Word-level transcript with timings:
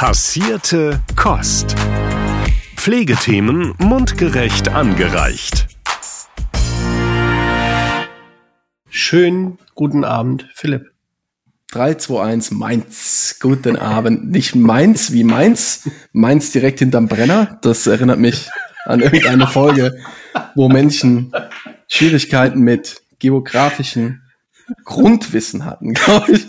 Passierte 0.00 1.02
Kost. 1.14 1.76
Pflegethemen 2.74 3.74
mundgerecht 3.76 4.70
angereicht. 4.70 5.66
Schönen 8.88 9.58
guten 9.74 10.04
Abend, 10.04 10.48
Philipp. 10.54 10.90
3, 11.72 11.96
2, 11.96 12.22
1, 12.22 12.50
Mainz. 12.52 13.36
Guten 13.42 13.76
Abend. 13.76 14.30
Nicht 14.30 14.54
Mainz 14.54 15.12
wie 15.12 15.22
Mainz. 15.22 15.90
Mainz 16.12 16.50
direkt 16.50 16.78
hinterm 16.78 17.06
Brenner. 17.06 17.58
Das 17.60 17.86
erinnert 17.86 18.20
mich 18.20 18.48
an 18.86 19.00
irgendeine 19.00 19.46
Folge, 19.48 19.98
wo 20.54 20.70
Menschen 20.70 21.30
Schwierigkeiten 21.88 22.60
mit 22.60 23.02
geografischen 23.18 24.19
Grundwissen 24.84 25.64
hatten, 25.64 25.94
glaube 25.94 26.32
ich. 26.32 26.46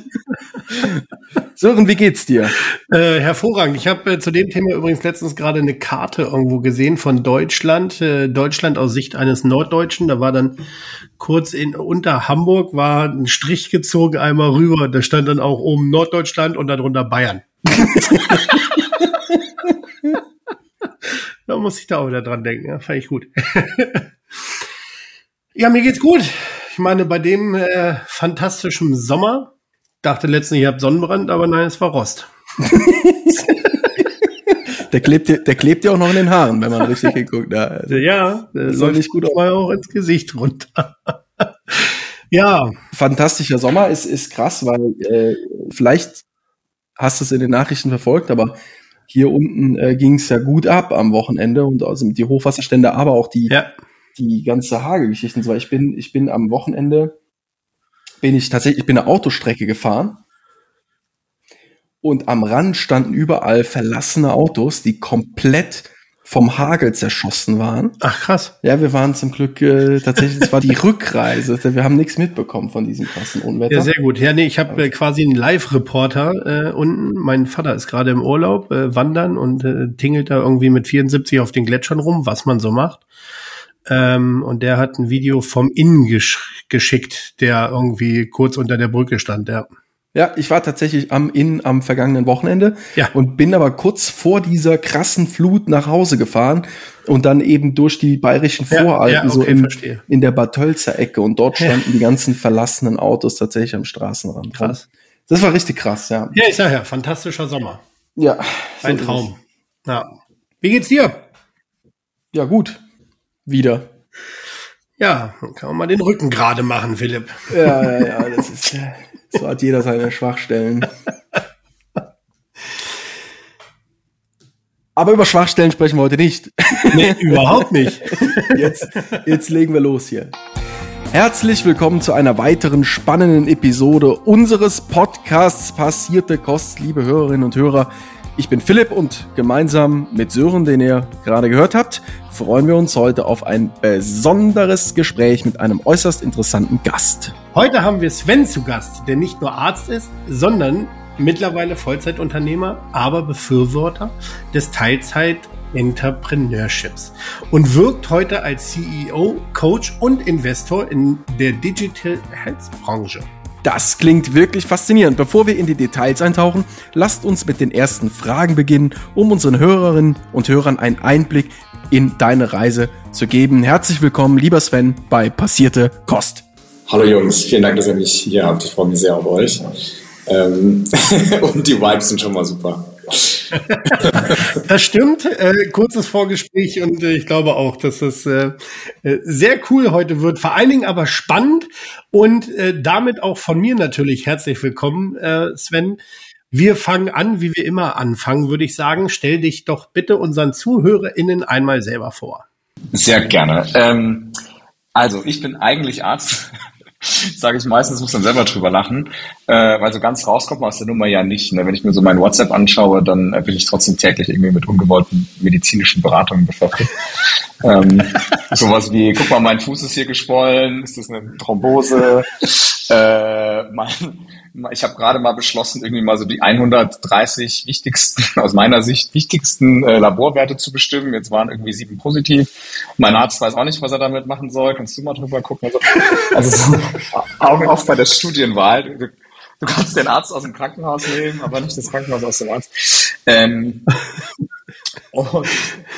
Sören, 1.55 1.87
wie 1.87 1.95
geht's 1.95 2.25
dir? 2.25 2.49
Äh, 2.91 3.19
hervorragend. 3.19 3.77
Ich 3.77 3.87
habe 3.87 4.13
äh, 4.13 4.19
zu 4.19 4.31
dem 4.31 4.49
Thema 4.49 4.73
übrigens 4.73 5.03
letztens 5.03 5.35
gerade 5.35 5.59
eine 5.59 5.77
Karte 5.77 6.23
irgendwo 6.23 6.59
gesehen 6.59 6.97
von 6.97 7.23
Deutschland. 7.23 8.01
Äh, 8.01 8.29
Deutschland 8.29 8.77
aus 8.77 8.93
Sicht 8.93 9.15
eines 9.15 9.43
Norddeutschen. 9.43 10.07
Da 10.07 10.19
war 10.19 10.31
dann 10.31 10.57
kurz 11.17 11.53
in 11.53 11.75
unter 11.75 12.27
Hamburg 12.27 12.73
war 12.73 13.09
ein 13.09 13.27
Strich 13.27 13.69
gezogen 13.69 14.17
einmal 14.17 14.51
rüber. 14.51 14.87
Da 14.87 15.01
stand 15.01 15.27
dann 15.27 15.39
auch 15.39 15.59
oben 15.59 15.89
Norddeutschland 15.89 16.57
und 16.57 16.67
darunter 16.67 17.03
Bayern. 17.03 17.41
da 21.47 21.57
muss 21.57 21.79
ich 21.79 21.87
da 21.87 21.99
auch 21.99 22.07
wieder 22.07 22.21
dran 22.21 22.43
denken. 22.43 22.67
Ja, 22.67 22.79
fand 22.79 22.99
ich 22.99 23.07
gut. 23.07 23.27
ja, 25.53 25.69
mir 25.69 25.81
geht's 25.81 25.99
gut. 25.99 26.21
Ich 26.71 26.79
meine, 26.79 27.03
bei 27.03 27.19
dem 27.19 27.53
äh, 27.53 27.95
fantastischen 28.07 28.95
Sommer 28.95 29.55
dachte 30.01 30.27
letztens, 30.27 30.61
ich 30.61 30.65
habe 30.65 30.79
Sonnenbrand, 30.79 31.29
aber 31.29 31.45
nein, 31.45 31.67
es 31.67 31.81
war 31.81 31.89
Rost. 31.89 32.29
der 34.93 35.01
klebt 35.01 35.27
dir, 35.27 35.43
der 35.43 35.55
klebt 35.55 35.83
dir 35.83 35.91
auch 35.91 35.97
noch 35.97 36.09
in 36.09 36.15
den 36.15 36.29
Haaren, 36.29 36.61
wenn 36.61 36.71
man 36.71 36.83
richtig 36.83 37.13
hat. 37.13 37.53
Also, 37.53 37.95
ja, 37.97 38.49
der 38.53 38.73
soll 38.73 38.93
nicht 38.93 39.09
gut 39.09 39.27
mal 39.35 39.51
auch 39.51 39.71
ins 39.71 39.89
Gesicht 39.89 40.33
runter. 40.35 40.95
ja. 42.29 42.71
Fantastischer 42.93 43.57
Sommer 43.57 43.89
ist, 43.89 44.05
ist 44.05 44.31
krass, 44.31 44.65
weil 44.65 44.95
äh, 45.11 45.35
vielleicht 45.71 46.23
hast 46.97 47.19
du 47.19 47.25
es 47.25 47.33
in 47.33 47.41
den 47.41 47.51
Nachrichten 47.51 47.89
verfolgt, 47.89 48.31
aber 48.31 48.55
hier 49.07 49.29
unten 49.29 49.77
äh, 49.77 49.97
ging 49.97 50.15
es 50.15 50.29
ja 50.29 50.37
gut 50.37 50.67
ab 50.67 50.93
am 50.93 51.11
Wochenende 51.11 51.65
und 51.65 51.83
also 51.83 52.09
die 52.09 52.23
Hochwasserstände, 52.23 52.93
aber 52.93 53.11
auch 53.11 53.27
die 53.27 53.49
ja 53.51 53.65
die 54.17 54.43
ganze 54.43 54.83
Hagelgeschichte 54.83 55.39
und 55.39 55.43
so. 55.43 55.53
Ich 55.53 55.69
bin, 55.69 55.97
ich 55.97 56.11
bin 56.11 56.29
am 56.29 56.49
Wochenende, 56.49 57.19
bin 58.21 58.35
ich 58.35 58.49
tatsächlich, 58.49 58.79
ich 58.79 58.85
bin 58.85 58.97
eine 58.97 59.07
Autostrecke 59.07 59.65
gefahren 59.65 60.17
und 62.01 62.27
am 62.27 62.43
Rand 62.43 62.77
standen 62.77 63.13
überall 63.13 63.63
verlassene 63.63 64.33
Autos, 64.33 64.81
die 64.81 64.99
komplett 64.99 65.83
vom 66.31 66.57
Hagel 66.57 66.93
zerschossen 66.93 67.59
waren. 67.59 67.91
Ach 67.99 68.21
krass. 68.21 68.57
Ja, 68.63 68.79
wir 68.79 68.93
waren 68.93 69.13
zum 69.15 69.31
Glück 69.31 69.61
äh, 69.61 69.99
tatsächlich, 69.99 70.41
es 70.41 70.53
war 70.53 70.61
die 70.61 70.73
Rückreise. 70.83 71.59
Wir 71.75 71.83
haben 71.83 71.97
nichts 71.97 72.17
mitbekommen 72.17 72.69
von 72.69 72.85
diesem 72.85 73.05
krassen 73.05 73.41
Unwetter. 73.41 73.75
Ja, 73.75 73.81
sehr 73.81 73.95
gut. 73.95 74.17
Ja, 74.17 74.31
nee, 74.31 74.45
ich 74.45 74.57
habe 74.57 74.81
äh, 74.81 74.89
quasi 74.89 75.23
einen 75.23 75.35
Live-Reporter 75.35 76.69
äh, 76.69 76.71
unten. 76.71 77.19
Mein 77.19 77.47
Vater 77.47 77.75
ist 77.75 77.87
gerade 77.87 78.11
im 78.11 78.21
Urlaub, 78.21 78.71
äh, 78.71 78.95
wandern 78.95 79.37
und 79.37 79.65
äh, 79.65 79.93
tingelt 79.97 80.29
da 80.29 80.37
irgendwie 80.37 80.69
mit 80.69 80.87
74 80.87 81.41
auf 81.41 81.51
den 81.51 81.65
Gletschern 81.65 81.99
rum, 81.99 82.25
was 82.25 82.45
man 82.45 82.61
so 82.61 82.71
macht. 82.71 83.01
Ähm, 83.89 84.43
und 84.43 84.61
der 84.61 84.77
hat 84.77 84.99
ein 84.99 85.09
Video 85.09 85.41
vom 85.41 85.71
Innen 85.73 86.05
gesch 86.05 86.65
geschickt, 86.69 87.41
der 87.41 87.69
irgendwie 87.71 88.27
kurz 88.27 88.57
unter 88.57 88.77
der 88.77 88.87
Brücke 88.87 89.19
stand, 89.19 89.49
ja. 89.49 89.67
Ja, 90.13 90.33
ich 90.35 90.49
war 90.49 90.61
tatsächlich 90.61 91.13
am 91.13 91.29
Inn 91.29 91.63
am 91.63 91.81
vergangenen 91.81 92.25
Wochenende 92.25 92.75
ja. 92.97 93.09
und 93.13 93.37
bin 93.37 93.53
aber 93.53 93.71
kurz 93.71 94.09
vor 94.09 94.41
dieser 94.41 94.77
krassen 94.77 95.25
Flut 95.25 95.69
nach 95.69 95.87
Hause 95.87 96.17
gefahren 96.17 96.67
und 97.07 97.25
dann 97.25 97.39
eben 97.39 97.75
durch 97.75 97.97
die 97.97 98.17
bayerischen 98.17 98.65
Voralpen, 98.65 99.13
ja, 99.13 99.23
ja, 99.23 99.29
okay, 99.29 99.33
so 99.33 99.43
im, 99.43 100.01
in 100.09 100.19
der 100.19 100.31
Bad 100.31 100.53
Tölzer 100.53 100.99
Ecke 100.99 101.21
und 101.21 101.39
dort 101.39 101.57
standen 101.57 101.93
die 101.93 101.99
ganzen 101.99 102.35
verlassenen 102.35 102.99
Autos 102.99 103.35
tatsächlich 103.35 103.73
am 103.73 103.85
Straßenrand. 103.85 104.53
Krass. 104.53 104.89
Das 105.29 105.41
war 105.41 105.53
richtig 105.53 105.77
krass, 105.77 106.09
ja. 106.09 106.29
Ja, 106.33 106.43
ich 106.49 106.57
sag 106.57 106.73
ja, 106.73 106.83
fantastischer 106.83 107.47
Sommer. 107.47 107.79
Ja. 108.15 108.37
Ein 108.83 108.97
so 108.97 109.05
Traum. 109.05 109.35
Ja. 109.87 110.11
Wie 110.59 110.71
geht's 110.71 110.89
dir? 110.89 111.15
Ja, 112.33 112.43
gut 112.43 112.81
wieder. 113.45 113.89
Ja, 114.97 115.33
dann 115.41 115.55
kann 115.55 115.69
man 115.69 115.77
mal 115.77 115.87
den 115.87 116.01
Rücken 116.01 116.29
gerade 116.29 116.63
machen, 116.63 116.97
Philipp. 116.97 117.29
Ja, 117.53 117.83
ja, 117.83 118.05
ja, 118.05 118.29
das 118.29 118.49
ist, 118.49 118.77
so 119.31 119.47
hat 119.47 119.61
jeder 119.61 119.81
seine 119.81 120.11
Schwachstellen. 120.11 120.85
Aber 124.93 125.13
über 125.13 125.25
Schwachstellen 125.25 125.71
sprechen 125.71 125.97
wir 125.97 126.03
heute 126.03 126.17
nicht. 126.17 126.51
Nee, 126.93 127.15
überhaupt 127.19 127.71
nicht. 127.71 128.01
Jetzt, 128.55 128.87
jetzt 129.25 129.49
legen 129.49 129.73
wir 129.73 129.81
los 129.81 130.07
hier. 130.07 130.29
Herzlich 131.11 131.65
willkommen 131.65 132.01
zu 132.01 132.13
einer 132.13 132.37
weiteren 132.37 132.83
spannenden 132.83 133.47
Episode 133.47 134.13
unseres 134.15 134.81
Podcasts 134.81 135.71
Passierte 135.71 136.37
Kost, 136.37 136.79
liebe 136.79 137.03
Hörerinnen 137.03 137.43
und 137.43 137.55
Hörer. 137.55 137.91
Ich 138.37 138.47
bin 138.47 138.61
Philipp 138.61 138.91
und 138.91 139.27
gemeinsam 139.35 140.07
mit 140.13 140.31
Sören, 140.31 140.63
den 140.63 140.79
ihr 140.79 141.05
gerade 141.25 141.49
gehört 141.49 141.75
habt, 141.75 142.01
freuen 142.31 142.65
wir 142.65 142.77
uns 142.77 142.95
heute 142.95 143.25
auf 143.25 143.45
ein 143.45 143.69
besonderes 143.81 144.95
Gespräch 144.95 145.43
mit 145.43 145.59
einem 145.59 145.81
äußerst 145.83 146.23
interessanten 146.23 146.79
Gast. 146.83 147.33
Heute 147.55 147.83
haben 147.83 147.99
wir 147.99 148.09
Sven 148.09 148.45
zu 148.45 148.63
Gast, 148.63 149.03
der 149.05 149.17
nicht 149.17 149.41
nur 149.41 149.51
Arzt 149.51 149.89
ist, 149.89 150.09
sondern 150.29 150.87
mittlerweile 151.17 151.75
Vollzeitunternehmer, 151.75 152.77
aber 152.93 153.23
Befürworter 153.23 154.09
des 154.53 154.71
Teilzeit-Entrepreneurships 154.71 157.11
und 157.51 157.75
wirkt 157.75 158.09
heute 158.09 158.43
als 158.43 158.71
CEO, 158.71 159.41
Coach 159.53 159.97
und 159.99 160.25
Investor 160.25 160.89
in 160.89 161.17
der 161.37 161.51
Digital 161.51 162.17
Health 162.31 162.71
Branche. 162.81 163.19
Das 163.63 163.99
klingt 163.99 164.33
wirklich 164.33 164.65
faszinierend. 164.65 165.17
Bevor 165.17 165.45
wir 165.45 165.55
in 165.55 165.67
die 165.67 165.75
Details 165.75 166.21
eintauchen, 166.21 166.65
lasst 166.93 167.25
uns 167.25 167.45
mit 167.45 167.59
den 167.59 167.71
ersten 167.71 168.09
Fragen 168.09 168.55
beginnen, 168.55 168.95
um 169.13 169.31
unseren 169.31 169.59
Hörerinnen 169.59 170.15
und 170.33 170.49
Hörern 170.49 170.79
einen 170.79 170.99
Einblick 170.99 171.49
in 171.91 172.13
deine 172.17 172.53
Reise 172.53 172.89
zu 173.11 173.27
geben. 173.27 173.61
Herzlich 173.61 174.01
willkommen, 174.01 174.37
lieber 174.37 174.59
Sven, 174.59 174.95
bei 175.09 175.29
Passierte 175.29 175.91
Kost. 176.07 176.43
Hallo 176.87 177.03
Jungs, 177.03 177.43
vielen 177.43 177.61
Dank, 177.61 177.75
dass 177.75 177.87
ihr 177.87 177.93
mich 177.93 178.11
hier 178.13 178.45
habt. 178.45 178.63
Ich 178.63 178.71
freue 178.71 178.87
mich 178.87 178.99
sehr 178.99 179.15
auf 179.15 179.25
euch. 179.27 179.61
Ähm 180.27 180.83
und 181.41 181.67
die 181.67 181.79
Vibes 181.79 182.09
sind 182.09 182.19
schon 182.19 182.33
mal 182.33 182.45
super. 182.45 182.90
Das 184.67 184.81
stimmt. 184.81 185.25
Äh, 185.25 185.69
kurzes 185.71 186.07
Vorgespräch 186.07 186.81
und 186.81 187.03
äh, 187.03 187.13
ich 187.13 187.25
glaube 187.25 187.55
auch, 187.55 187.77
dass 187.77 188.01
es 188.01 188.25
äh, 188.25 188.51
äh, 189.03 189.19
sehr 189.23 189.59
cool 189.69 189.91
heute 189.91 190.21
wird. 190.21 190.39
Vor 190.39 190.55
allen 190.55 190.69
Dingen 190.69 190.85
aber 190.85 191.07
spannend 191.07 191.67
und 192.11 192.49
äh, 192.55 192.81
damit 192.81 193.21
auch 193.23 193.37
von 193.37 193.59
mir 193.59 193.75
natürlich 193.75 194.25
herzlich 194.25 194.61
willkommen, 194.63 195.15
äh, 195.17 195.55
Sven. 195.55 195.97
Wir 196.49 196.75
fangen 196.75 197.09
an, 197.09 197.39
wie 197.39 197.55
wir 197.55 197.65
immer 197.65 197.95
anfangen, 197.95 198.49
würde 198.49 198.65
ich 198.65 198.75
sagen. 198.75 199.07
Stell 199.07 199.39
dich 199.39 199.63
doch 199.63 199.91
bitte 199.91 200.17
unseren 200.17 200.53
ZuhörerInnen 200.53 201.43
einmal 201.43 201.81
selber 201.81 202.11
vor. 202.11 202.45
Sehr 202.91 203.21
gerne. 203.25 203.65
Ähm, 203.73 204.33
also, 204.93 205.23
ich 205.23 205.41
bin 205.41 205.55
eigentlich 205.55 206.03
Arzt 206.03 206.51
sage 207.35 207.57
ich 207.57 207.65
meistens, 207.65 207.99
muss 207.99 208.11
dann 208.11 208.21
selber 208.21 208.43
drüber 208.43 208.69
lachen, 208.69 209.09
äh, 209.47 209.53
weil 209.53 209.91
so 209.91 209.99
ganz 209.99 210.27
rauskommt 210.27 210.61
man 210.61 210.67
aus 210.67 210.77
der 210.77 210.87
Nummer 210.87 211.07
ja 211.07 211.23
nicht. 211.23 211.51
Ne? 211.53 211.65
Wenn 211.65 211.73
ich 211.73 211.83
mir 211.83 211.93
so 211.93 212.01
mein 212.01 212.19
WhatsApp 212.19 212.51
anschaue, 212.51 213.03
dann 213.03 213.33
äh, 213.33 213.41
bin 213.41 213.55
ich 213.55 213.65
trotzdem 213.65 213.97
täglich 213.97 214.29
irgendwie 214.29 214.51
mit 214.51 214.67
ungewollten 214.67 215.27
medizinischen 215.39 216.01
Beratungen 216.01 216.45
beschäftigt. 216.45 216.91
ähm, 217.63 218.01
sowas 218.51 218.91
wie, 218.91 219.13
guck 219.13 219.29
mal, 219.29 219.39
mein 219.39 219.59
Fuß 219.59 219.83
ist 219.83 219.93
hier 219.93 220.05
geschwollen, 220.05 220.83
ist 220.83 220.97
das 220.97 221.09
eine 221.09 221.37
Thrombose? 221.37 222.23
Äh, 222.89 223.63
mein, 223.71 224.27
ich 224.71 224.83
habe 224.83 224.95
gerade 224.95 225.19
mal 225.19 225.31
beschlossen, 225.31 225.83
irgendwie 225.83 226.01
mal 226.01 226.17
so 226.17 226.25
die 226.25 226.41
130 226.41 227.65
wichtigsten, 227.67 228.23
aus 228.39 228.53
meiner 228.53 228.81
Sicht 228.81 229.13
wichtigsten 229.13 229.83
äh, 229.83 229.97
Laborwerte 229.97 230.57
zu 230.57 230.71
bestimmen. 230.71 231.13
Jetzt 231.13 231.31
waren 231.31 231.49
irgendwie 231.49 231.73
sieben 231.73 231.97
positiv. 231.97 232.51
Mein 232.97 233.15
Arzt 233.15 233.39
weiß 233.39 233.55
auch 233.55 233.63
nicht, 233.63 233.81
was 233.81 233.91
er 233.91 233.99
damit 233.99 234.27
machen 234.27 234.49
soll. 234.49 234.75
Kannst 234.75 234.97
du 234.97 235.03
mal 235.03 235.13
drüber 235.13 235.41
gucken? 235.41 235.69
Also, 235.69 235.79
also 236.35 236.71
so, 236.73 236.77
Augen 237.39 237.67
auf 237.67 237.85
bei 237.85 237.95
der 237.95 238.05
Studienwahl. 238.05 238.83
Du, 238.83 239.07
du, 239.07 239.65
kannst 239.65 239.95
den 239.95 240.07
Arzt 240.07 240.33
aus 240.33 240.43
dem 240.43 240.53
Krankenhaus 240.53 241.07
nehmen, 241.07 241.41
aber 241.41 241.61
nicht 241.61 241.77
das 241.77 241.89
Krankenhaus 241.89 242.23
aus 242.23 242.39
dem 242.39 242.49
Arzt. 242.49 242.71
Ähm, 243.25 243.85
und, 245.11 245.47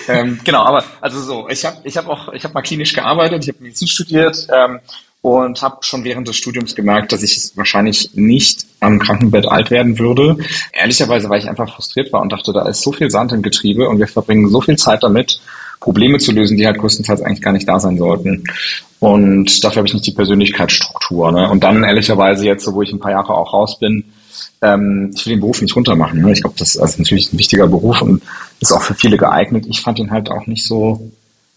ähm, 0.08 0.40
genau, 0.44 0.64
aber 0.64 0.84
also 1.02 1.22
so, 1.22 1.50
ich 1.50 1.66
habe 1.66 1.78
ich 1.84 1.98
hab 1.98 2.08
auch, 2.08 2.32
ich 2.34 2.44
habe 2.44 2.54
mal 2.54 2.62
klinisch 2.62 2.94
gearbeitet, 2.94 3.44
ich 3.44 3.50
habe 3.50 3.64
Medizin 3.64 3.88
studiert 3.88 4.48
ähm, 4.54 4.80
und 5.24 5.62
habe 5.62 5.78
schon 5.82 6.04
während 6.04 6.28
des 6.28 6.36
Studiums 6.36 6.76
gemerkt, 6.76 7.14
dass 7.14 7.24
ich 7.24 7.52
wahrscheinlich 7.56 8.10
nicht 8.14 8.66
am 8.82 9.00
Krankenbett 9.00 9.48
alt 9.48 9.72
werden 9.72 9.98
würde. 9.98 10.36
Ehrlicherweise, 10.74 11.30
weil 11.30 11.40
ich 11.40 11.48
einfach 11.48 11.74
frustriert 11.74 12.12
war 12.12 12.22
und 12.22 12.30
dachte, 12.30 12.52
da 12.52 12.68
ist 12.68 12.82
so 12.82 12.92
viel 12.92 13.10
Sand 13.10 13.32
im 13.32 13.42
Getriebe 13.42 13.88
und 13.88 14.00
wir 14.00 14.08
verbringen 14.08 14.50
so 14.50 14.60
viel 14.60 14.78
Zeit 14.78 15.02
damit, 15.02 15.40
Probleme 15.80 16.18
zu 16.18 16.34
lösen, 16.34 16.58
die 16.58 16.66
halt 16.66 16.78
größtenteils 16.78 17.22
eigentlich 17.22 17.42
gar 17.42 17.54
nicht 17.54 17.70
da 17.70 17.80
sein 17.80 17.98
sollten. 17.98 18.44
Und 19.00 19.64
dafür 19.64 19.78
habe 19.78 19.88
ich 19.88 19.94
nicht 19.94 20.06
die 20.06 20.12
Persönlichkeitsstruktur. 20.12 21.32
Ne? 21.32 21.50
Und 21.50 21.64
dann 21.64 21.86
ehrlicherweise 21.86 22.46
jetzt, 22.46 22.70
wo 22.74 22.82
ich 22.82 22.92
ein 22.92 23.00
paar 23.00 23.12
Jahre 23.12 23.34
auch 23.34 23.54
raus 23.54 23.80
bin, 23.80 24.04
ähm, 24.62 25.14
ich 25.16 25.26
will 25.26 25.36
den 25.36 25.40
Beruf 25.40 25.62
nicht 25.62 25.76
runtermachen. 25.78 26.22
Ne? 26.22 26.34
Ich 26.34 26.42
glaube, 26.42 26.58
das 26.60 26.76
ist 26.76 27.00
natürlich 27.00 27.32
ein 27.32 27.40
wichtiger 27.40 27.68
Beruf 27.68 28.02
und 28.02 28.22
ist 28.60 28.74
auch 28.74 28.82
für 28.82 28.94
viele 28.94 29.16
geeignet. 29.16 29.68
Ich 29.70 29.80
fand 29.80 30.00
ihn 30.00 30.12
halt 30.12 30.30
auch 30.30 30.48
nicht 30.48 30.66
so, 30.66 31.12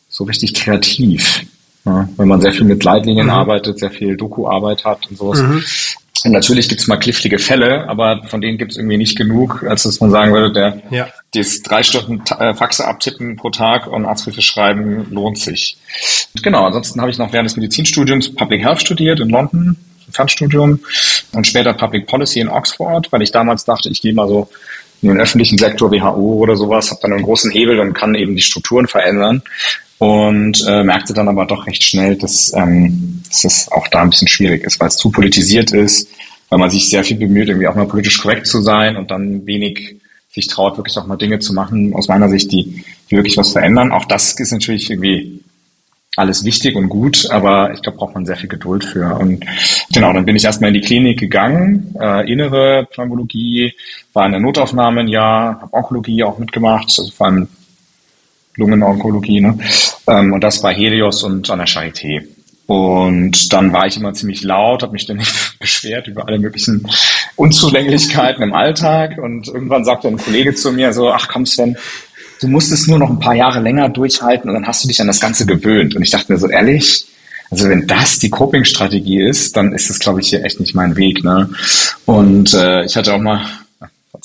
so 0.09 0.23
richtig 0.23 0.55
kreativ. 0.55 1.45
Ja? 1.87 2.09
Wenn 2.17 2.29
man 2.29 2.41
sehr 2.41 2.53
viel 2.53 2.65
mit 2.65 2.85
Leitlinien 2.85 3.27
mhm. 3.27 3.33
arbeitet, 3.33 3.79
sehr 3.79 3.91
viel 3.91 4.17
Doku-Arbeit 4.17 4.85
hat 4.85 5.09
und 5.09 5.17
sowas. 5.17 5.41
Mhm. 5.41 5.63
Und 6.25 6.33
natürlich 6.33 6.69
gibt's 6.69 6.89
mal 6.89 6.97
knifflige 6.97 7.39
Fälle, 7.39 7.89
aber 7.89 8.23
von 8.25 8.41
denen 8.41 8.59
gibt's 8.59 8.77
irgendwie 8.77 8.97
nicht 8.97 9.17
genug, 9.17 9.63
als 9.63 9.85
dass 9.85 10.01
man 10.01 10.11
sagen 10.11 10.33
würde, 10.33 10.53
der 10.53 10.83
ja. 10.91 11.09
das 11.35 11.63
drei 11.63 11.83
Stunden 11.83 12.23
äh, 12.39 12.55
Faxe 12.55 12.85
abtippen 12.85 13.37
pro 13.37 13.51
Tag 13.51 13.87
und 13.87 14.07
Arztbriefe 14.07 14.43
schreiben 14.43 15.07
lohnt 15.11 15.39
sich. 15.39 15.77
Und 16.35 16.43
genau, 16.43 16.67
ansonsten 16.67 17.01
habe 17.01 17.11
ich 17.11 17.19
noch 17.19 17.33
während 17.33 17.49
des 17.49 17.57
Medizinstudiums 17.57 18.35
Public 18.35 18.65
Health 18.65 18.81
studiert 18.81 19.21
in 19.21 19.29
London, 19.29 19.77
Fernstudium 20.11 20.81
und 21.33 21.47
später 21.47 21.75
Public 21.75 22.07
Policy 22.07 22.41
in 22.41 22.49
Oxford, 22.49 23.13
weil 23.13 23.23
ich 23.23 23.31
damals 23.31 23.65
dachte, 23.65 23.89
ich 23.91 24.01
gehe 24.01 24.15
mal 24.15 24.29
so 24.29 24.49
in 25.03 25.09
den 25.09 25.21
öffentlichen 25.21 25.59
Sektor 25.59 25.91
WHO 25.91 26.35
oder 26.35 26.57
sowas, 26.57 26.91
habe 26.91 27.01
dann 27.03 27.13
einen 27.13 27.23
großen 27.23 27.51
Hebel 27.51 27.81
und 27.81 27.95
kann 27.95 28.15
eben 28.15 28.35
die 28.35 28.43
Strukturen 28.43 28.87
verändern 28.87 29.43
und 29.99 30.65
äh, 30.67 30.83
merkte 30.83 31.15
dann 31.15 31.29
aber 31.29 31.47
doch 31.47 31.67
recht 31.67 31.83
schnell, 31.83 32.17
dass, 32.17 32.53
ähm, 32.55 33.23
dass 33.29 33.45
es 33.45 33.73
auch 33.73 33.89
da 33.89 34.03
ein 34.03 34.11
bisschen 34.11 34.29
schwierig 34.29 34.65
ist, 34.65 34.81
weil 34.81 34.89
es 34.89 34.97
zu 34.97 35.11
politisiert 35.11 35.73
ist, 35.73 36.09
weil 36.49 36.59
man 36.59 36.71
sich 36.71 36.89
sehr 36.89 37.05
viel 37.05 37.17
bemüht, 37.17 37.49
irgendwie 37.49 37.69
auch 37.69 37.75
mal 37.75 37.89
politisch 37.89 38.21
korrekt 38.21 38.47
zu 38.47 38.63
sein 38.63 38.97
und 38.97 39.11
dann 39.11 39.47
wenig 39.47 39.97
sich 40.31 40.49
traut, 40.49 40.77
wirklich 40.77 40.97
auch 40.99 41.07
mal 41.07 41.17
Dinge 41.17 41.39
zu 41.39 41.55
machen, 41.55 41.95
aus 41.95 42.09
meiner 42.09 42.29
Sicht, 42.29 42.53
die, 42.53 42.85
die 43.11 43.17
wirklich 43.17 43.39
was 43.39 43.53
verändern. 43.53 43.91
Auch 43.91 44.05
das 44.05 44.39
ist 44.39 44.53
natürlich 44.53 44.91
irgendwie 44.91 45.36
alles 46.17 46.45
wichtig 46.45 46.75
und 46.77 46.89
gut, 46.89 47.31
aber 47.31 47.73
ich 47.75 47.83
glaube, 47.83 47.99
braucht 47.99 48.15
man 48.15 48.25
sehr 48.25 48.37
viel 48.37 48.49
Geduld 48.49 48.85
für. 48.85 49.15
Und 49.17 49.45
genau, 49.93 50.13
dann 50.15 50.25
bin 50.25 50.35
ich 50.35 50.45
erstmal 50.45 50.69
in 50.69 50.81
die 50.81 50.87
Klinik 50.87 51.21
gegangen, 51.21 51.95
äh, 52.01 52.31
innere 52.31 52.89
Pneumologie, 52.91 53.75
war 54.15 54.25
in 54.25 54.33
der 54.33 54.41
Notaufnahme 54.41 55.01
ein 55.01 55.09
Jahr, 55.09 55.61
habe 55.61 55.75
Onkologie 55.75 56.25
auch 56.25 56.39
mitgemacht, 56.39 56.87
also 56.99 57.11
vor 57.11 57.27
allem 57.27 57.49
Lungenonkologie, 58.57 59.43
ne? 59.43 59.59
Ähm, 60.07 60.33
und 60.33 60.43
das 60.43 60.63
war 60.63 60.73
Helios 60.73 61.23
und 61.23 61.51
an 61.51 61.59
der 61.59 61.69
Charité. 61.69 62.27
Und 62.67 63.53
dann 63.53 63.73
war 63.73 63.87
ich 63.87 63.97
immer 63.97 64.13
ziemlich 64.15 64.43
laut, 64.43 64.83
habe 64.83 64.93
mich 64.93 65.03
ständig 65.03 65.29
beschwert 65.61 66.09
über 66.09 66.27
alle 66.27 66.39
möglichen 66.39 66.87
Unzulänglichkeiten 67.37 68.43
im 68.43 68.55
Alltag. 68.55 69.19
Und 69.19 69.49
irgendwann 69.49 69.85
sagte 69.85 70.09
ein 70.09 70.17
Kollege 70.17 70.55
zu 70.55 70.73
mir 70.73 70.93
so, 70.93 71.11
ach 71.11 71.29
komm 71.29 71.47
Sven, 71.47 71.77
du 72.41 72.49
musst 72.49 72.73
es 72.73 72.87
nur 72.87 72.99
noch 72.99 73.11
ein 73.11 73.19
paar 73.19 73.35
Jahre 73.35 73.61
länger 73.61 73.89
durchhalten 73.89 74.49
und 74.49 74.55
dann 74.55 74.67
hast 74.67 74.85
du 74.85 74.89
dich 74.89 75.01
an 75.01 75.07
das 75.07 75.21
Ganze 75.21 75.47
gewöhnt. 75.47 75.97
Und 75.97 76.03
ich 76.03 76.11
dachte 76.11 76.33
mir 76.33 76.39
so, 76.39 76.49
ehrlich, 76.49 77.07
also 77.51 77.69
wenn 77.69 77.87
das 77.87 78.19
die 78.19 78.31
Coping-Strategie 78.31 79.23
ist, 79.23 79.57
dann 79.57 79.73
ist 79.73 79.89
das, 79.89 79.99
glaube 79.99 80.21
ich, 80.21 80.29
hier 80.29 80.45
echt 80.45 80.61
nicht 80.61 80.75
mein 80.75 80.97
Weg. 80.97 81.23
Ne? 81.23 81.49
Und 82.05 82.55
äh, 82.55 82.85
ich 82.85 82.97
hatte 82.97 83.15
auch 83.15 83.21
mal 83.21 83.41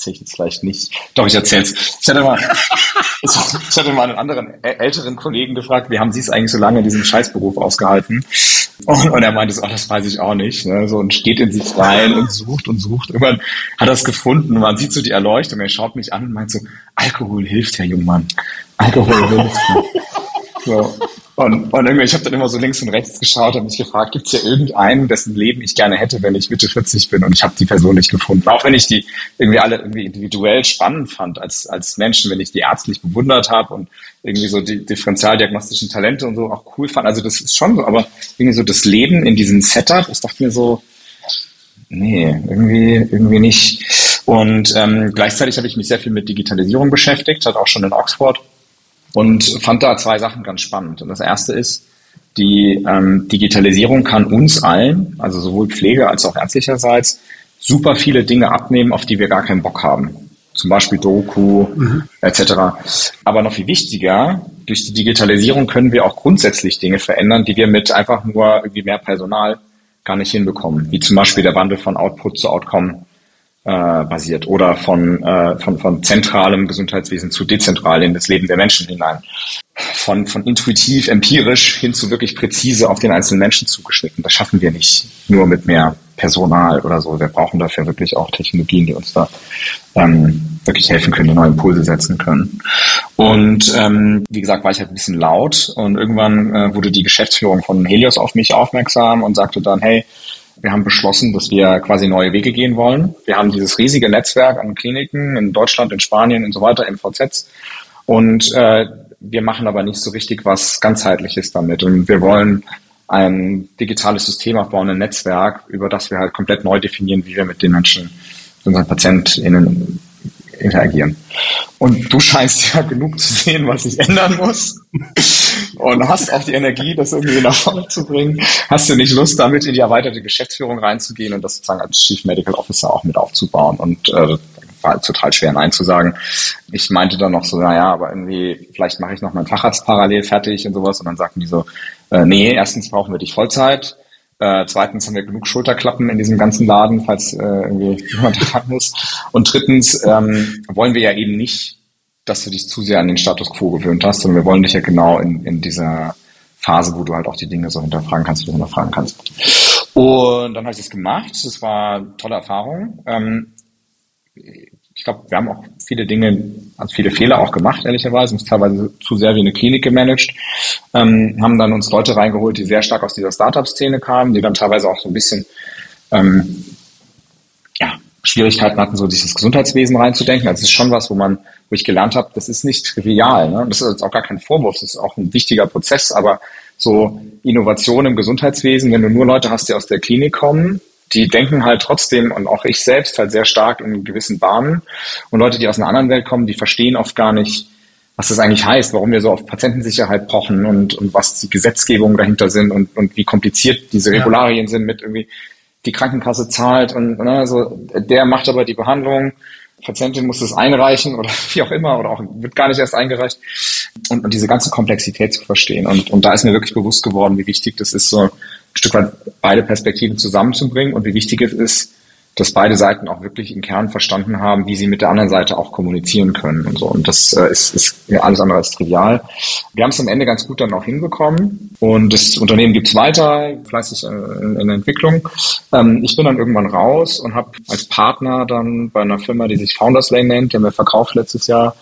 erzähle 0.02 0.14
ich 0.14 0.20
jetzt 0.20 0.34
vielleicht 0.34 0.64
nicht. 0.64 0.92
Doch, 1.14 1.26
ich 1.26 1.34
erzähl's. 1.34 1.74
Ich 2.00 2.08
hatte 2.08 2.22
mal, 2.22 2.38
ich 3.22 3.76
hatte 3.76 3.92
mal 3.92 4.08
einen 4.08 4.18
anderen 4.18 4.62
älteren 4.64 5.16
Kollegen 5.16 5.54
gefragt, 5.54 5.90
wie 5.90 5.98
haben 5.98 6.12
Sie 6.12 6.20
es 6.20 6.30
eigentlich 6.30 6.50
so 6.50 6.58
lange 6.58 6.78
in 6.78 6.84
diesem 6.84 7.04
Scheißberuf 7.04 7.56
ausgehalten? 7.56 8.24
Und, 8.86 9.10
und 9.10 9.22
er 9.22 9.32
meinte, 9.32 9.54
oh, 9.62 9.66
das 9.68 9.88
weiß 9.88 10.06
ich 10.06 10.18
auch 10.20 10.34
nicht. 10.34 10.66
Ne? 10.66 10.88
So, 10.88 10.98
und 10.98 11.14
steht 11.14 11.40
in 11.40 11.52
sich 11.52 11.76
rein 11.76 12.14
und 12.14 12.30
sucht 12.30 12.68
und 12.68 12.78
sucht. 12.78 13.10
Irgendwann 13.10 13.40
hat 13.78 13.88
er 13.88 13.94
es 13.94 14.04
gefunden. 14.04 14.58
Man 14.58 14.76
sieht 14.76 14.92
so 14.92 15.02
die 15.02 15.10
Erleuchtung. 15.10 15.60
Er 15.60 15.68
schaut 15.68 15.96
mich 15.96 16.12
an 16.12 16.24
und 16.24 16.32
meint 16.32 16.50
so, 16.50 16.58
Alkohol 16.94 17.46
hilft, 17.46 17.78
Herr 17.78 17.86
Jungmann. 17.86 18.26
Alkohol 18.76 19.28
hilft. 19.28 19.56
So. 20.64 20.94
Und, 21.34 21.72
und 21.72 21.86
irgendwie, 21.86 22.04
ich 22.04 22.12
habe 22.12 22.24
dann 22.24 22.34
immer 22.34 22.48
so 22.48 22.58
links 22.58 22.82
und 22.82 22.90
rechts 22.90 23.18
geschaut 23.18 23.56
und 23.56 23.64
mich 23.64 23.78
gefragt, 23.78 24.12
gibt 24.12 24.26
es 24.26 24.32
ja 24.32 24.40
irgendeinen, 24.40 25.08
dessen 25.08 25.34
Leben 25.34 25.62
ich 25.62 25.74
gerne 25.74 25.96
hätte, 25.96 26.22
wenn 26.22 26.34
ich 26.34 26.50
Mitte 26.50 26.68
40 26.68 27.08
bin? 27.08 27.24
Und 27.24 27.32
ich 27.34 27.42
habe 27.42 27.54
die 27.58 27.64
Person 27.64 27.94
nicht 27.94 28.10
gefunden. 28.10 28.46
Auch 28.48 28.64
wenn 28.64 28.74
ich 28.74 28.86
die 28.86 29.06
irgendwie 29.38 29.58
alle 29.58 29.76
irgendwie 29.76 30.04
individuell 30.04 30.62
spannend 30.64 31.10
fand 31.10 31.38
als, 31.40 31.66
als 31.66 31.96
Menschen, 31.96 32.30
wenn 32.30 32.40
ich 32.40 32.52
die 32.52 32.58
ärztlich 32.58 33.00
bewundert 33.00 33.48
habe 33.50 33.72
und 33.72 33.88
irgendwie 34.22 34.48
so 34.48 34.60
die 34.60 34.84
differenzialdiagnostischen 34.84 35.88
Talente 35.88 36.26
und 36.26 36.36
so 36.36 36.52
auch 36.52 36.76
cool 36.76 36.88
fand. 36.88 37.06
Also 37.06 37.22
das 37.22 37.40
ist 37.40 37.56
schon 37.56 37.76
so, 37.76 37.86
aber 37.86 38.06
irgendwie 38.36 38.56
so 38.56 38.62
das 38.62 38.84
Leben 38.84 39.24
in 39.24 39.34
diesem 39.34 39.62
Setup, 39.62 40.08
ich 40.10 40.20
dachte 40.20 40.44
mir 40.44 40.50
so, 40.50 40.82
nee, 41.88 42.26
irgendwie, 42.46 42.94
irgendwie 42.94 43.38
nicht. 43.38 44.22
Und 44.26 44.74
ähm, 44.76 45.12
gleichzeitig 45.14 45.56
habe 45.56 45.66
ich 45.66 45.78
mich 45.78 45.88
sehr 45.88 45.98
viel 45.98 46.12
mit 46.12 46.28
Digitalisierung 46.28 46.90
beschäftigt, 46.90 47.46
hat 47.46 47.56
auch 47.56 47.66
schon 47.66 47.84
in 47.84 47.92
Oxford 47.92 48.38
und 49.14 49.44
fand 49.62 49.82
da 49.82 49.96
zwei 49.96 50.18
Sachen 50.18 50.42
ganz 50.42 50.60
spannend. 50.60 51.02
Und 51.02 51.08
das 51.08 51.20
erste 51.20 51.52
ist, 51.52 51.84
die 52.36 52.84
ähm, 52.88 53.28
Digitalisierung 53.28 54.04
kann 54.04 54.24
uns 54.24 54.62
allen, 54.62 55.16
also 55.18 55.40
sowohl 55.40 55.68
Pflege 55.68 56.08
als 56.08 56.24
auch 56.24 56.36
ärztlicherseits, 56.36 57.20
super 57.58 57.94
viele 57.94 58.24
Dinge 58.24 58.50
abnehmen, 58.50 58.92
auf 58.92 59.06
die 59.06 59.18
wir 59.18 59.28
gar 59.28 59.44
keinen 59.44 59.62
Bock 59.62 59.82
haben. 59.82 60.30
Zum 60.54 60.70
Beispiel 60.70 60.98
Doku 60.98 61.66
mhm. 61.74 62.04
etc. 62.20 62.52
Aber 63.24 63.42
noch 63.42 63.52
viel 63.52 63.66
wichtiger, 63.66 64.46
durch 64.66 64.84
die 64.84 64.92
Digitalisierung 64.92 65.66
können 65.66 65.92
wir 65.92 66.04
auch 66.04 66.16
grundsätzlich 66.16 66.78
Dinge 66.78 66.98
verändern, 66.98 67.44
die 67.44 67.56
wir 67.56 67.66
mit 67.66 67.90
einfach 67.92 68.24
nur 68.24 68.56
irgendwie 68.56 68.82
mehr 68.82 68.98
Personal 68.98 69.58
gar 70.04 70.16
nicht 70.16 70.30
hinbekommen. 70.30 70.90
Wie 70.90 71.00
zum 71.00 71.16
Beispiel 71.16 71.42
der 71.42 71.54
Wandel 71.54 71.78
von 71.78 71.96
Output 71.96 72.38
zu 72.38 72.48
Outcome 72.48 73.04
äh, 73.64 74.04
basiert 74.04 74.46
oder 74.46 74.74
von, 74.74 75.22
äh, 75.22 75.58
von, 75.58 75.78
von 75.78 76.02
zentralem 76.02 76.66
Gesundheitswesen 76.66 77.30
zu 77.30 77.44
dezentral 77.44 78.02
in 78.02 78.14
das 78.14 78.28
Leben 78.28 78.46
der 78.48 78.56
Menschen 78.56 78.88
hinein. 78.88 79.18
Von, 79.74 80.26
von 80.26 80.44
intuitiv, 80.44 81.08
empirisch 81.08 81.76
hin 81.76 81.94
zu 81.94 82.10
wirklich 82.10 82.36
präzise 82.36 82.90
auf 82.90 82.98
den 82.98 83.12
einzelnen 83.12 83.38
Menschen 83.38 83.66
zugeschnitten. 83.66 84.22
Das 84.22 84.32
schaffen 84.32 84.60
wir 84.60 84.70
nicht 84.70 85.06
nur 85.28 85.46
mit 85.46 85.64
mehr 85.64 85.96
Personal 86.16 86.80
oder 86.80 87.00
so. 87.00 87.18
Wir 87.18 87.28
brauchen 87.28 87.58
dafür 87.58 87.86
wirklich 87.86 88.16
auch 88.16 88.30
Technologien, 88.30 88.86
die 88.86 88.94
uns 88.94 89.12
da 89.12 89.28
ähm, 89.94 90.58
wirklich 90.64 90.90
helfen 90.90 91.12
können, 91.12 91.28
die 91.28 91.34
neue 91.34 91.48
Impulse 91.48 91.84
setzen 91.84 92.18
können. 92.18 92.60
Und 93.16 93.72
ähm, 93.76 94.24
wie 94.28 94.40
gesagt, 94.40 94.64
war 94.64 94.70
ich 94.70 94.78
halt 94.78 94.90
ein 94.90 94.94
bisschen 94.94 95.18
laut 95.18 95.72
und 95.74 95.96
irgendwann 95.96 96.54
äh, 96.54 96.74
wurde 96.74 96.90
die 96.90 97.02
Geschäftsführung 97.02 97.62
von 97.62 97.84
Helios 97.84 98.18
auf 98.18 98.34
mich 98.34 98.54
aufmerksam 98.54 99.22
und 99.22 99.34
sagte 99.34 99.60
dann, 99.60 99.80
hey, 99.80 100.04
wir 100.62 100.70
haben 100.70 100.84
beschlossen, 100.84 101.32
dass 101.32 101.50
wir 101.50 101.80
quasi 101.80 102.06
neue 102.06 102.32
Wege 102.32 102.52
gehen 102.52 102.76
wollen. 102.76 103.14
Wir 103.26 103.36
haben 103.36 103.50
dieses 103.50 103.78
riesige 103.78 104.08
Netzwerk 104.08 104.58
an 104.58 104.76
Kliniken 104.76 105.36
in 105.36 105.52
Deutschland, 105.52 105.92
in 105.92 106.00
Spanien 106.00 106.44
und 106.44 106.52
so 106.52 106.60
weiter, 106.60 106.86
MVZs. 106.90 107.48
Und 108.06 108.52
äh, 108.54 108.86
wir 109.18 109.42
machen 109.42 109.66
aber 109.66 109.82
nicht 109.82 110.00
so 110.00 110.10
richtig 110.10 110.44
was 110.44 110.80
ganzheitliches 110.80 111.50
damit. 111.50 111.82
Und 111.82 112.08
wir 112.08 112.20
wollen 112.20 112.64
ein 113.08 113.68
digitales 113.78 114.24
System 114.24 114.56
aufbauen, 114.56 114.88
ein 114.88 114.98
Netzwerk, 114.98 115.64
über 115.68 115.88
das 115.88 116.10
wir 116.10 116.18
halt 116.18 116.32
komplett 116.32 116.64
neu 116.64 116.78
definieren, 116.78 117.26
wie 117.26 117.36
wir 117.36 117.44
mit 117.44 117.60
den 117.60 117.72
Menschen, 117.72 118.10
unseren 118.64 118.86
PatientInnen 118.86 120.00
interagieren. 120.62 121.16
Und 121.78 122.12
du 122.12 122.20
scheinst 122.20 122.74
ja 122.74 122.82
genug 122.82 123.18
zu 123.18 123.32
sehen, 123.32 123.66
was 123.66 123.82
sich 123.82 123.98
ändern 123.98 124.36
muss. 124.36 124.80
Und 125.76 126.08
hast 126.08 126.32
auch 126.32 126.44
die 126.44 126.52
Energie, 126.54 126.94
das 126.94 127.12
irgendwie 127.12 127.40
nach 127.40 127.54
vorne 127.54 127.88
zu 127.88 128.04
bringen. 128.04 128.40
Hast 128.68 128.88
du 128.88 128.94
nicht 128.94 129.12
Lust, 129.12 129.38
damit 129.38 129.64
in 129.66 129.74
die 129.74 129.80
erweiterte 129.80 130.22
Geschäftsführung 130.22 130.78
reinzugehen 130.78 131.32
und 131.32 131.42
das 131.42 131.56
sozusagen 131.56 131.80
als 131.80 131.98
Chief 131.98 132.24
Medical 132.24 132.54
Officer 132.54 132.92
auch 132.92 133.04
mit 133.04 133.16
aufzubauen? 133.16 133.76
Und 133.76 134.08
äh, 134.10 134.36
war 134.82 135.00
total 135.00 135.32
schwer 135.32 135.52
Nein 135.52 135.72
zu 135.72 135.84
sagen. 135.84 136.14
Ich 136.70 136.90
meinte 136.90 137.16
dann 137.16 137.32
noch 137.32 137.44
so, 137.44 137.58
naja, 137.58 137.92
aber 137.92 138.10
irgendwie, 138.10 138.68
vielleicht 138.72 139.00
mache 139.00 139.14
ich 139.14 139.22
noch 139.22 139.32
meinen 139.32 139.46
Facharzt 139.46 139.84
parallel 139.86 140.22
fertig 140.22 140.66
und 140.66 140.74
sowas. 140.74 141.00
Und 141.00 141.06
dann 141.06 141.16
sagten 141.16 141.40
die 141.40 141.46
so, 141.46 141.64
äh, 142.10 142.24
nee, 142.24 142.52
erstens 142.52 142.90
brauchen 142.90 143.12
wir 143.12 143.18
dich 143.18 143.32
Vollzeit. 143.32 143.96
Äh, 144.42 144.66
zweitens 144.66 145.06
haben 145.06 145.14
wir 145.14 145.22
genug 145.22 145.46
Schulterklappen 145.46 146.08
in 146.08 146.18
diesem 146.18 146.36
ganzen 146.36 146.66
Laden, 146.66 147.04
falls 147.04 147.32
äh, 147.32 147.44
irgendwie 147.44 148.04
jemand 148.12 148.54
ran 148.54 148.64
muss. 148.66 148.92
Und 149.30 149.52
drittens 149.52 150.04
ähm, 150.04 150.64
wollen 150.66 150.94
wir 150.94 151.00
ja 151.00 151.12
eben 151.12 151.36
nicht, 151.36 151.78
dass 152.24 152.42
du 152.42 152.50
dich 152.50 152.66
zu 152.66 152.82
sehr 152.82 152.98
an 152.98 153.06
den 153.06 153.18
Status 153.18 153.50
quo 153.50 153.70
gewöhnt 153.70 154.04
hast, 154.04 154.22
sondern 154.22 154.42
wir 154.42 154.44
wollen 154.44 154.64
dich 154.64 154.72
ja 154.72 154.80
genau 154.80 155.20
in, 155.20 155.44
in 155.44 155.60
dieser 155.60 156.16
Phase, 156.56 156.92
wo 156.96 157.04
du 157.04 157.14
halt 157.14 157.28
auch 157.28 157.36
die 157.36 157.46
Dinge 157.46 157.70
so 157.70 157.80
hinterfragen 157.82 158.24
kannst, 158.26 158.48
du 158.48 158.50
hinterfragen 158.50 158.90
kannst. 158.90 159.94
Und 159.94 160.54
dann 160.54 160.64
habe 160.64 160.72
ich 160.72 160.78
das 160.78 160.90
gemacht. 160.90 161.30
Das 161.44 161.62
war 161.62 162.16
tolle 162.16 162.34
Erfahrung. 162.34 163.04
Ähm, 163.06 163.52
ich 164.94 165.04
glaube, 165.04 165.24
wir 165.28 165.38
haben 165.38 165.48
auch 165.48 165.64
viele 165.84 166.06
Dinge, 166.06 166.52
also 166.76 166.94
viele 166.94 167.10
Fehler 167.10 167.40
auch 167.40 167.52
gemacht, 167.52 167.84
ehrlicherweise, 167.84 168.34
uns 168.34 168.44
teilweise 168.44 168.92
zu 169.00 169.16
sehr 169.16 169.34
wie 169.34 169.40
eine 169.40 169.52
Klinik 169.52 169.82
gemanagt, 169.82 170.32
ähm, 170.94 171.38
haben 171.40 171.58
dann 171.58 171.72
uns 171.72 171.90
Leute 171.90 172.14
reingeholt, 172.14 172.58
die 172.58 172.64
sehr 172.64 172.82
stark 172.82 173.02
aus 173.02 173.14
dieser 173.14 173.32
Startup-Szene 173.32 174.00
kamen, 174.00 174.34
die 174.34 174.40
dann 174.40 174.54
teilweise 174.54 174.88
auch 174.88 174.98
so 174.98 175.08
ein 175.08 175.12
bisschen 175.12 175.46
ähm, 176.10 176.64
ja, 177.80 177.94
Schwierigkeiten 178.22 178.78
hatten, 178.78 178.96
so 178.96 179.06
dieses 179.06 179.34
Gesundheitswesen 179.34 179.96
reinzudenken. 179.96 180.48
Also 180.48 180.60
es 180.60 180.64
ist 180.64 180.72
schon 180.72 180.90
was, 180.90 181.10
wo 181.10 181.14
man, 181.14 181.38
wo 181.70 181.74
ich 181.74 181.84
gelernt 181.84 182.14
habe, 182.14 182.30
das 182.34 182.48
ist 182.48 182.64
nicht 182.64 182.86
trivial. 182.86 183.50
Ne? 183.50 183.64
Das 183.68 183.80
ist 183.80 183.88
jetzt 183.88 184.02
auch 184.02 184.10
gar 184.10 184.22
kein 184.22 184.38
Vorwurf, 184.38 184.76
das 184.80 184.94
ist 184.94 184.98
auch 184.98 185.16
ein 185.16 185.32
wichtiger 185.32 185.66
Prozess, 185.66 186.12
aber 186.12 186.40
so 186.76 187.20
Innovation 187.42 188.06
im 188.06 188.16
Gesundheitswesen, 188.16 188.92
wenn 188.92 189.02
du 189.02 189.08
nur 189.08 189.24
Leute 189.24 189.50
hast, 189.50 189.68
die 189.68 189.74
aus 189.74 189.86
der 189.86 190.00
Klinik 190.00 190.34
kommen, 190.34 190.80
die 191.12 191.28
denken 191.28 191.64
halt 191.64 191.82
trotzdem 191.82 192.32
und 192.32 192.46
auch 192.46 192.64
ich 192.64 192.82
selbst 192.82 193.18
halt 193.18 193.32
sehr 193.32 193.44
stark 193.44 193.80
in 193.80 194.04
gewissen 194.04 194.38
Bahnen. 194.38 194.82
Und 195.30 195.40
Leute, 195.40 195.58
die 195.58 195.68
aus 195.68 195.78
einer 195.78 195.88
anderen 195.88 196.08
Welt 196.08 196.24
kommen, 196.24 196.46
die 196.46 196.54
verstehen 196.54 196.96
oft 196.96 197.14
gar 197.14 197.32
nicht, 197.32 197.68
was 198.16 198.28
das 198.28 198.38
eigentlich 198.38 198.64
heißt, 198.64 198.92
warum 198.92 199.10
wir 199.10 199.20
so 199.20 199.30
auf 199.30 199.46
Patientensicherheit 199.46 200.28
pochen 200.28 200.66
und, 200.66 200.94
und 200.94 201.14
was 201.14 201.40
die 201.40 201.48
Gesetzgebungen 201.48 202.16
dahinter 202.16 202.50
sind 202.50 202.70
und, 202.70 202.96
und 202.96 203.16
wie 203.16 203.24
kompliziert 203.24 203.92
diese 203.92 204.10
Regularien 204.10 204.66
ja. 204.66 204.70
sind 204.70 204.84
mit 204.84 205.02
irgendwie 205.02 205.28
die 205.84 205.92
Krankenkasse 205.92 206.48
zahlt 206.48 206.92
und 206.94 207.18
ne, 207.18 207.38
also 207.38 207.78
der 207.94 208.24
macht 208.24 208.48
aber 208.48 208.64
die 208.64 208.74
Behandlung, 208.74 209.32
Patientin 209.84 210.26
muss 210.26 210.40
es 210.40 210.52
einreichen 210.52 211.16
oder 211.16 211.30
wie 211.54 211.62
auch 211.62 211.70
immer 211.70 211.98
oder 211.98 212.10
auch 212.10 212.22
wird 212.34 212.54
gar 212.54 212.68
nicht 212.68 212.78
erst 212.78 212.94
eingereicht 212.94 213.38
und, 214.10 214.24
und 214.24 214.32
diese 214.32 214.46
ganze 214.46 214.70
Komplexität 214.70 215.34
zu 215.34 215.44
verstehen 215.44 215.86
und, 215.86 216.10
und 216.10 216.24
da 216.24 216.32
ist 216.34 216.44
mir 216.44 216.52
wirklich 216.52 216.74
bewusst 216.74 217.02
geworden, 217.02 217.38
wie 217.38 217.46
wichtig 217.46 217.76
das 217.76 217.92
ist, 217.94 218.10
so 218.10 218.30
Stück 218.74 218.94
weit 218.94 219.12
beide 219.40 219.62
Perspektiven 219.62 220.18
zusammenzubringen 220.18 220.94
und 220.94 221.04
wie 221.04 221.14
wichtig 221.14 221.42
es 221.42 221.52
ist, 221.52 221.92
dass 222.34 222.52
beide 222.52 222.76
Seiten 222.76 223.08
auch 223.08 223.20
wirklich 223.20 223.54
im 223.54 223.60
Kern 223.60 223.90
verstanden 223.90 224.40
haben, 224.40 224.66
wie 224.66 224.74
sie 224.74 224.86
mit 224.86 225.02
der 225.02 225.10
anderen 225.10 225.28
Seite 225.28 225.58
auch 225.58 225.70
kommunizieren 225.70 226.32
können 226.32 226.66
und 226.66 226.78
so. 226.78 226.86
Und 226.86 227.06
das 227.06 227.34
äh, 227.34 227.50
ist, 227.50 227.74
ist 227.74 227.96
ja 228.08 228.20
alles 228.20 228.40
andere 228.40 228.58
als 228.58 228.70
trivial. 228.70 229.22
Wir 229.74 229.84
haben 229.84 229.90
es 229.90 230.00
am 230.00 230.08
Ende 230.08 230.24
ganz 230.24 230.46
gut 230.46 230.60
dann 230.60 230.72
auch 230.72 230.84
hinbekommen 230.84 231.70
und 231.78 232.10
das 232.10 232.38
Unternehmen 232.38 232.72
gibt's 232.72 232.94
weiter, 232.94 233.54
fleißig 233.64 234.04
äh, 234.04 234.06
in, 234.42 234.58
in 234.58 234.70
Entwicklung. 234.70 235.28
Ähm, 235.74 236.02
ich 236.02 236.16
bin 236.16 236.24
dann 236.24 236.38
irgendwann 236.38 236.66
raus 236.66 237.20
und 237.20 237.34
habe 237.34 237.50
als 237.68 237.84
Partner 237.84 238.46
dann 238.46 238.90
bei 238.90 239.02
einer 239.02 239.18
Firma, 239.18 239.46
die 239.46 239.56
sich 239.56 239.74
Founders 239.74 240.10
Lane 240.10 240.28
nennt, 240.28 240.52
die 240.52 240.56
haben 240.56 240.64
wir 240.64 240.72
verkauft 240.72 241.14
letztes 241.14 241.46
Jahr, 241.48 241.76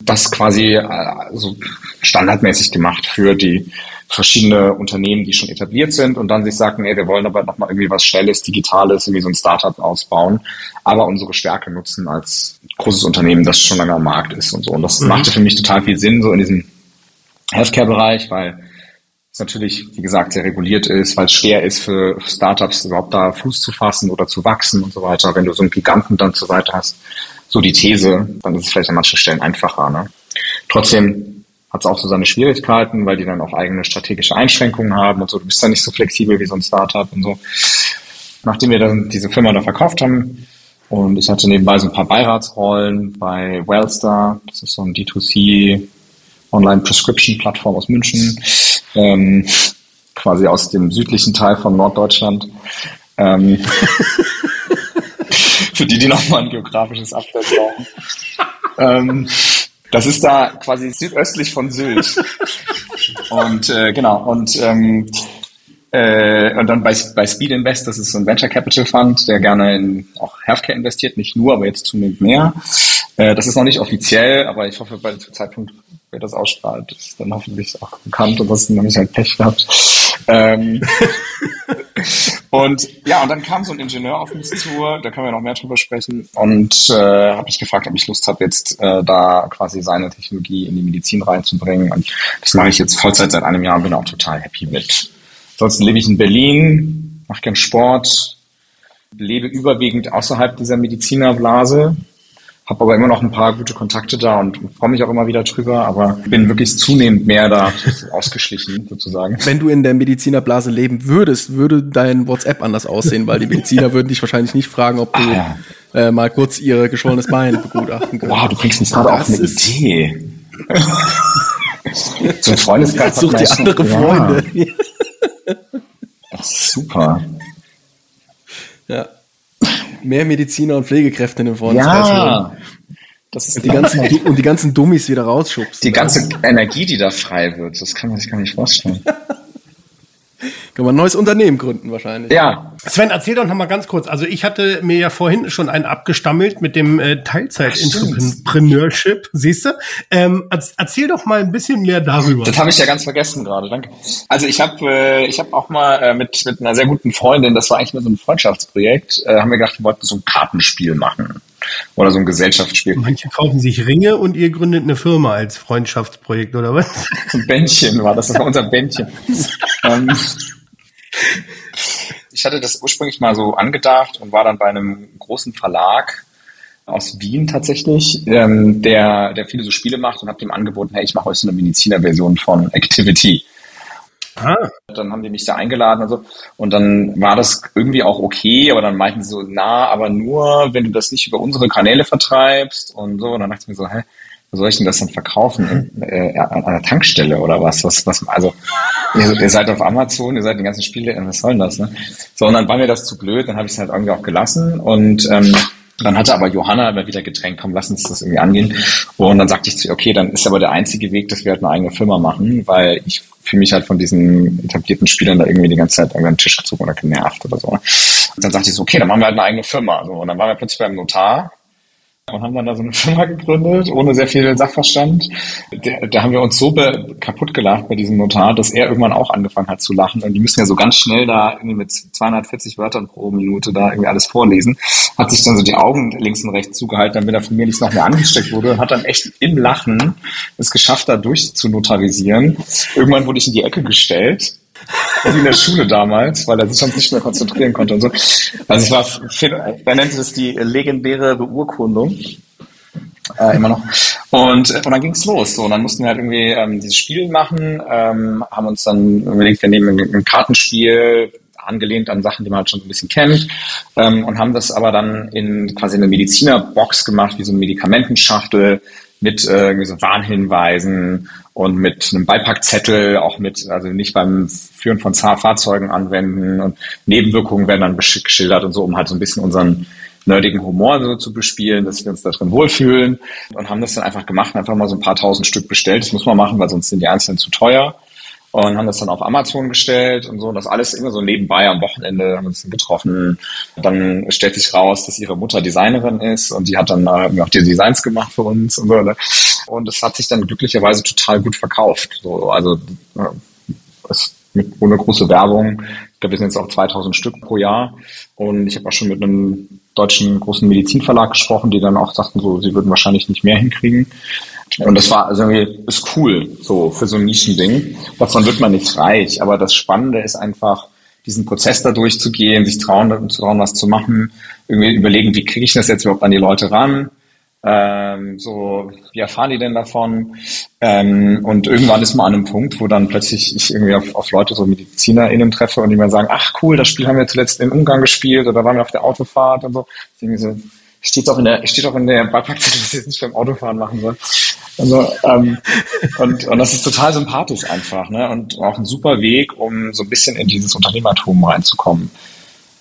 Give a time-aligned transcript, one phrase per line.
[0.00, 0.84] das quasi äh,
[1.32, 1.54] so
[2.00, 3.70] standardmäßig gemacht für die
[4.12, 7.70] verschiedene Unternehmen, die schon etabliert sind und dann sich sagen, ey, wir wollen aber nochmal
[7.70, 10.40] irgendwie was Schnelles, Digitales, irgendwie so ein Startup ausbauen,
[10.84, 14.72] aber unsere Stärke nutzen als großes Unternehmen, das schon lange am Markt ist und so.
[14.72, 15.08] Und das mhm.
[15.08, 16.64] machte für mich total viel Sinn, so in diesem
[17.52, 18.62] Healthcare-Bereich, weil
[19.32, 23.32] es natürlich, wie gesagt, sehr reguliert ist, weil es schwer ist für Startups überhaupt da
[23.32, 25.34] Fuß zu fassen oder zu wachsen und so weiter.
[25.34, 26.96] Wenn du so einen Giganten dann zur Seite hast,
[27.48, 29.88] so die These, dann ist es vielleicht an manchen Stellen einfacher.
[29.88, 30.06] Ne?
[30.68, 31.31] Trotzdem
[31.72, 35.30] hat es auch so seine Schwierigkeiten, weil die dann auch eigene strategische Einschränkungen haben und
[35.30, 35.38] so.
[35.38, 37.38] Du bist dann nicht so flexibel wie so ein Startup und so.
[38.44, 40.46] Nachdem wir dann diese Firma da verkauft haben
[40.90, 45.88] und ich hatte nebenbei so ein paar Beiratsrollen bei Wellstar, das ist so ein D2C
[46.50, 48.38] Online-Prescription-Plattform aus München,
[48.94, 49.46] ähm,
[50.14, 52.46] quasi aus dem südlichen Teil von Norddeutschland.
[53.16, 53.58] Ähm,
[55.72, 57.86] für die, die nochmal ein geografisches Update brauchen.
[58.78, 59.28] ähm,
[59.92, 62.16] das ist da quasi südöstlich von Sylt.
[63.30, 65.06] und äh, genau, und ähm,
[65.92, 69.38] äh, und dann bei, bei Speed Invest, das ist so ein Venture Capital Fund, der
[69.40, 72.54] gerne in auch Healthcare investiert, nicht nur, aber jetzt zunehmend mehr.
[73.16, 75.72] Äh, das ist noch nicht offiziell, aber ich hoffe, bei dem Zeitpunkt,
[76.10, 79.66] wer das ausstrahlt, ist dann hoffentlich auch bekannt und das ist nämlich ein Pech gehabt.
[80.28, 80.80] Ähm,
[82.52, 84.68] und ja, und dann kam so ein Ingenieur auf mich zu,
[85.02, 88.28] da können wir noch mehr drüber sprechen, und äh, habe mich gefragt, ob ich Lust
[88.28, 91.90] habe, jetzt äh, da quasi seine Technologie in die Medizin reinzubringen.
[91.90, 92.06] Und
[92.42, 95.10] das mache ich jetzt Vollzeit seit einem Jahr und bin auch total happy mit.
[95.54, 98.36] Ansonsten lebe ich in Berlin, mache gern Sport,
[99.16, 101.96] lebe überwiegend außerhalb dieser Medizinerblase,
[102.66, 105.42] habe aber immer noch ein paar gute Kontakte da und freue mich auch immer wieder
[105.42, 107.72] drüber, aber bin wirklich zunehmend mehr da
[108.12, 109.36] ausgeschlichen sozusagen.
[109.44, 113.92] Wenn du in der Medizinerblase leben würdest, würde dein WhatsApp anders aussehen, weil die Mediziner
[113.92, 115.56] würden dich wahrscheinlich nicht fragen, ob du ah,
[115.94, 116.08] ja.
[116.08, 118.34] äh, mal kurz ihr geschwollenes Bein begutachten kannst.
[118.34, 120.28] Wow, du bringst mich gerade auf eine Idee.
[122.46, 124.44] ein Freundeskreis Such dir andere Freunde.
[126.30, 127.20] Das ist super.
[128.86, 129.08] Ja
[130.04, 132.56] mehr Mediziner und Pflegekräfte in dem Freundeskreis ja.
[133.32, 135.82] Das ist und, die ganzen, und die ganzen Dummies wieder rausschubst.
[135.82, 139.02] Die ganze Energie, die da frei wird, das kann man sich gar nicht vorstellen.
[140.74, 142.32] Kann man ein neues Unternehmen gründen wahrscheinlich.
[142.32, 142.72] Ja.
[142.78, 144.08] Sven, erzähl doch noch mal ganz kurz.
[144.08, 149.72] Also ich hatte mir ja vorhin schon einen abgestammelt mit dem äh, Teilzeit-Entrepreneurship, siehst du?
[150.10, 152.44] Ähm, erzähl doch mal ein bisschen mehr darüber.
[152.44, 153.90] Das habe ich ja ganz vergessen gerade, danke.
[154.28, 157.54] Also ich habe äh, ich hab auch mal äh, mit, mit einer sehr guten Freundin,
[157.54, 160.24] das war eigentlich mal so ein Freundschaftsprojekt, äh, haben wir gedacht, wir wollten so ein
[160.24, 161.42] Kartenspiel machen.
[161.94, 162.96] Oder so ein Gesellschaftsspiel.
[162.96, 167.06] Manche kaufen sich Ringe und ihr gründet eine Firma als Freundschaftsprojekt, oder was?
[167.32, 169.06] Ein Bändchen war das, das war unser Bändchen.
[169.84, 170.10] ähm,
[172.32, 176.24] ich hatte das ursprünglich mal so angedacht und war dann bei einem großen Verlag
[176.84, 181.04] aus Wien tatsächlich, ähm, der, der viele so Spiele macht und habe dem angeboten, hey,
[181.04, 183.44] ich mache euch so eine Mediziner-Version von Activity.
[184.34, 184.56] Ah.
[184.88, 186.24] Dann haben die mich da eingeladen und so.
[186.56, 190.70] Und dann war das irgendwie auch okay, aber dann meinten sie so, na, aber nur,
[190.72, 193.28] wenn du das nicht über unsere Kanäle vertreibst und so.
[193.28, 194.02] Und dann dachte ich mir so, hä,
[194.52, 195.90] soll ich denn das dann verkaufen?
[196.02, 197.82] Äh, an einer Tankstelle oder was?
[197.84, 198.54] Was, was, also,
[199.14, 201.90] ihr, ihr, seid auf Amazon, ihr seid die ganzen Spiele, was soll denn das, ne?
[202.34, 204.22] So, und dann war mir das zu blöd, dann habe ich es halt irgendwie auch
[204.22, 205.54] gelassen und, ähm,
[205.98, 208.74] dann hatte aber Johanna immer wieder gedrängt, komm, lass uns das irgendwie angehen.
[209.18, 211.52] Und dann sagte ich zu ihr, okay, dann ist aber der einzige Weg, dass wir
[211.52, 215.46] halt eine eigene Firma machen, weil ich fühle mich halt von diesen etablierten Spielern da
[215.46, 217.68] irgendwie die ganze Zeit irgendwie an den Tisch gezogen oder genervt oder so.
[217.68, 217.80] Und
[218.38, 220.04] dann sagte ich so, okay, dann machen wir halt eine eigene Firma.
[220.04, 221.52] So, und dann waren wir plötzlich beim Notar
[222.30, 225.28] und haben dann da so eine Firma gegründet, ohne sehr viel Sachverstand.
[226.10, 226.72] Da, haben wir uns so
[227.18, 230.22] kaputt gelacht bei diesem Notar, dass er irgendwann auch angefangen hat zu lachen.
[230.22, 233.90] Und die müssen ja so ganz schnell da irgendwie mit 240 Wörtern pro Minute da
[233.90, 234.78] irgendwie alles vorlesen.
[235.18, 237.80] Hat sich dann so die Augen links und rechts zugehalten, damit er von mir nicht
[237.80, 238.72] noch mehr angesteckt wurde.
[238.72, 240.14] Und hat dann echt im Lachen
[240.58, 242.56] es geschafft, da durchzunotarisieren.
[242.94, 244.58] Irgendwann wurde ich in die Ecke gestellt
[245.24, 248.10] wie in der Schule damals, weil er sich sonst nicht mehr konzentrieren konnte und so.
[248.68, 249.52] Also es war,
[249.84, 252.16] er nannte das die legendäre Beurkundung.
[253.38, 253.82] Äh, immer noch.
[254.30, 255.54] Und, äh, und dann ging's los.
[255.54, 259.22] So, und dann mussten wir halt irgendwie ähm, dieses Spiel machen, ähm, haben uns dann
[259.22, 263.46] überlegt, wir nehmen ein, Kartenspiel, angelehnt an Sachen, die man halt schon ein bisschen kennt
[263.96, 268.82] ähm, und haben das aber dann in quasi eine Medizinerbox gemacht, wie so eine Medikamentenschachtel
[269.20, 274.98] mit äh, irgendwie so Warnhinweisen und mit einem Beipackzettel, auch mit, also nicht beim Führen
[274.98, 279.42] von Fahrzeugen anwenden und Nebenwirkungen werden dann geschildert und so, um halt so ein bisschen
[279.42, 279.86] unseren
[280.24, 283.18] nerdigen Humor so zu bespielen, dass wir uns da drin wohlfühlen
[283.54, 286.04] und haben das dann einfach gemacht, einfach mal so ein paar tausend Stück bestellt.
[286.04, 287.96] Das muss man machen, weil sonst sind die einzelnen zu teuer
[288.52, 290.48] und haben das dann auf Amazon gestellt und so.
[290.48, 293.38] Und das alles immer so nebenbei am Wochenende haben uns getroffen.
[293.76, 297.48] Dann stellt sich raus, dass ihre Mutter Designerin ist und die hat dann äh, auch
[297.48, 299.12] die Designs gemacht für uns und so.
[299.66, 302.20] Und es hat sich dann glücklicherweise total gut verkauft.
[302.22, 302.78] So, also
[304.08, 305.82] es mit ohne große Werbung.
[306.14, 307.94] Ich glaube, wir sind jetzt auch 2000 Stück pro Jahr.
[308.36, 312.40] Und ich habe auch schon mit einem deutschen großen Medizinverlag gesprochen, die dann auch sagten,
[312.40, 314.06] so, sie würden wahrscheinlich nicht mehr hinkriegen.
[314.78, 317.96] Und das war also irgendwie ist cool, so für so ein Nischending.
[318.18, 320.88] Davon wird man nicht reich, aber das Spannende ist einfach,
[321.26, 324.32] diesen Prozess da durchzugehen, sich trauen, trauen, was zu machen,
[324.66, 327.10] irgendwie überlegen, wie kriege ich das jetzt überhaupt an die Leute ran?
[327.64, 330.36] Ähm, so, wie erfahren die denn davon?
[330.80, 334.30] Ähm, und irgendwann ist man an einem Punkt, wo dann plötzlich ich irgendwie auf, auf
[334.32, 337.60] Leute, so MedizinerInnen treffe und die mir sagen, ach cool, das Spiel haben wir zuletzt
[337.60, 339.86] in Ungarn gespielt oder waren wir auf der Autofahrt und so.
[340.20, 340.56] Irgendwie so
[341.02, 343.78] steht auch in der, steht auch in der Beipackzettel, dass ich jetzt nicht beim Autofahren
[343.78, 344.16] machen soll.
[344.78, 345.58] Also, ähm,
[346.18, 348.30] und, und das ist total sympathisch einfach, ne?
[348.30, 352.10] Und auch ein super Weg, um so ein bisschen in dieses Unternehmertum reinzukommen.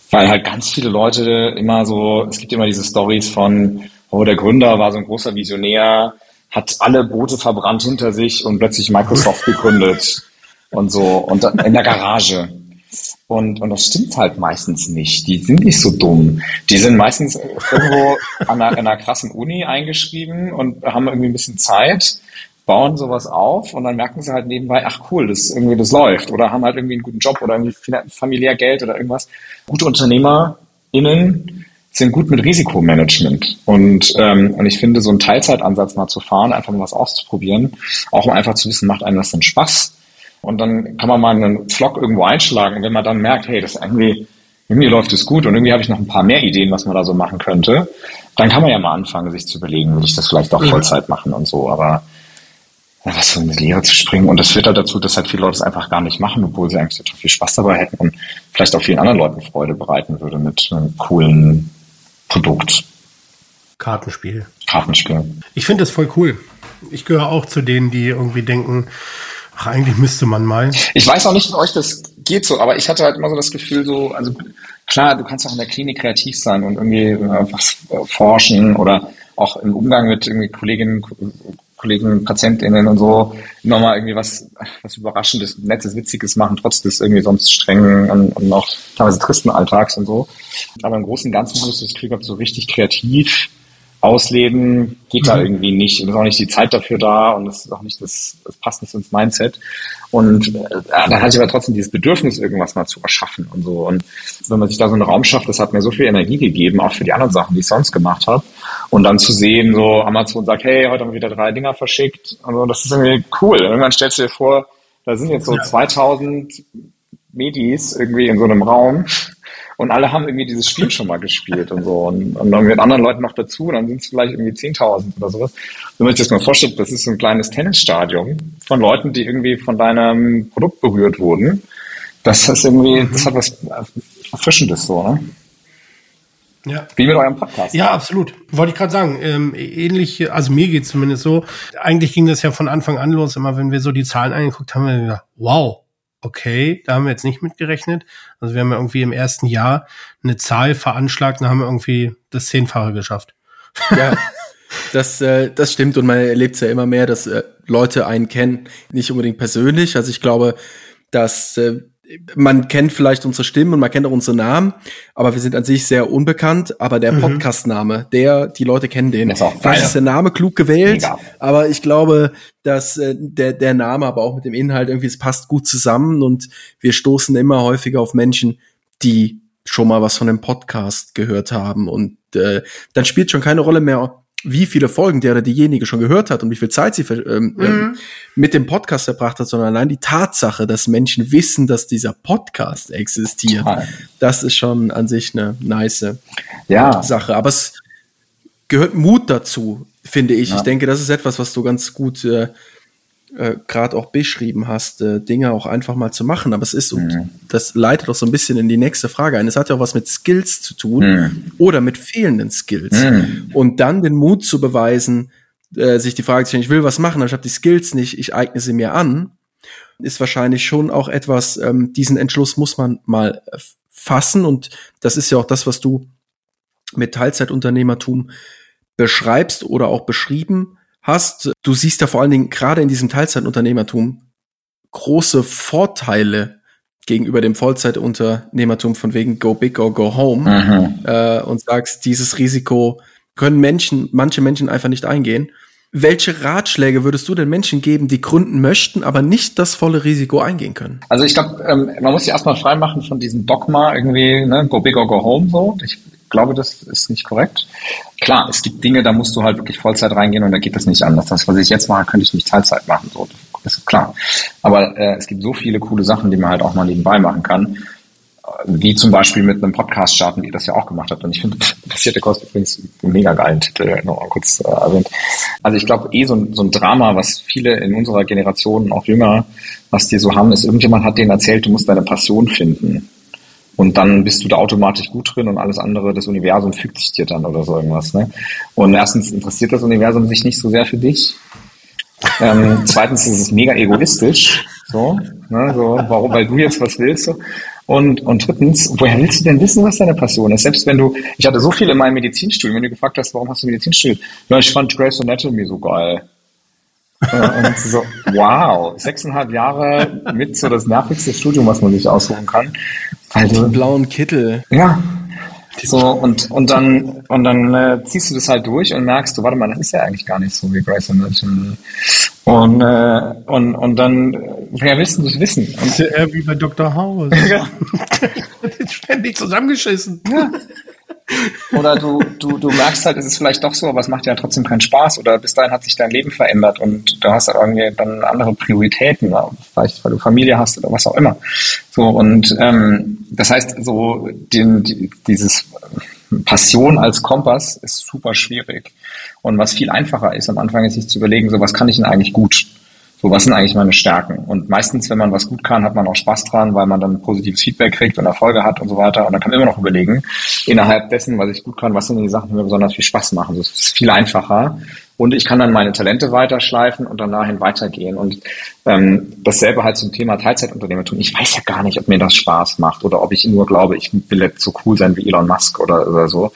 [0.09, 4.35] Weil halt ganz viele Leute immer so, es gibt immer diese Stories von, oh, der
[4.35, 6.13] Gründer war so ein großer Visionär,
[6.51, 10.21] hat alle Boote verbrannt hinter sich und plötzlich Microsoft gegründet
[10.69, 12.49] und so und in der Garage.
[13.27, 15.25] Und, und das stimmt halt meistens nicht.
[15.25, 16.41] Die sind nicht so dumm.
[16.69, 21.57] Die sind meistens irgendwo an einer, einer krassen Uni eingeschrieben und haben irgendwie ein bisschen
[21.57, 22.17] Zeit,
[22.65, 26.31] bauen sowas auf und dann merken sie halt nebenbei, ach cool, das irgendwie das läuft
[26.31, 27.73] oder haben halt irgendwie einen guten Job oder irgendwie
[28.09, 29.29] familiär Geld oder irgendwas.
[29.65, 33.57] Gute UnternehmerInnen sind gut mit Risikomanagement.
[33.65, 37.73] Und, ähm, und ich finde, so einen Teilzeitansatz mal zu fahren, einfach mal was auszuprobieren,
[38.11, 39.93] auch um einfach zu wissen, macht einem das denn Spaß?
[40.41, 42.77] Und dann kann man mal einen Vlog irgendwo einschlagen.
[42.77, 44.25] Und wenn man dann merkt, hey, das irgendwie,
[44.69, 46.95] irgendwie läuft es gut und irgendwie habe ich noch ein paar mehr Ideen, was man
[46.95, 47.89] da so machen könnte,
[48.37, 51.09] dann kann man ja mal anfangen, sich zu überlegen, will ich das vielleicht auch Vollzeit
[51.09, 51.69] machen und so.
[51.69, 52.01] Aber
[53.05, 54.29] ja, was für eine Lehre zu springen.
[54.29, 56.69] Und das führt halt dazu, dass halt viele Leute es einfach gar nicht machen, obwohl
[56.69, 58.15] sie eigentlich total viel Spaß dabei hätten und
[58.53, 61.69] vielleicht auch vielen anderen Leuten Freude bereiten würde mit einem coolen
[62.31, 62.83] Produkt.
[63.77, 64.45] Kartenspiel.
[64.67, 65.23] Kartenspiel.
[65.53, 66.37] Ich finde das voll cool.
[66.91, 68.87] Ich gehöre auch zu denen, die irgendwie denken,
[69.61, 70.71] Ach, eigentlich müsste man mal.
[70.95, 73.35] Ich weiß auch nicht, wie euch das geht so, aber ich hatte halt immer so
[73.35, 74.33] das Gefühl, so, also
[74.87, 79.57] klar, du kannst auch in der Klinik kreativ sein und irgendwie was forschen oder auch
[79.57, 81.03] im Umgang mit irgendwie Kolleginnen,
[81.81, 84.47] Kollegen, PatientInnen und so immer mal irgendwie was,
[84.83, 89.49] was Überraschendes, Nettes, Witziges machen, trotz des irgendwie sonst strengen und, und noch teilweise tristen
[89.49, 90.27] Alltags und so.
[90.83, 93.49] Aber im Großen und Ganzen habe ich das Gefühl gehabt, so richtig kreativ
[94.01, 95.27] ausleben geht mhm.
[95.27, 96.01] da irgendwie nicht.
[96.01, 98.55] Und ist auch nicht die Zeit dafür da und es ist auch nicht das, das
[98.57, 99.59] passt nicht ins Mindset.
[100.09, 103.87] Und äh, dann hatte ich aber trotzdem dieses Bedürfnis, irgendwas mal zu erschaffen und so.
[103.87, 104.03] Und
[104.49, 106.81] wenn man sich da so einen Raum schafft, das hat mir so viel Energie gegeben,
[106.81, 108.43] auch für die anderen Sachen, die ich sonst gemacht habe.
[108.89, 112.37] Und dann zu sehen, so Amazon sagt, hey, heute haben wir wieder drei Dinger verschickt.
[112.43, 113.61] Also das ist irgendwie cool.
[113.61, 114.67] Irgendwann stellst du dir vor,
[115.05, 115.63] da sind jetzt so ja.
[115.63, 116.63] 2000
[117.33, 119.05] Medis irgendwie in so einem Raum
[119.81, 122.07] und alle haben irgendwie dieses Spiel schon mal gespielt und so.
[122.07, 125.17] Und, und dann mit anderen Leuten noch dazu, und dann sind es vielleicht irgendwie 10.000
[125.17, 125.53] oder sowas.
[125.97, 129.25] Wenn man sich das mal vorstellt, das ist so ein kleines Tennisstadion von Leuten, die
[129.25, 131.63] irgendwie von deinem Produkt berührt wurden.
[132.21, 133.57] Das ist irgendwie, das hat was
[134.31, 135.19] Erfrischendes so, ne?
[136.67, 136.87] Ja.
[136.95, 137.73] Wie mit eurem Podcast.
[137.73, 138.35] Ja, absolut.
[138.51, 139.17] Wollte ich gerade sagen.
[139.19, 141.43] Ähm, ähnlich, also mir geht zumindest so.
[141.81, 144.75] Eigentlich ging das ja von Anfang an los, immer wenn wir so die Zahlen angeguckt
[144.75, 145.80] haben, haben wir gedacht, wow,
[146.21, 148.05] okay, da haben wir jetzt nicht mitgerechnet.
[148.39, 149.87] Also wir haben ja irgendwie im ersten Jahr
[150.23, 153.33] eine Zahl veranschlagt und haben wir irgendwie das Zehnfache geschafft.
[153.89, 154.15] Ja,
[154.93, 158.27] das, äh, das stimmt und man erlebt es ja immer mehr, dass äh, Leute einen
[158.27, 159.95] kennen, nicht unbedingt persönlich.
[159.95, 160.55] Also ich glaube,
[161.09, 161.81] dass äh,
[162.35, 164.73] man kennt vielleicht unsere Stimmen und man kennt auch unsere Namen,
[165.15, 166.79] aber wir sind an sich sehr unbekannt.
[166.79, 167.21] Aber der mhm.
[167.21, 169.29] Podcast-Name, der, die Leute kennen den.
[169.29, 171.19] Ist vielleicht ist der Name klug gewählt, Mega.
[171.39, 172.31] aber ich glaube,
[172.63, 176.21] dass äh, der, der Name aber auch mit dem Inhalt irgendwie, es passt gut zusammen
[176.21, 178.59] und wir stoßen immer häufiger auf Menschen,
[179.03, 182.61] die schon mal was von dem Podcast gehört haben und äh,
[182.93, 186.43] dann spielt schon keine Rolle mehr, wie viele Folgen der oder diejenige schon gehört hat
[186.43, 187.63] und wie viel Zeit sie ähm, mhm.
[187.63, 187.95] ähm,
[188.35, 192.91] mit dem Podcast verbracht hat, sondern allein die Tatsache, dass Menschen wissen, dass dieser Podcast
[192.91, 193.87] existiert, Total.
[194.19, 196.05] das ist schon an sich eine nice
[196.67, 197.03] ja.
[197.03, 197.35] Sache.
[197.35, 197.73] Aber es
[198.67, 200.49] gehört Mut dazu, finde ich.
[200.49, 200.57] Ja.
[200.57, 202.47] Ich denke, das ist etwas, was du ganz gut äh,
[203.35, 206.53] äh, gerade auch beschrieben hast, äh, Dinge auch einfach mal zu machen.
[206.53, 207.29] Aber es ist, und mhm.
[207.47, 209.79] das leitet auch so ein bisschen in die nächste Frage ein, es hat ja auch
[209.79, 211.51] was mit Skills zu tun mhm.
[211.57, 213.01] oder mit fehlenden Skills.
[213.01, 213.51] Mhm.
[213.53, 215.31] Und dann den Mut zu beweisen,
[215.75, 217.93] äh, sich die Frage zu stellen, ich will was machen, aber ich habe die Skills
[217.93, 219.31] nicht, ich eigne sie mir an,
[219.99, 223.41] ist wahrscheinlich schon auch etwas, ähm, diesen Entschluss muss man mal
[223.89, 224.45] fassen.
[224.45, 226.07] Und das ist ja auch das, was du
[226.95, 228.31] mit Teilzeitunternehmertum
[228.97, 231.51] beschreibst oder auch beschrieben hast.
[231.63, 234.21] Du siehst ja vor allen Dingen gerade in diesem Teilzeitunternehmertum
[234.91, 236.61] große Vorteile
[237.05, 241.05] gegenüber dem Vollzeitunternehmertum von wegen go big or go home mhm.
[241.05, 243.01] äh, und sagst, dieses Risiko
[243.35, 245.51] können Menschen, manche Menschen einfach nicht eingehen.
[245.93, 250.39] Welche Ratschläge würdest du den Menschen geben, die gründen möchten, aber nicht das volle Risiko
[250.39, 251.01] eingehen können?
[251.09, 254.79] Also ich glaube, ähm, man muss sich erstmal freimachen von diesem Dogma irgendwie, ne, go
[254.79, 255.77] big or go home so.
[255.83, 255.97] Ich
[256.31, 257.67] glaube, das ist nicht korrekt.
[258.19, 260.87] Klar, es gibt Dinge, da musst du halt wirklich Vollzeit reingehen und da geht das
[260.87, 261.27] nicht anders.
[261.27, 263.11] Das, was ich jetzt mache, könnte ich nicht Teilzeit machen.
[263.13, 263.27] So,
[263.63, 264.15] das ist klar.
[264.63, 267.43] Aber äh, es gibt so viele coole Sachen, die man halt auch mal nebenbei machen
[267.43, 267.77] kann.
[268.65, 271.23] Wie zum Beispiel mit einem Podcast starten, wie das ja auch gemacht hat.
[271.23, 275.07] Und ich finde, passierte Kost übrigens einen mega geilen Titel, noch mal kurz äh, erwähnt.
[275.63, 279.05] Also ich glaube, eh so ein, so ein Drama, was viele in unserer Generation, auch
[279.05, 279.45] jünger,
[279.89, 283.09] was die so haben, ist, irgendjemand hat denen erzählt, du musst deine Passion finden.
[283.77, 287.11] Und dann bist du da automatisch gut drin und alles andere, das Universum fügt sich
[287.13, 288.13] dir dann oder so irgendwas.
[288.13, 288.29] Ne?
[288.75, 291.33] Und erstens interessiert das Universum sich nicht so sehr für dich.
[292.39, 294.65] Ähm, zweitens ist es mega egoistisch.
[294.91, 295.17] So,
[295.49, 297.25] ne, so, warum, weil du jetzt was willst.
[297.25, 297.39] So.
[297.85, 300.63] Und, und drittens, woher willst du denn wissen, was deine Passion ist?
[300.63, 303.49] Selbst wenn du, ich hatte so viel in meinem Medizinstudium, wenn du gefragt hast, warum
[303.49, 304.19] hast du Medizin studiert?
[304.49, 306.21] Ja, ich fand Grace Anatomy so geil.
[307.21, 308.03] und so,
[308.33, 312.73] wow, sechseinhalb Jahre mit so das nervigste Studium, was man sich aussuchen kann.
[313.33, 314.63] Also, Den blauen Kittel.
[314.69, 315.01] Ja.
[315.83, 319.43] So, und, und dann, und dann äh, ziehst du das halt durch und merkst du,
[319.43, 321.77] warte mal, das ist ja eigentlich gar nicht so wie Grace Anatomy.
[322.43, 324.37] Und, äh, und, und dann,
[324.71, 325.65] wer willst du das wissen?
[325.67, 326.93] Und, das ist ja eher wie bei Dr.
[326.93, 327.31] House.
[327.49, 327.67] ja.
[328.87, 330.21] Ständig zusammengeschissen.
[330.29, 330.51] Ja.
[331.71, 334.35] Oder du, du, du merkst halt, es ist vielleicht doch so, aber es macht ja
[334.35, 335.19] trotzdem keinen Spaß.
[335.19, 339.33] Oder bis dahin hat sich dein Leben verändert und du hast irgendwie dann andere Prioritäten,
[339.73, 341.37] vielleicht weil du Familie hast oder was auch immer.
[341.91, 345.65] So und ähm, das heißt, so den, die, dieses
[346.45, 348.91] Passion als Kompass ist super schwierig.
[349.41, 351.95] Und was viel einfacher ist am Anfang, ist sich zu überlegen, so was kann ich
[351.95, 352.67] denn eigentlich gut?
[353.21, 354.39] So, was sind eigentlich meine Stärken?
[354.47, 357.21] Und meistens, wenn man was gut kann, hat man auch Spaß dran, weil man dann
[357.21, 359.27] positives Feedback kriegt und Erfolge hat und so weiter.
[359.27, 360.23] Und dann kann man immer noch überlegen,
[360.65, 363.33] innerhalb dessen, was ich gut kann, was sind die Sachen, die mir besonders viel Spaß
[363.33, 363.57] machen.
[363.57, 364.79] Das ist viel einfacher.
[365.17, 368.17] Und ich kann dann meine Talente weiterschleifen und dann dahin weitergehen.
[368.17, 368.41] Und
[368.87, 371.19] ähm, dasselbe halt zum Thema Teilzeitunternehmertum.
[371.19, 373.97] Ich weiß ja gar nicht, ob mir das Spaß macht oder ob ich nur glaube,
[373.97, 376.51] ich will jetzt so cool sein wie Elon Musk oder, oder so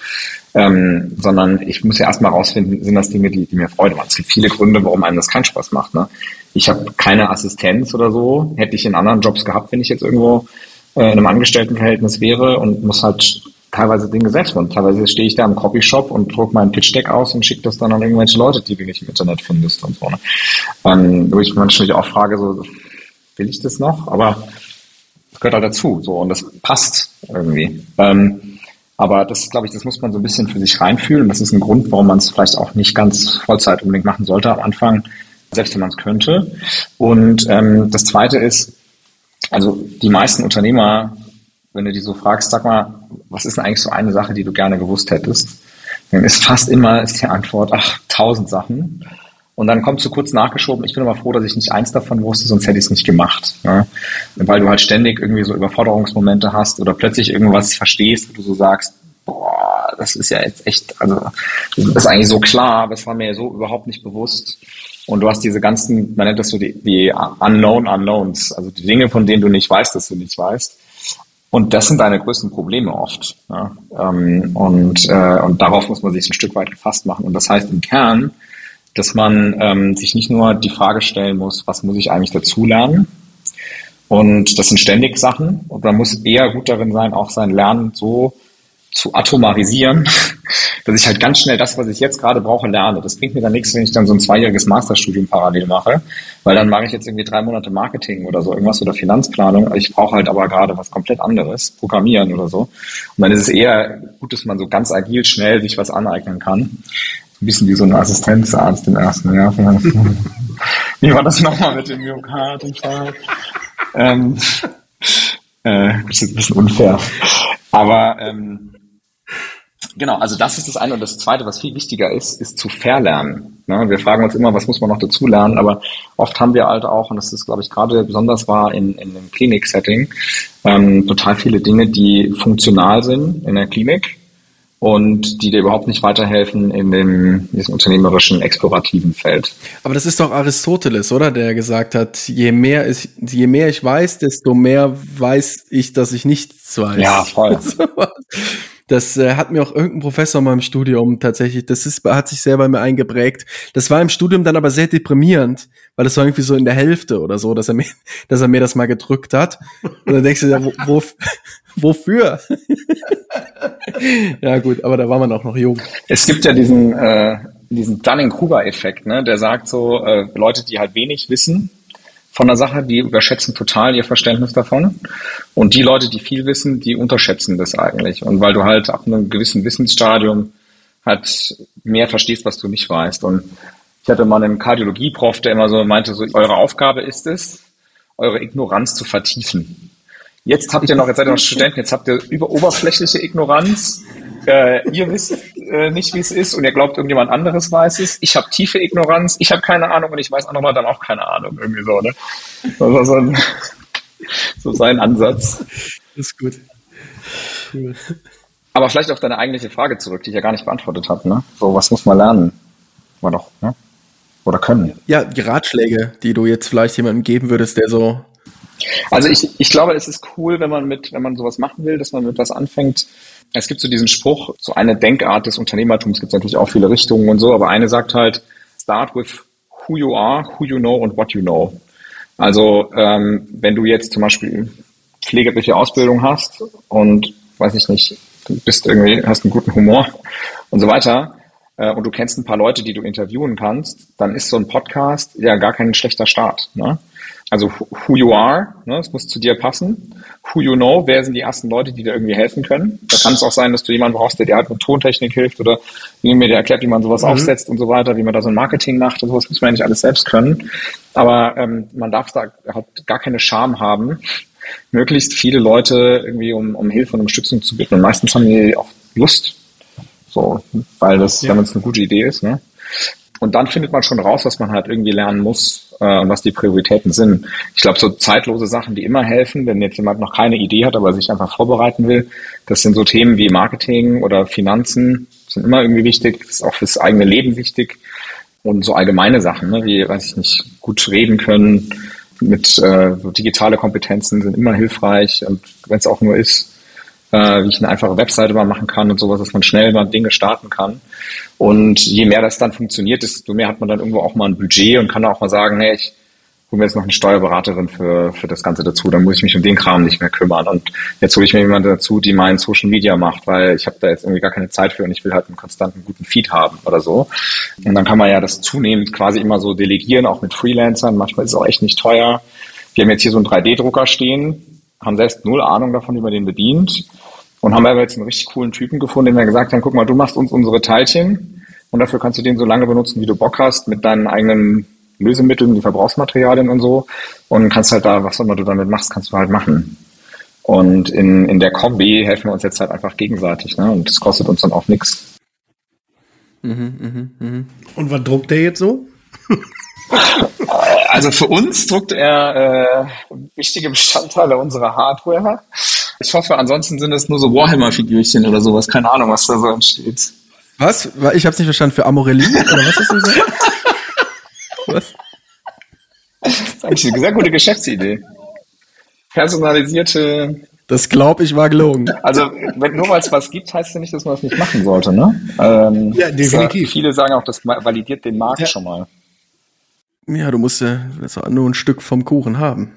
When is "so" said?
8.10-8.54, 20.00-20.10, 22.38-22.64, 26.02-26.14, 30.12-30.20, 42.00-42.14, 43.82-43.90, 50.02-50.10, 55.44-55.56, 58.42-58.54, 62.28-62.40, 63.34-63.54, 66.50-66.58, 87.94-88.34, 94.08-94.14, 98.42-98.54, 102.48-102.60, 104.58-104.68, 107.76-107.84, 156.44-156.56, 157.40-157.56, 169.68-170.06, 185.70-185.82, 186.14-186.26, 201.84-202.00, 203.06-203.16, 204.60-204.74, 211.60-211.74, 217.88-218.24, 223.80-223.88, 224.60-224.74, 227.40-227.54, 240.82-240.88, 244.50-244.58, 257.78-257.88, 258.42-258.50, 270.30-270.64, 278.00-278.10, 282.96-283.04, 288.84-288.94, 293.16-293.32, 317.00-317.28, 319.60-319.74, 323.32-323.38, 332.58-332.66, 336.82-337.08, 348.80-349.06, 357.40-357.54, 359.58-359.68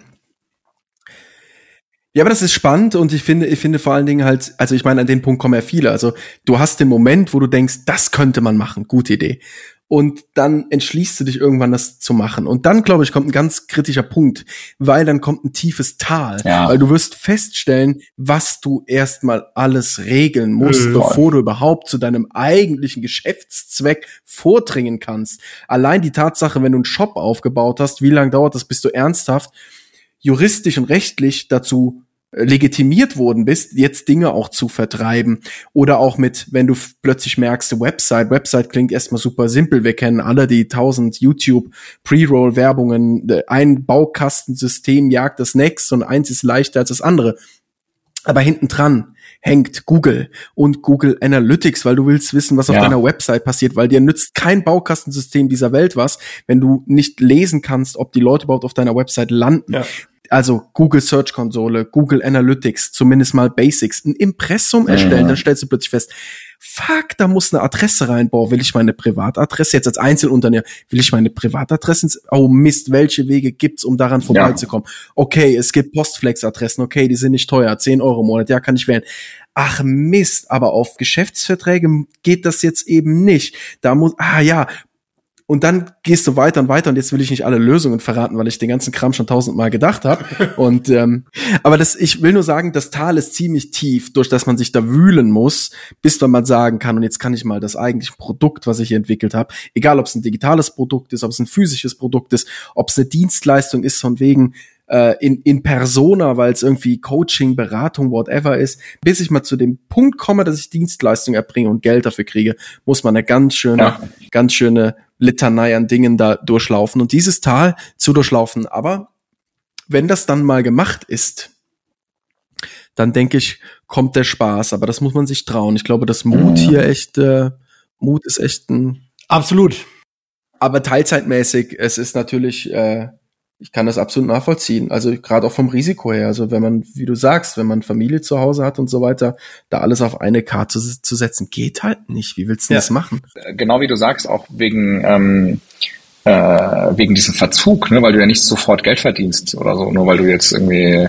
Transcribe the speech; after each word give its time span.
Ja, 2.18 2.24
aber 2.24 2.30
das 2.30 2.42
ist 2.42 2.52
spannend 2.52 2.96
und 2.96 3.12
ich 3.12 3.22
finde, 3.22 3.46
ich 3.46 3.60
finde 3.60 3.78
vor 3.78 3.94
allen 3.94 4.04
Dingen 4.04 4.24
halt, 4.24 4.52
also 4.58 4.74
ich 4.74 4.84
meine, 4.84 5.02
an 5.02 5.06
den 5.06 5.22
Punkt 5.22 5.40
kommen 5.40 5.54
ja 5.54 5.60
viele. 5.60 5.92
Also 5.92 6.14
du 6.46 6.58
hast 6.58 6.80
den 6.80 6.88
Moment, 6.88 7.32
wo 7.32 7.38
du 7.38 7.46
denkst, 7.46 7.84
das 7.86 8.10
könnte 8.10 8.40
man 8.40 8.56
machen, 8.56 8.88
gute 8.88 9.12
Idee 9.12 9.38
und 9.86 10.24
dann 10.34 10.66
entschließt 10.68 11.20
du 11.20 11.24
dich 11.24 11.36
irgendwann, 11.36 11.70
das 11.70 12.00
zu 12.00 12.12
machen. 12.12 12.48
Und 12.48 12.66
dann, 12.66 12.82
glaube 12.82 13.04
ich, 13.04 13.12
kommt 13.12 13.28
ein 13.28 13.30
ganz 13.30 13.68
kritischer 13.68 14.02
Punkt, 14.02 14.46
weil 14.80 15.04
dann 15.04 15.20
kommt 15.20 15.44
ein 15.44 15.52
tiefes 15.52 15.96
Tal, 15.96 16.42
ja. 16.44 16.68
weil 16.68 16.78
du 16.78 16.90
wirst 16.90 17.14
feststellen, 17.14 18.00
was 18.16 18.60
du 18.60 18.82
erstmal 18.88 19.46
alles 19.54 20.00
regeln 20.00 20.54
musst, 20.54 20.88
mhm. 20.88 20.94
bevor 20.94 21.30
du 21.30 21.38
überhaupt 21.38 21.88
zu 21.88 21.98
deinem 21.98 22.26
eigentlichen 22.32 23.00
Geschäftszweck 23.00 24.08
vordringen 24.24 24.98
kannst. 24.98 25.40
Allein 25.68 26.02
die 26.02 26.10
Tatsache, 26.10 26.64
wenn 26.64 26.72
du 26.72 26.78
einen 26.78 26.84
Shop 26.84 27.14
aufgebaut 27.14 27.78
hast, 27.78 28.02
wie 28.02 28.10
lange 28.10 28.32
dauert 28.32 28.56
das, 28.56 28.64
bis 28.64 28.80
du 28.80 28.88
ernsthaft 28.88 29.52
juristisch 30.20 30.78
und 30.78 30.86
rechtlich 30.86 31.46
dazu 31.46 32.02
legitimiert 32.32 33.16
worden 33.16 33.44
bist, 33.44 33.72
jetzt 33.72 34.08
Dinge 34.08 34.32
auch 34.32 34.50
zu 34.50 34.68
vertreiben. 34.68 35.40
Oder 35.72 35.98
auch 35.98 36.18
mit, 36.18 36.46
wenn 36.50 36.66
du 36.66 36.74
plötzlich 37.02 37.38
merkst, 37.38 37.80
Website, 37.80 38.30
Website 38.30 38.70
klingt 38.70 38.92
erstmal 38.92 39.20
super 39.20 39.48
simpel. 39.48 39.82
Wir 39.82 39.94
kennen 39.94 40.20
alle 40.20 40.46
die 40.46 40.68
tausend 40.68 41.20
YouTube 41.20 41.72
Pre-Roll 42.04 42.54
Werbungen. 42.54 43.26
Ein 43.46 43.86
Baukastensystem 43.86 45.10
jagt 45.10 45.40
das 45.40 45.54
nächste 45.54 45.94
und 45.94 46.02
eins 46.02 46.30
ist 46.30 46.42
leichter 46.42 46.80
als 46.80 46.90
das 46.90 47.00
andere. 47.00 47.36
Aber 48.24 48.40
hinten 48.40 48.68
dran 48.68 49.14
hängt 49.40 49.86
Google 49.86 50.30
und 50.54 50.82
Google 50.82 51.16
Analytics, 51.22 51.84
weil 51.84 51.96
du 51.96 52.06
willst 52.06 52.34
wissen, 52.34 52.58
was 52.58 52.68
auf 52.68 52.76
ja. 52.76 52.82
deiner 52.82 53.02
Website 53.02 53.44
passiert, 53.44 53.76
weil 53.76 53.88
dir 53.88 54.00
nützt 54.00 54.34
kein 54.34 54.64
Baukastensystem 54.64 55.48
dieser 55.48 55.72
Welt 55.72 55.96
was, 55.96 56.18
wenn 56.46 56.60
du 56.60 56.82
nicht 56.86 57.20
lesen 57.20 57.62
kannst, 57.62 57.96
ob 57.96 58.12
die 58.12 58.20
Leute 58.20 58.44
überhaupt 58.44 58.64
auf 58.64 58.74
deiner 58.74 58.94
Website 58.94 59.30
landen. 59.30 59.72
Ja 59.72 59.86
also 60.30 60.62
Google 60.72 61.00
Search 61.00 61.32
Konsole, 61.32 61.84
Google 61.84 62.22
Analytics, 62.22 62.92
zumindest 62.92 63.34
mal 63.34 63.50
Basics, 63.50 64.04
ein 64.04 64.14
Impressum 64.14 64.88
erstellen, 64.88 65.22
ja. 65.22 65.28
dann 65.28 65.36
stellst 65.36 65.62
du 65.62 65.66
plötzlich 65.66 65.90
fest, 65.90 66.12
fuck, 66.58 67.16
da 67.16 67.28
muss 67.28 67.54
eine 67.54 67.62
Adresse 67.62 68.08
rein. 68.08 68.30
Boah, 68.30 68.50
will 68.50 68.60
ich 68.60 68.74
meine 68.74 68.92
Privatadresse 68.92 69.76
jetzt 69.76 69.86
als 69.86 69.98
Einzelunternehmer, 69.98 70.64
will 70.88 71.00
ich 71.00 71.12
meine 71.12 71.30
Privatadresse 71.30 72.06
ins, 72.06 72.20
oh 72.30 72.48
Mist, 72.48 72.90
welche 72.90 73.28
Wege 73.28 73.52
gibt's, 73.52 73.84
um 73.84 73.96
daran 73.96 74.20
vorbeizukommen? 74.20 74.84
Ja. 74.86 75.12
Okay, 75.14 75.56
es 75.56 75.72
gibt 75.72 75.94
Postflex-Adressen, 75.94 76.82
okay, 76.82 77.08
die 77.08 77.16
sind 77.16 77.32
nicht 77.32 77.48
teuer, 77.48 77.78
10 77.78 78.02
Euro 78.02 78.22
im 78.22 78.26
Monat, 78.26 78.48
ja, 78.48 78.60
kann 78.60 78.76
ich 78.76 78.88
wählen. 78.88 79.02
Ach 79.54 79.82
Mist, 79.82 80.50
aber 80.50 80.72
auf 80.72 80.96
Geschäftsverträge 80.96 82.04
geht 82.22 82.44
das 82.44 82.62
jetzt 82.62 82.86
eben 82.86 83.24
nicht. 83.24 83.56
Da 83.80 83.96
muss, 83.96 84.14
ah 84.18 84.40
ja, 84.40 84.68
und 85.50 85.64
dann 85.64 85.92
gehst 86.02 86.26
du 86.26 86.36
weiter 86.36 86.60
und 86.60 86.68
weiter 86.68 86.90
und 86.90 86.96
jetzt 86.96 87.10
will 87.10 87.22
ich 87.22 87.30
nicht 87.30 87.46
alle 87.46 87.56
Lösungen 87.56 88.00
verraten, 88.00 88.36
weil 88.36 88.46
ich 88.48 88.58
den 88.58 88.68
ganzen 88.68 88.92
Kram 88.92 89.14
schon 89.14 89.26
tausendmal 89.26 89.70
gedacht 89.70 90.04
habe. 90.04 90.22
und 90.58 90.90
ähm, 90.90 91.24
aber 91.62 91.78
das, 91.78 91.96
ich 91.96 92.20
will 92.20 92.34
nur 92.34 92.42
sagen, 92.42 92.74
das 92.74 92.90
Tal 92.90 93.16
ist 93.16 93.32
ziemlich 93.32 93.70
tief, 93.70 94.12
durch 94.12 94.28
das 94.28 94.44
man 94.44 94.58
sich 94.58 94.72
da 94.72 94.86
wühlen 94.86 95.30
muss, 95.30 95.70
bis 96.02 96.20
man 96.20 96.32
mal 96.32 96.44
sagen 96.44 96.78
kann, 96.78 96.96
und 96.96 97.02
jetzt 97.02 97.18
kann 97.18 97.32
ich 97.32 97.46
mal 97.46 97.60
das 97.60 97.76
eigentliche 97.76 98.12
Produkt, 98.18 98.66
was 98.66 98.78
ich 98.78 98.88
hier 98.88 98.98
entwickelt 98.98 99.32
habe, 99.32 99.54
egal 99.74 99.98
ob 99.98 100.04
es 100.04 100.14
ein 100.14 100.20
digitales 100.20 100.74
Produkt 100.74 101.14
ist, 101.14 101.24
ob 101.24 101.30
es 101.30 101.38
ein 101.38 101.46
physisches 101.46 101.96
Produkt 101.96 102.34
ist, 102.34 102.46
ob 102.74 102.90
es 102.90 102.98
eine 102.98 103.06
Dienstleistung 103.06 103.84
ist, 103.84 104.02
von 104.02 104.20
wegen, 104.20 104.52
äh, 104.88 105.16
in, 105.24 105.40
in 105.42 105.62
Persona, 105.62 106.36
weil 106.36 106.52
es 106.52 106.62
irgendwie 106.62 107.00
Coaching, 107.00 107.56
Beratung, 107.56 108.10
whatever 108.10 108.58
ist, 108.58 108.80
bis 109.02 109.20
ich 109.20 109.30
mal 109.30 109.42
zu 109.42 109.56
dem 109.56 109.78
Punkt 109.88 110.18
komme, 110.18 110.44
dass 110.44 110.58
ich 110.58 110.68
Dienstleistung 110.68 111.34
erbringe 111.34 111.70
und 111.70 111.82
Geld 111.82 112.04
dafür 112.04 112.24
kriege, 112.24 112.54
muss 112.84 113.02
man 113.02 113.16
eine 113.16 113.24
ganz 113.24 113.54
schöne, 113.54 113.82
ja. 113.82 114.00
ganz 114.30 114.52
schöne 114.52 114.94
Litanei 115.18 115.76
an 115.76 115.88
Dingen 115.88 116.16
da 116.16 116.36
durchlaufen 116.36 117.00
und 117.00 117.12
dieses 117.12 117.40
Tal 117.40 117.76
zu 117.96 118.12
durchlaufen. 118.12 118.66
Aber 118.66 119.10
wenn 119.88 120.08
das 120.08 120.26
dann 120.26 120.42
mal 120.42 120.62
gemacht 120.62 121.04
ist, 121.04 121.50
dann 122.94 123.12
denke 123.12 123.36
ich, 123.36 123.60
kommt 123.86 124.16
der 124.16 124.24
Spaß. 124.24 124.72
Aber 124.72 124.86
das 124.86 125.00
muss 125.00 125.14
man 125.14 125.26
sich 125.26 125.44
trauen. 125.44 125.76
Ich 125.76 125.84
glaube, 125.84 126.06
dass 126.06 126.24
Mut 126.24 126.58
hier 126.58 126.84
echt, 126.84 127.18
äh, 127.18 127.50
Mut 127.98 128.26
ist 128.26 128.38
echt 128.38 128.70
ein. 128.70 129.02
Absolut. 129.28 129.76
Aber 130.58 130.82
teilzeitmäßig, 130.82 131.76
es 131.78 131.98
ist 131.98 132.14
natürlich, 132.16 132.72
äh, 132.72 133.08
ich 133.60 133.72
kann 133.72 133.86
das 133.86 133.98
absolut 133.98 134.28
nachvollziehen. 134.28 134.90
Also 134.90 135.12
gerade 135.20 135.46
auch 135.46 135.52
vom 135.52 135.68
Risiko 135.68 136.12
her. 136.12 136.28
Also 136.28 136.50
wenn 136.50 136.62
man, 136.62 136.84
wie 136.94 137.06
du 137.06 137.14
sagst, 137.16 137.56
wenn 137.56 137.66
man 137.66 137.82
Familie 137.82 138.20
zu 138.20 138.38
Hause 138.38 138.64
hat 138.64 138.78
und 138.78 138.88
so 138.88 139.00
weiter, 139.00 139.36
da 139.68 139.78
alles 139.78 140.00
auf 140.00 140.20
eine 140.20 140.42
Karte 140.42 140.78
zu, 140.78 141.02
zu 141.02 141.16
setzen, 141.16 141.48
geht 141.50 141.82
halt 141.82 142.08
nicht. 142.08 142.36
Wie 142.36 142.46
willst 142.46 142.70
du 142.70 142.74
ja. 142.74 142.78
das 142.78 142.90
machen? 142.90 143.22
Genau 143.56 143.80
wie 143.80 143.88
du 143.88 143.96
sagst, 143.96 144.28
auch 144.28 144.46
wegen 144.48 145.02
ähm, 145.04 145.60
äh, 146.24 146.96
wegen 146.96 147.14
diesem 147.14 147.34
Verzug, 147.34 147.90
ne, 147.90 148.02
weil 148.02 148.12
du 148.12 148.20
ja 148.20 148.26
nicht 148.26 148.42
sofort 148.42 148.84
Geld 148.84 149.00
verdienst 149.00 149.54
oder 149.56 149.74
so, 149.76 149.90
nur 149.90 150.06
weil 150.06 150.18
du 150.18 150.24
jetzt 150.24 150.52
irgendwie 150.52 151.08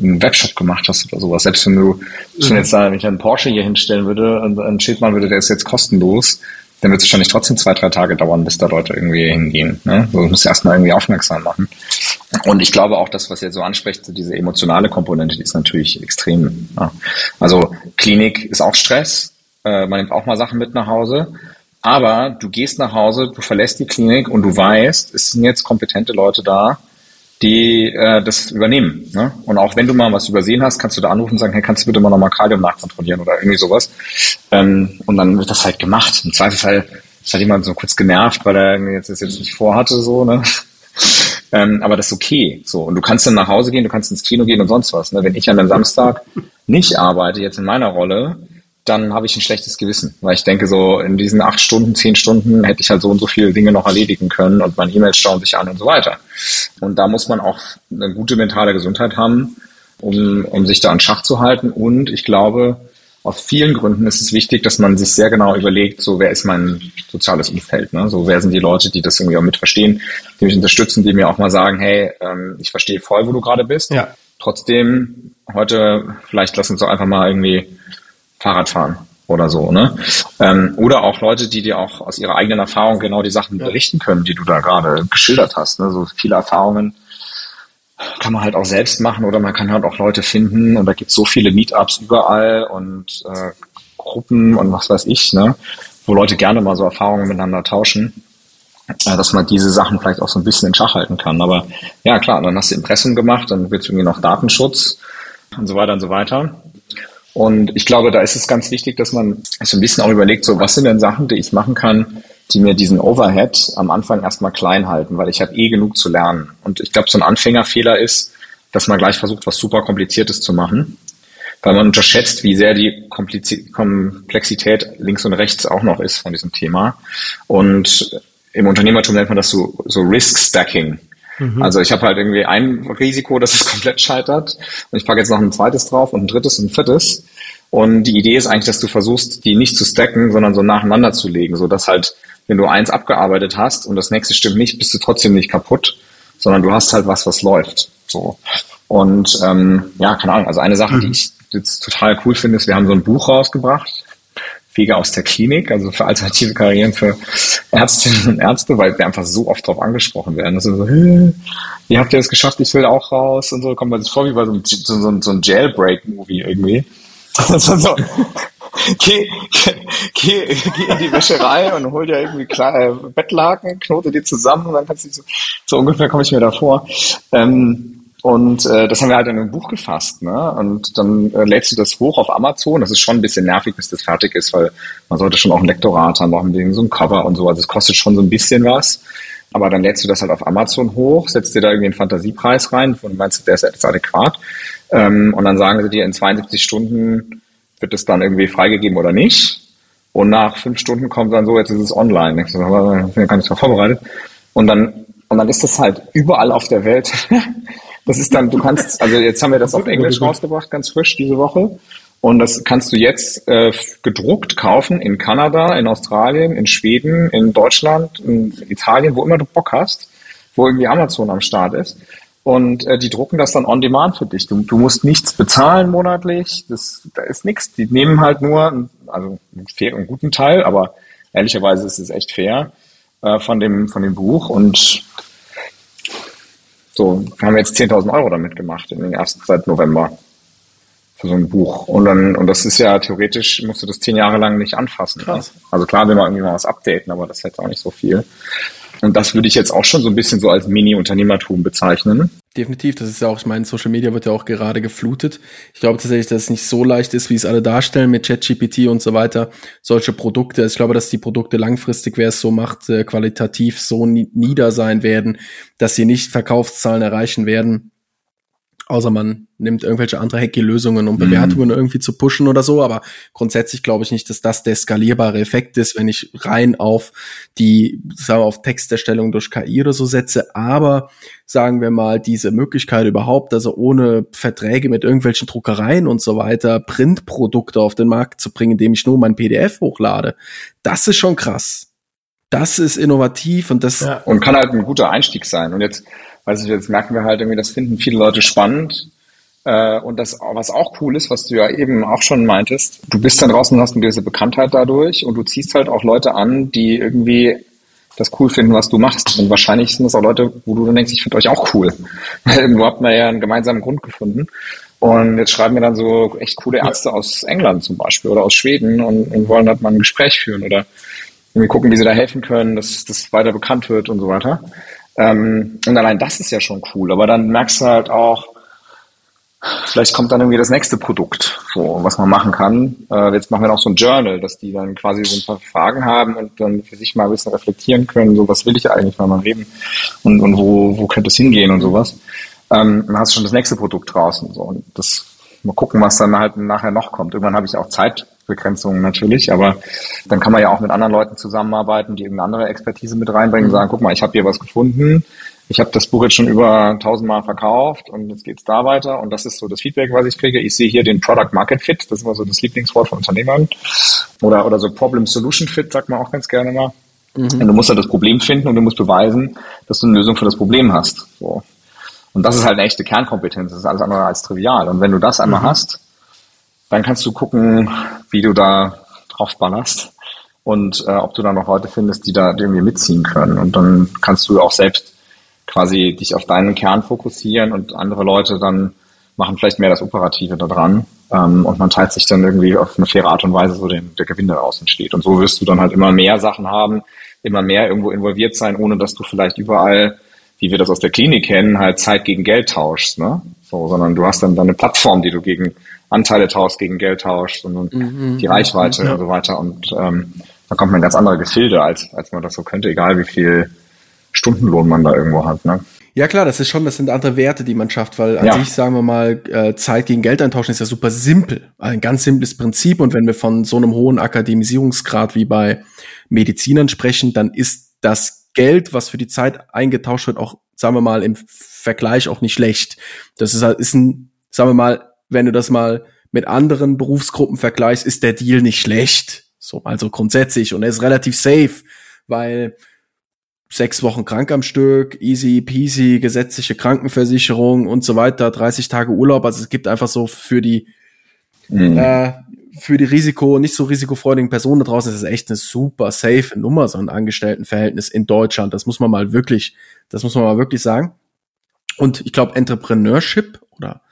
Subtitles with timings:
[0.00, 1.42] einen Webshop gemacht hast oder sowas.
[1.42, 2.00] Selbst wenn du
[2.40, 5.28] schon jetzt da, wenn ich einen Porsche hier hinstellen würde und ein Schild machen würde,
[5.28, 6.40] der ist jetzt kostenlos,
[6.80, 9.80] dann wird es wahrscheinlich trotzdem zwei, drei Tage dauern, bis da Leute irgendwie hingehen.
[9.84, 10.08] Ne?
[10.12, 11.68] So, du musst erstmal irgendwie aufmerksam machen.
[12.44, 16.02] Und ich glaube auch, das, was ihr so anspricht, diese emotionale Komponente, die ist natürlich
[16.02, 16.68] extrem.
[16.78, 16.92] Ja.
[17.40, 19.32] Also Klinik ist auch Stress.
[19.64, 21.32] Äh, man nimmt auch mal Sachen mit nach Hause.
[21.82, 25.62] Aber du gehst nach Hause, du verlässt die Klinik und du weißt, es sind jetzt
[25.64, 26.78] kompetente Leute da,
[27.42, 29.08] die äh, das übernehmen.
[29.12, 29.32] Ne?
[29.44, 31.62] Und auch wenn du mal was übersehen hast, kannst du da anrufen und sagen, hey,
[31.62, 33.90] kannst du bitte mal nochmal Kalium nachkontrollieren oder irgendwie sowas.
[34.50, 36.22] Ähm, und dann wird das halt gemacht.
[36.24, 36.84] Im Zweifelsfall
[37.22, 40.42] ist halt jemand so kurz genervt, weil er jetzt das jetzt nicht vorhatte, so, ne?
[41.52, 42.62] ähm, aber das ist okay.
[42.64, 42.82] So.
[42.82, 45.12] Und du kannst dann nach Hause gehen, du kannst ins Kino gehen und sonst was.
[45.12, 45.22] Ne?
[45.22, 46.22] Wenn ich an einem Samstag
[46.66, 48.36] nicht arbeite, jetzt in meiner Rolle,
[48.88, 50.14] dann habe ich ein schlechtes Gewissen.
[50.20, 53.18] Weil ich denke, so in diesen acht Stunden, zehn Stunden hätte ich halt so und
[53.18, 56.18] so viele Dinge noch erledigen können und meine E-Mails schauen sich an und so weiter.
[56.80, 57.58] Und da muss man auch
[57.90, 59.56] eine gute mentale Gesundheit haben,
[60.00, 61.70] um, um sich da an Schach zu halten.
[61.70, 62.76] Und ich glaube,
[63.22, 66.44] aus vielen Gründen ist es wichtig, dass man sich sehr genau überlegt, so wer ist
[66.44, 68.08] mein soziales Umfeld, ne?
[68.08, 70.00] so wer sind die Leute, die das irgendwie auch mit verstehen,
[70.40, 73.40] die mich unterstützen, die mir auch mal sagen, hey, ähm, ich verstehe voll, wo du
[73.40, 73.90] gerade bist.
[73.90, 74.14] Ja.
[74.38, 77.66] Trotzdem heute vielleicht lass uns doch einfach mal irgendwie
[78.40, 79.94] Fahrrad fahren oder so, ne?
[80.40, 83.98] Ähm, oder auch Leute, die dir auch aus ihrer eigenen Erfahrung genau die Sachen berichten
[83.98, 85.80] können, die du da gerade geschildert hast.
[85.80, 85.90] Ne?
[85.90, 86.94] So viele Erfahrungen
[88.20, 90.94] kann man halt auch selbst machen oder man kann halt auch Leute finden und da
[90.94, 93.50] gibt es so viele Meetups überall und äh,
[93.96, 95.56] Gruppen und was weiß ich, ne?
[96.06, 98.22] wo Leute gerne mal so Erfahrungen miteinander tauschen,
[98.88, 101.42] äh, dass man diese Sachen vielleicht auch so ein bisschen in Schach halten kann.
[101.42, 101.66] Aber
[102.02, 104.98] ja, klar, dann hast du Impressum gemacht, dann wird irgendwie noch Datenschutz
[105.58, 106.54] und so weiter und so weiter.
[107.38, 110.44] Und ich glaube, da ist es ganz wichtig, dass man so ein bisschen auch überlegt,
[110.44, 114.24] so was sind denn Sachen, die ich machen kann, die mir diesen Overhead am Anfang
[114.24, 116.50] erstmal klein halten, weil ich habe eh genug zu lernen.
[116.64, 118.32] Und ich glaube, so ein Anfängerfehler ist,
[118.72, 120.98] dass man gleich versucht, was super Kompliziertes zu machen,
[121.62, 126.50] weil man unterschätzt, wie sehr die Komplexität links und rechts auch noch ist von diesem
[126.50, 126.98] Thema.
[127.46, 128.20] Und
[128.52, 130.98] im Unternehmertum nennt man das so, so Risk Stacking.
[131.38, 131.62] Mhm.
[131.62, 134.56] Also ich habe halt irgendwie ein Risiko, dass es komplett scheitert
[134.90, 137.24] und ich packe jetzt noch ein zweites drauf und ein drittes und ein viertes.
[137.70, 141.12] Und die Idee ist eigentlich, dass du versuchst, die nicht zu stacken, sondern so nacheinander
[141.12, 142.14] zu legen, so dass halt,
[142.46, 145.98] wenn du eins abgearbeitet hast und das nächste stimmt nicht, bist du trotzdem nicht kaputt,
[146.38, 147.90] sondern du hast halt was, was läuft.
[148.06, 148.38] So.
[148.86, 151.00] Und ähm, ja, keine Ahnung, also eine Sache, mhm.
[151.00, 154.04] die ich jetzt total cool finde, ist, wir haben so ein Buch rausgebracht,
[154.78, 157.18] Wege aus der Klinik, also für alternative Karrieren für
[157.70, 160.54] Ärztinnen und Ärzte, weil wir einfach so oft drauf angesprochen werden.
[160.54, 162.60] Das ist so, wie habt ihr das geschafft?
[162.60, 163.74] Ich will auch raus und so.
[163.74, 166.84] Kommt man sich vor wie bei so einem, so, so einem Jailbreak-Movie irgendwie.
[167.48, 167.94] Also so,
[168.98, 169.76] geh, geh,
[170.14, 170.42] geh
[170.88, 175.04] in die Wäscherei und hol dir irgendwie kleine Bettlaken, knote die zusammen und dann kannst
[175.04, 175.22] du so,
[175.64, 176.84] so ungefähr komme ich mir da vor.
[177.30, 180.22] Ähm, Und äh, das haben wir halt in einem Buch gefasst.
[180.22, 180.52] Ne?
[180.52, 182.80] Und dann äh, lädst du das hoch auf Amazon.
[182.80, 184.72] Das ist schon ein bisschen nervig, bis das fertig ist, weil
[185.08, 187.48] man sollte schon auch ein Lektorat haben, auch wegen so ein Cover und so.
[187.48, 189.02] Also es kostet schon so ein bisschen was.
[189.52, 192.72] Aber dann lädst du das halt auf Amazon hoch, setzt dir da irgendwie einen Fantasiepreis
[192.72, 194.38] rein, von meinst du, der ist jetzt adäquat.
[194.90, 197.40] Ähm, und dann sagen sie dir, in 72 Stunden
[197.80, 199.60] wird es dann irgendwie freigegeben oder nicht.
[200.12, 202.42] Und nach fünf Stunden kommt dann so, jetzt ist es online.
[202.44, 204.00] Ich bin ja gar nicht vorbereitet.
[204.52, 207.12] Und dann, und dann ist das halt überall auf der Welt
[208.08, 211.14] Das ist dann, du kannst, also jetzt haben wir das auf Englisch rausgebracht, ganz frisch
[211.16, 211.78] diese Woche.
[212.22, 213.70] Und das kannst du jetzt äh,
[214.02, 219.44] gedruckt kaufen in Kanada, in Australien, in Schweden, in Deutschland, in Italien, wo immer du
[219.44, 220.08] Bock hast,
[220.56, 221.98] wo irgendwie Amazon am Start ist.
[222.44, 224.46] Und äh, die drucken das dann on demand für dich.
[224.46, 226.64] Du, du musst nichts bezahlen monatlich.
[226.66, 227.74] Das, da ist nichts.
[227.74, 230.94] Die nehmen halt nur, also einen, fair, einen guten Teil, aber
[231.34, 232.72] ehrlicherweise ist es echt fair
[233.20, 235.04] äh, von dem von dem Buch und
[236.98, 240.18] so, wir haben jetzt 10.000 Euro damit gemacht in den ersten seit November
[241.14, 241.86] für so ein Buch.
[241.86, 245.22] Und dann, und das ist ja theoretisch, musst du das zehn Jahre lang nicht anfassen.
[245.22, 245.52] Krass.
[245.70, 248.24] Also klar will man irgendwie mal was updaten, aber das hätte auch nicht so viel.
[249.00, 252.30] Und das würde ich jetzt auch schon so ein bisschen so als Mini-Unternehmertum bezeichnen.
[252.58, 255.38] Definitiv, das ist ja auch, ich meine, Social Media wird ja auch gerade geflutet.
[255.74, 258.88] Ich glaube tatsächlich, dass es nicht so leicht ist, wie es alle darstellen mit ChatGPT
[258.88, 259.50] und so weiter.
[259.80, 264.06] Solche Produkte, ich glaube, dass die Produkte langfristig, wer es so macht, äh, qualitativ so
[264.06, 265.38] nieder sein werden,
[265.78, 267.92] dass sie nicht Verkaufszahlen erreichen werden,
[268.88, 271.18] außer man nimmt irgendwelche andere hacky Lösungen, um mhm.
[271.18, 272.82] Bewertungen irgendwie zu pushen oder so.
[272.82, 273.02] Aber
[273.34, 277.12] grundsätzlich glaube ich nicht, dass das der skalierbare Effekt ist, wenn ich rein auf
[277.58, 280.54] die, sagen wir, auf Texterstellung durch KI oder so setze.
[280.54, 281.10] Aber
[281.44, 286.80] sagen wir mal, diese Möglichkeit überhaupt, also ohne Verträge mit irgendwelchen Druckereien und so weiter,
[286.80, 290.34] Printprodukte auf den Markt zu bringen, indem ich nur mein PDF hochlade,
[290.82, 291.88] das ist schon krass.
[292.50, 294.00] Das ist innovativ und das.
[294.00, 294.22] Ja.
[294.24, 295.74] Und kann halt ein guter Einstieg sein.
[295.74, 296.04] Und jetzt,
[296.48, 299.10] weiß ich, jetzt merken wir halt irgendwie, das finden viele Leute spannend
[299.64, 303.20] äh, und das, was auch cool ist, was du ja eben auch schon meintest, du
[303.20, 306.34] bist dann draußen und hast eine gewisse Bekanntheit dadurch und du ziehst halt auch Leute
[306.34, 307.56] an, die irgendwie
[308.16, 309.38] das cool finden, was du machst.
[309.38, 311.92] Und wahrscheinlich sind das auch Leute, wo du dann denkst, ich finde euch auch cool.
[312.44, 314.46] Weil irgendwo habt ihr ja einen gemeinsamen Grund gefunden.
[315.00, 318.54] Und jetzt schreiben mir dann so echt coole Ärzte aus England zum Beispiel oder aus
[318.54, 320.86] Schweden und, und wollen halt mal ein Gespräch führen oder
[321.54, 324.60] irgendwie gucken, wie sie da helfen können, dass das weiter bekannt wird und so weiter.
[325.18, 327.12] Ähm, und allein das ist ja schon cool.
[327.12, 328.46] Aber dann merkst du halt auch,
[329.86, 332.94] Vielleicht kommt dann irgendwie das nächste Produkt, so, was man machen kann.
[333.10, 335.58] Äh, jetzt machen wir noch so ein Journal, dass die dann quasi so ein paar
[335.58, 338.88] Fragen haben und dann für sich mal ein bisschen reflektieren können, so was will ich
[338.88, 339.66] eigentlich mal mal reden
[340.22, 342.16] und, und wo, wo könnte es hingehen und sowas.
[342.70, 344.52] Ähm, dann hast du schon das nächste Produkt draußen.
[344.54, 344.62] So.
[344.62, 345.26] Und das
[345.64, 347.34] mal gucken, was dann halt nachher noch kommt.
[347.34, 347.88] Irgendwann habe ich auch
[348.48, 349.76] Zeitbegrenzungen natürlich, aber
[350.26, 353.66] dann kann man ja auch mit anderen Leuten zusammenarbeiten, die irgendeine andere Expertise mit reinbringen
[353.66, 355.24] und sagen, guck mal, ich habe hier was gefunden,
[355.68, 359.30] ich habe das Buch jetzt schon über tausendmal verkauft und jetzt geht's da weiter und
[359.30, 360.60] das ist so das Feedback, was ich kriege.
[360.60, 363.68] Ich sehe hier den Product Market Fit, das ist immer so das Lieblingswort von Unternehmern
[364.40, 366.92] oder, oder so Problem Solution Fit, sagt man auch ganz gerne mal.
[367.36, 367.60] Mhm.
[367.60, 370.36] Und du musst halt das Problem finden und du musst beweisen, dass du eine Lösung
[370.36, 371.26] für das Problem hast.
[371.38, 371.62] So.
[372.32, 374.88] Und das ist halt eine echte Kernkompetenz, das ist alles andere als trivial.
[374.88, 375.66] Und wenn du das einmal mhm.
[375.66, 376.00] hast,
[376.88, 377.90] dann kannst du gucken,
[378.30, 380.12] wie du da drauf ballerst
[380.64, 383.58] und äh, ob du da noch Leute findest, die da irgendwie mitziehen können.
[383.58, 385.14] Und dann kannst du auch selbst
[385.66, 388.94] quasi dich auf deinen Kern fokussieren und andere Leute dann
[389.36, 391.06] machen vielleicht mehr das Operative da dran.
[391.30, 394.14] Ähm, und man teilt sich dann irgendwie auf eine faire Art und Weise, so den,
[394.18, 395.14] der Gewinn daraus entsteht.
[395.14, 397.02] Und so wirst du dann halt immer mehr Sachen haben,
[397.42, 400.18] immer mehr irgendwo involviert sein, ohne dass du vielleicht überall,
[400.58, 403.40] wie wir das aus der Klinik kennen, halt Zeit gegen Geld tauschst, ne?
[403.70, 405.74] So, sondern du hast dann, dann eine Plattform, die du gegen
[406.08, 409.12] Anteile tauschst, gegen Geld tauschst und, mhm, die Reichweite ja.
[409.12, 409.58] und so weiter.
[409.58, 410.32] Und ähm,
[410.68, 413.24] da kommt man in ganz andere Gefilde, als, als man das so könnte, egal wie
[413.24, 413.70] viel
[414.32, 415.64] Stundenlohn man da irgendwo hat.
[415.64, 415.80] Ne?
[416.14, 418.58] Ja klar, das ist schon, das sind andere Werte, die man schafft, weil an ja.
[418.58, 421.68] sich, sagen wir mal, äh, Zeit gegen Geld eintauschen ist ja super simpel.
[421.78, 423.00] Ein ganz simples Prinzip.
[423.00, 425.82] Und wenn wir von so einem hohen Akademisierungsgrad wie bei
[426.28, 431.00] Medizinern sprechen, dann ist das Geld, was für die Zeit eingetauscht wird, auch, sagen wir
[431.00, 432.96] mal, im Vergleich auch nicht schlecht.
[433.36, 438.06] Das ist, ist ein, sagen wir mal, wenn du das mal mit anderen Berufsgruppen vergleichst,
[438.06, 439.44] ist der Deal nicht schlecht.
[439.58, 440.74] So, also grundsätzlich.
[440.74, 441.82] Und er ist relativ safe,
[442.28, 442.76] weil
[443.68, 449.44] sechs Wochen krank am Stück, easy peasy, gesetzliche Krankenversicherung und so weiter, 30 Tage Urlaub.
[449.44, 450.86] Also es gibt einfach so für die
[451.68, 451.98] mhm.
[451.98, 452.34] äh,
[452.78, 456.58] für die Risiko, nicht so risikofreudigen Personen da draußen ist es echt eine super safe
[456.58, 458.74] Nummer, so ein Angestelltenverhältnis in Deutschland.
[458.74, 459.74] Das muss man mal wirklich,
[460.08, 461.12] das muss man mal wirklich sagen.
[461.96, 464.02] Und ich glaube, Entrepreneurship oder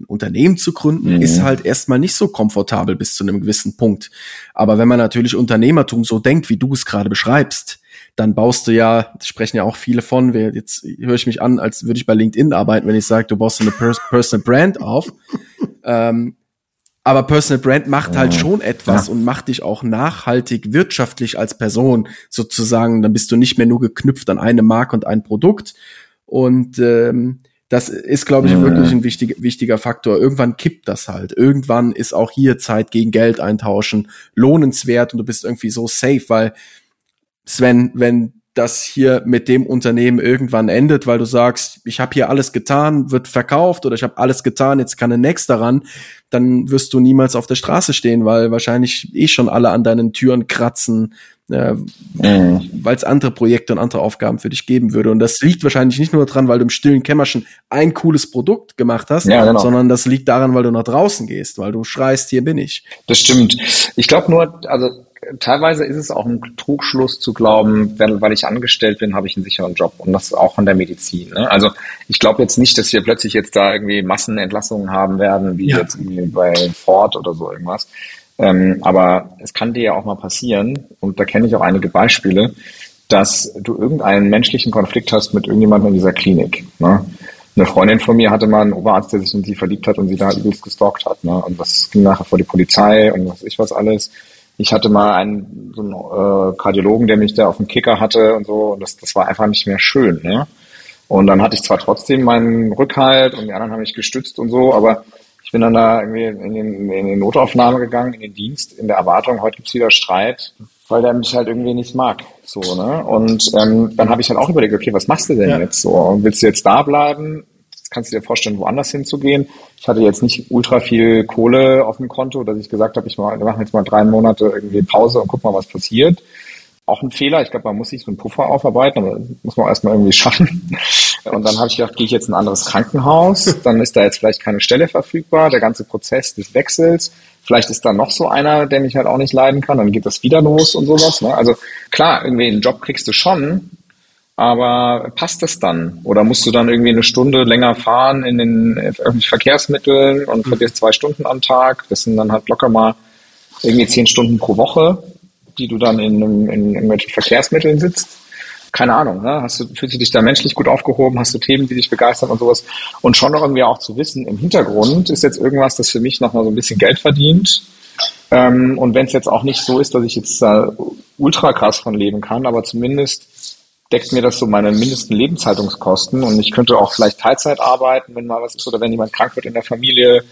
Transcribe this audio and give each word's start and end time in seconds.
ein 0.00 0.04
Unternehmen 0.04 0.56
zu 0.56 0.72
gründen, 0.72 1.16
mhm. 1.16 1.22
ist 1.22 1.42
halt 1.42 1.64
erstmal 1.64 1.98
nicht 1.98 2.14
so 2.14 2.28
komfortabel 2.28 2.96
bis 2.96 3.14
zu 3.14 3.24
einem 3.24 3.40
gewissen 3.40 3.76
Punkt. 3.76 4.10
Aber 4.54 4.78
wenn 4.78 4.88
man 4.88 4.98
natürlich 4.98 5.34
Unternehmertum 5.34 6.04
so 6.04 6.18
denkt, 6.18 6.48
wie 6.48 6.56
du 6.56 6.72
es 6.72 6.84
gerade 6.84 7.08
beschreibst, 7.08 7.80
dann 8.14 8.34
baust 8.34 8.66
du 8.66 8.72
ja, 8.72 9.14
sprechen 9.22 9.58
ja 9.58 9.62
auch 9.62 9.76
viele 9.76 10.02
von, 10.02 10.32
wir, 10.32 10.54
jetzt 10.54 10.84
höre 10.98 11.14
ich 11.14 11.26
mich 11.26 11.42
an, 11.42 11.58
als 11.58 11.84
würde 11.84 11.98
ich 11.98 12.06
bei 12.06 12.14
LinkedIn 12.14 12.52
arbeiten, 12.52 12.86
wenn 12.86 12.94
ich 12.94 13.06
sage, 13.06 13.26
du 13.26 13.36
baust 13.36 13.60
eine 13.60 13.70
Personal 13.70 14.44
Brand 14.44 14.80
auf. 14.80 15.12
ähm, 15.84 16.36
aber 17.06 17.22
Personal 17.22 17.62
Brand 17.62 17.86
macht 17.86 18.16
halt 18.16 18.34
schon 18.34 18.60
etwas 18.60 19.06
ja. 19.06 19.12
und 19.12 19.22
macht 19.22 19.46
dich 19.46 19.62
auch 19.62 19.84
nachhaltig 19.84 20.72
wirtschaftlich 20.72 21.38
als 21.38 21.56
Person 21.56 22.08
sozusagen. 22.30 23.00
Dann 23.00 23.12
bist 23.12 23.30
du 23.30 23.36
nicht 23.36 23.58
mehr 23.58 23.66
nur 23.68 23.78
geknüpft 23.78 24.28
an 24.28 24.40
eine 24.40 24.62
Marke 24.62 24.96
und 24.96 25.06
ein 25.06 25.22
Produkt. 25.22 25.74
Und 26.24 26.80
ähm, 26.80 27.42
das 27.68 27.90
ist, 27.90 28.26
glaube 28.26 28.48
ich, 28.48 28.54
mhm. 28.54 28.62
wirklich 28.62 28.90
ein 28.90 29.04
wichtig, 29.04 29.36
wichtiger 29.38 29.78
Faktor. 29.78 30.18
Irgendwann 30.18 30.56
kippt 30.56 30.88
das 30.88 31.06
halt. 31.06 31.32
Irgendwann 31.32 31.92
ist 31.92 32.12
auch 32.12 32.32
hier 32.32 32.58
Zeit 32.58 32.90
gegen 32.90 33.12
Geld 33.12 33.38
eintauschen 33.38 34.10
lohnenswert 34.34 35.14
und 35.14 35.18
du 35.18 35.24
bist 35.24 35.44
irgendwie 35.44 35.70
so 35.70 35.86
safe, 35.86 36.24
weil 36.26 36.54
Sven, 37.44 37.92
wenn 37.94 38.42
das 38.56 38.82
hier 38.82 39.22
mit 39.26 39.48
dem 39.48 39.66
Unternehmen 39.66 40.18
irgendwann 40.18 40.70
endet, 40.70 41.06
weil 41.06 41.18
du 41.18 41.26
sagst, 41.26 41.80
ich 41.84 42.00
habe 42.00 42.14
hier 42.14 42.30
alles 42.30 42.52
getan, 42.52 43.10
wird 43.10 43.28
verkauft 43.28 43.84
oder 43.84 43.94
ich 43.94 44.02
habe 44.02 44.16
alles 44.16 44.42
getan, 44.42 44.78
jetzt 44.78 44.96
kann 44.96 45.12
ein 45.12 45.20
nächster 45.20 45.60
ran, 45.60 45.82
dann 46.30 46.70
wirst 46.70 46.94
du 46.94 47.00
niemals 47.00 47.36
auf 47.36 47.46
der 47.46 47.54
Straße 47.54 47.92
stehen, 47.92 48.24
weil 48.24 48.50
wahrscheinlich 48.50 49.14
eh 49.14 49.28
schon 49.28 49.50
alle 49.50 49.70
an 49.70 49.84
deinen 49.84 50.14
Türen 50.14 50.46
kratzen, 50.46 51.14
äh, 51.50 51.74
mhm. 51.74 52.70
weil 52.82 52.96
es 52.96 53.04
andere 53.04 53.30
Projekte 53.30 53.74
und 53.74 53.78
andere 53.78 54.00
Aufgaben 54.00 54.38
für 54.38 54.48
dich 54.48 54.66
geben 54.66 54.94
würde. 54.94 55.10
Und 55.10 55.18
das 55.18 55.38
liegt 55.40 55.62
wahrscheinlich 55.62 55.98
nicht 55.98 56.14
nur 56.14 56.24
daran, 56.24 56.48
weil 56.48 56.58
du 56.58 56.64
im 56.64 56.70
stillen 56.70 57.02
Kämmerchen 57.02 57.46
ein 57.68 57.92
cooles 57.92 58.30
Produkt 58.30 58.78
gemacht 58.78 59.10
hast, 59.10 59.26
ja, 59.26 59.44
genau. 59.44 59.60
sondern 59.60 59.90
das 59.90 60.06
liegt 60.06 60.28
daran, 60.28 60.54
weil 60.54 60.62
du 60.62 60.70
nach 60.70 60.84
draußen 60.84 61.26
gehst, 61.26 61.58
weil 61.58 61.72
du 61.72 61.84
schreist, 61.84 62.30
hier 62.30 62.42
bin 62.42 62.56
ich. 62.56 62.84
Das 63.06 63.18
stimmt. 63.18 63.56
Ich 63.96 64.08
glaube 64.08 64.30
nur, 64.30 64.60
also 64.66 65.05
teilweise 65.40 65.84
ist 65.84 65.96
es 65.96 66.10
auch 66.10 66.26
ein 66.26 66.40
Trugschluss 66.56 67.20
zu 67.20 67.32
glauben, 67.32 67.98
weil 67.98 68.32
ich 68.32 68.46
angestellt 68.46 68.98
bin, 68.98 69.14
habe 69.14 69.26
ich 69.26 69.36
einen 69.36 69.44
sicheren 69.44 69.74
Job. 69.74 69.94
Und 69.98 70.12
das 70.12 70.32
auch 70.32 70.54
von 70.54 70.66
der 70.66 70.74
Medizin. 70.74 71.30
Ne? 71.30 71.50
Also 71.50 71.70
ich 72.08 72.18
glaube 72.18 72.42
jetzt 72.42 72.58
nicht, 72.58 72.78
dass 72.78 72.92
wir 72.92 73.02
plötzlich 73.02 73.32
jetzt 73.32 73.56
da 73.56 73.72
irgendwie 73.72 74.02
Massenentlassungen 74.02 74.90
haben 74.90 75.18
werden, 75.18 75.58
wie 75.58 75.70
ja. 75.70 75.78
jetzt 75.78 75.96
irgendwie 75.96 76.26
bei 76.26 76.54
Ford 76.74 77.16
oder 77.16 77.34
so 77.34 77.50
irgendwas. 77.50 77.88
Ähm, 78.38 78.78
aber 78.82 79.36
es 79.40 79.54
kann 79.54 79.72
dir 79.72 79.82
ja 79.82 79.94
auch 79.94 80.04
mal 80.04 80.16
passieren, 80.16 80.86
und 81.00 81.18
da 81.18 81.24
kenne 81.24 81.46
ich 81.46 81.56
auch 81.56 81.62
einige 81.62 81.88
Beispiele, 81.88 82.54
dass 83.08 83.52
du 83.60 83.78
irgendeinen 83.78 84.28
menschlichen 84.28 84.72
Konflikt 84.72 85.12
hast 85.12 85.32
mit 85.32 85.46
irgendjemandem 85.46 85.88
in 85.88 85.94
dieser 85.94 86.12
Klinik. 86.12 86.64
Ne? 86.78 87.04
Eine 87.56 87.66
Freundin 87.66 88.00
von 88.00 88.16
mir 88.16 88.30
hatte 88.30 88.46
mal 88.46 88.62
einen 88.62 88.74
Oberarzt, 88.74 89.12
der 89.12 89.20
sich 89.20 89.32
in 89.32 89.42
sie 89.42 89.54
verliebt 89.54 89.86
hat 89.86 89.96
und 89.96 90.08
sie 90.08 90.16
da 90.16 90.30
übelst 90.30 90.62
gestalkt 90.62 91.06
hat. 91.06 91.24
Ne? 91.24 91.34
Und 91.42 91.58
das 91.58 91.90
ging 91.90 92.02
nachher 92.02 92.24
vor 92.24 92.36
die 92.36 92.44
Polizei 92.44 93.10
und 93.12 93.28
was 93.28 93.42
ich 93.42 93.58
was 93.58 93.72
alles. 93.72 94.10
Ich 94.58 94.72
hatte 94.72 94.88
mal 94.88 95.12
einen, 95.14 95.72
so 95.74 95.82
einen 95.82 95.92
äh, 95.92 96.56
Kardiologen, 96.56 97.06
der 97.06 97.16
mich 97.16 97.34
da 97.34 97.48
auf 97.48 97.58
dem 97.58 97.66
Kicker 97.66 98.00
hatte 98.00 98.34
und 98.34 98.46
so, 98.46 98.72
und 98.72 98.80
das, 98.80 98.96
das 98.96 99.14
war 99.14 99.28
einfach 99.28 99.46
nicht 99.46 99.66
mehr 99.66 99.78
schön. 99.78 100.20
Ne? 100.22 100.46
Und 101.08 101.26
dann 101.26 101.42
hatte 101.42 101.54
ich 101.54 101.62
zwar 101.62 101.78
trotzdem 101.78 102.22
meinen 102.22 102.72
Rückhalt 102.72 103.34
und 103.34 103.46
die 103.46 103.52
anderen 103.52 103.72
haben 103.72 103.80
mich 103.80 103.94
gestützt 103.94 104.38
und 104.38 104.48
so, 104.48 104.74
aber 104.74 105.04
ich 105.44 105.52
bin 105.52 105.60
dann 105.60 105.74
da 105.74 106.00
irgendwie 106.00 106.24
in, 106.24 106.54
den, 106.54 106.90
in 106.90 107.06
die 107.06 107.16
Notaufnahme 107.16 107.78
gegangen, 107.78 108.14
in 108.14 108.20
den 108.20 108.34
Dienst, 108.34 108.72
in 108.72 108.88
der 108.88 108.96
Erwartung, 108.96 109.40
heute 109.40 109.56
gibt's 109.56 109.74
wieder 109.74 109.92
Streit, 109.92 110.52
weil 110.88 111.02
der 111.02 111.12
mich 111.12 111.36
halt 111.36 111.46
irgendwie 111.46 111.74
nicht 111.74 111.94
mag. 111.94 112.22
So, 112.44 112.60
ne? 112.74 113.04
Und 113.04 113.52
ähm, 113.54 113.94
dann 113.96 114.08
habe 114.08 114.20
ich 114.20 114.28
halt 114.28 114.40
auch 114.40 114.48
überlegt, 114.48 114.74
okay, 114.74 114.92
was 114.92 115.06
machst 115.06 115.28
du 115.28 115.34
denn 115.34 115.50
ja. 115.50 115.60
jetzt 115.60 115.82
so? 115.82 116.18
Willst 116.20 116.42
du 116.42 116.46
jetzt 116.46 116.66
da 116.66 116.82
bleiben? 116.82 117.44
Kannst 117.90 118.12
du 118.12 118.16
dir 118.16 118.22
vorstellen, 118.22 118.58
woanders 118.58 118.90
hinzugehen. 118.90 119.48
Ich 119.78 119.88
hatte 119.88 120.00
jetzt 120.00 120.22
nicht 120.22 120.50
ultra 120.50 120.80
viel 120.80 121.24
Kohle 121.24 121.84
auf 121.84 121.98
dem 121.98 122.08
Konto, 122.08 122.44
dass 122.44 122.58
ich 122.58 122.68
gesagt 122.68 122.96
habe, 122.96 123.08
ich 123.08 123.18
mache 123.18 123.60
jetzt 123.60 123.72
mal 123.72 123.82
drei 123.82 124.04
Monate 124.04 124.52
irgendwie 124.54 124.82
Pause 124.82 125.20
und 125.20 125.28
guck 125.28 125.44
mal, 125.44 125.54
was 125.54 125.66
passiert. 125.66 126.22
Auch 126.84 127.02
ein 127.02 127.10
Fehler. 127.10 127.42
Ich 127.42 127.50
glaube, 127.50 127.68
man 127.68 127.76
muss 127.76 127.88
sich 127.88 128.02
so 128.02 128.12
einen 128.12 128.16
Puffer 128.16 128.46
aufarbeiten, 128.46 128.98
aber 129.00 129.18
muss 129.42 129.56
man 129.56 129.66
erstmal 129.68 129.94
irgendwie 129.94 130.12
schaffen. 130.12 130.70
Und 131.24 131.44
dann 131.44 131.58
habe 131.58 131.66
ich 131.66 131.76
gedacht, 131.76 131.96
gehe 131.96 132.06
ich 132.06 132.12
jetzt 132.12 132.28
in 132.28 132.34
ein 132.34 132.38
anderes 132.38 132.66
Krankenhaus, 132.66 133.56
dann 133.64 133.80
ist 133.80 133.96
da 133.96 134.04
jetzt 134.04 134.18
vielleicht 134.18 134.40
keine 134.40 134.60
Stelle 134.60 134.86
verfügbar, 134.86 135.50
der 135.50 135.58
ganze 135.58 135.82
Prozess 135.82 136.34
des 136.34 136.54
Wechsels. 136.54 137.12
Vielleicht 137.42 137.70
ist 137.70 137.84
da 137.84 137.92
noch 137.92 138.10
so 138.10 138.28
einer, 138.28 138.66
der 138.66 138.80
mich 138.80 138.96
halt 138.96 139.06
auch 139.06 139.18
nicht 139.18 139.32
leiden 139.32 139.60
kann, 139.60 139.78
dann 139.78 139.92
geht 139.92 140.06
das 140.06 140.22
wieder 140.22 140.40
los 140.40 140.74
und 140.74 140.86
sowas. 140.86 141.22
Ne? 141.22 141.34
Also 141.34 141.54
klar, 141.90 142.24
irgendwie 142.24 142.48
einen 142.48 142.60
Job 142.60 142.80
kriegst 142.80 143.06
du 143.06 143.12
schon, 143.12 143.70
aber 144.36 145.12
passt 145.14 145.42
das 145.42 145.58
dann? 145.58 146.00
Oder 146.04 146.22
musst 146.22 146.44
du 146.44 146.50
dann 146.50 146.68
irgendwie 146.68 146.90
eine 146.90 147.02
Stunde 147.02 147.44
länger 147.44 147.74
fahren 147.74 148.22
in 148.22 148.36
den 148.36 148.78
öffentlichen 148.78 149.30
Verkehrsmitteln 149.30 150.26
und 150.26 150.46
verlierst 150.46 150.76
zwei 150.76 150.92
Stunden 150.92 151.26
am 151.26 151.40
Tag? 151.40 151.84
Das 151.88 152.02
sind 152.02 152.18
dann 152.18 152.30
halt 152.30 152.48
locker 152.48 152.68
mal 152.68 152.94
irgendwie 153.62 153.86
zehn 153.86 154.06
Stunden 154.06 154.36
pro 154.36 154.58
Woche, 154.58 155.02
die 155.56 155.66
du 155.66 155.78
dann 155.78 155.98
in, 155.98 156.20
in, 156.20 156.48
in 156.50 156.74
irgendwelchen 156.74 157.10
Verkehrsmitteln 157.10 157.80
sitzt. 157.80 158.08
Keine 158.72 158.94
Ahnung, 158.94 159.22
ne? 159.22 159.40
Hast 159.40 159.60
du, 159.60 159.68
fühlst 159.68 159.94
du 159.94 159.98
dich 159.98 160.10
da 160.10 160.20
menschlich 160.20 160.54
gut 160.54 160.68
aufgehoben? 160.68 161.18
Hast 161.18 161.32
du 161.32 161.38
Themen, 161.38 161.66
die 161.66 161.74
dich 161.74 161.88
begeistern 161.88 162.28
und 162.28 162.38
sowas? 162.38 162.62
Und 163.00 163.16
schon 163.16 163.32
noch 163.32 163.40
irgendwie 163.40 163.62
auch 163.62 163.78
zu 163.78 163.96
wissen, 163.96 164.26
im 164.26 164.36
Hintergrund 164.36 165.08
ist 165.08 165.22
jetzt 165.22 165.38
irgendwas, 165.38 165.76
das 165.76 165.88
für 165.88 166.00
mich 166.00 166.20
nochmal 166.20 166.44
so 166.44 166.50
ein 166.50 166.54
bisschen 166.54 166.78
Geld 166.78 166.98
verdient. 166.98 167.62
Ähm, 168.30 168.76
und 168.76 168.92
wenn 168.94 169.06
es 169.06 169.14
jetzt 169.14 169.28
auch 169.28 169.44
nicht 169.44 169.62
so 169.62 169.78
ist, 169.78 169.94
dass 169.94 170.04
ich 170.04 170.16
jetzt 170.16 170.42
da 170.42 170.74
ultra 171.16 171.54
krass 171.54 171.78
von 171.78 171.94
leben 171.94 172.20
kann, 172.20 172.44
aber 172.44 172.64
zumindest 172.64 173.55
deckt 173.92 174.12
mir 174.12 174.22
das 174.22 174.38
so 174.38 174.46
meine 174.46 174.72
mindesten 174.72 175.16
Lebenshaltungskosten 175.16 176.24
und 176.24 176.38
ich 176.40 176.50
könnte 176.50 176.76
auch 176.76 176.92
vielleicht 176.92 177.20
Teilzeit 177.20 177.60
arbeiten, 177.60 178.14
wenn 178.14 178.26
mal 178.26 178.42
was 178.42 178.54
ist 178.54 178.66
oder 178.66 178.80
wenn 178.80 178.90
jemand 178.90 179.12
krank 179.12 179.36
wird 179.36 179.46
in 179.46 179.54
der 179.54 179.62
Familie, 179.62 180.24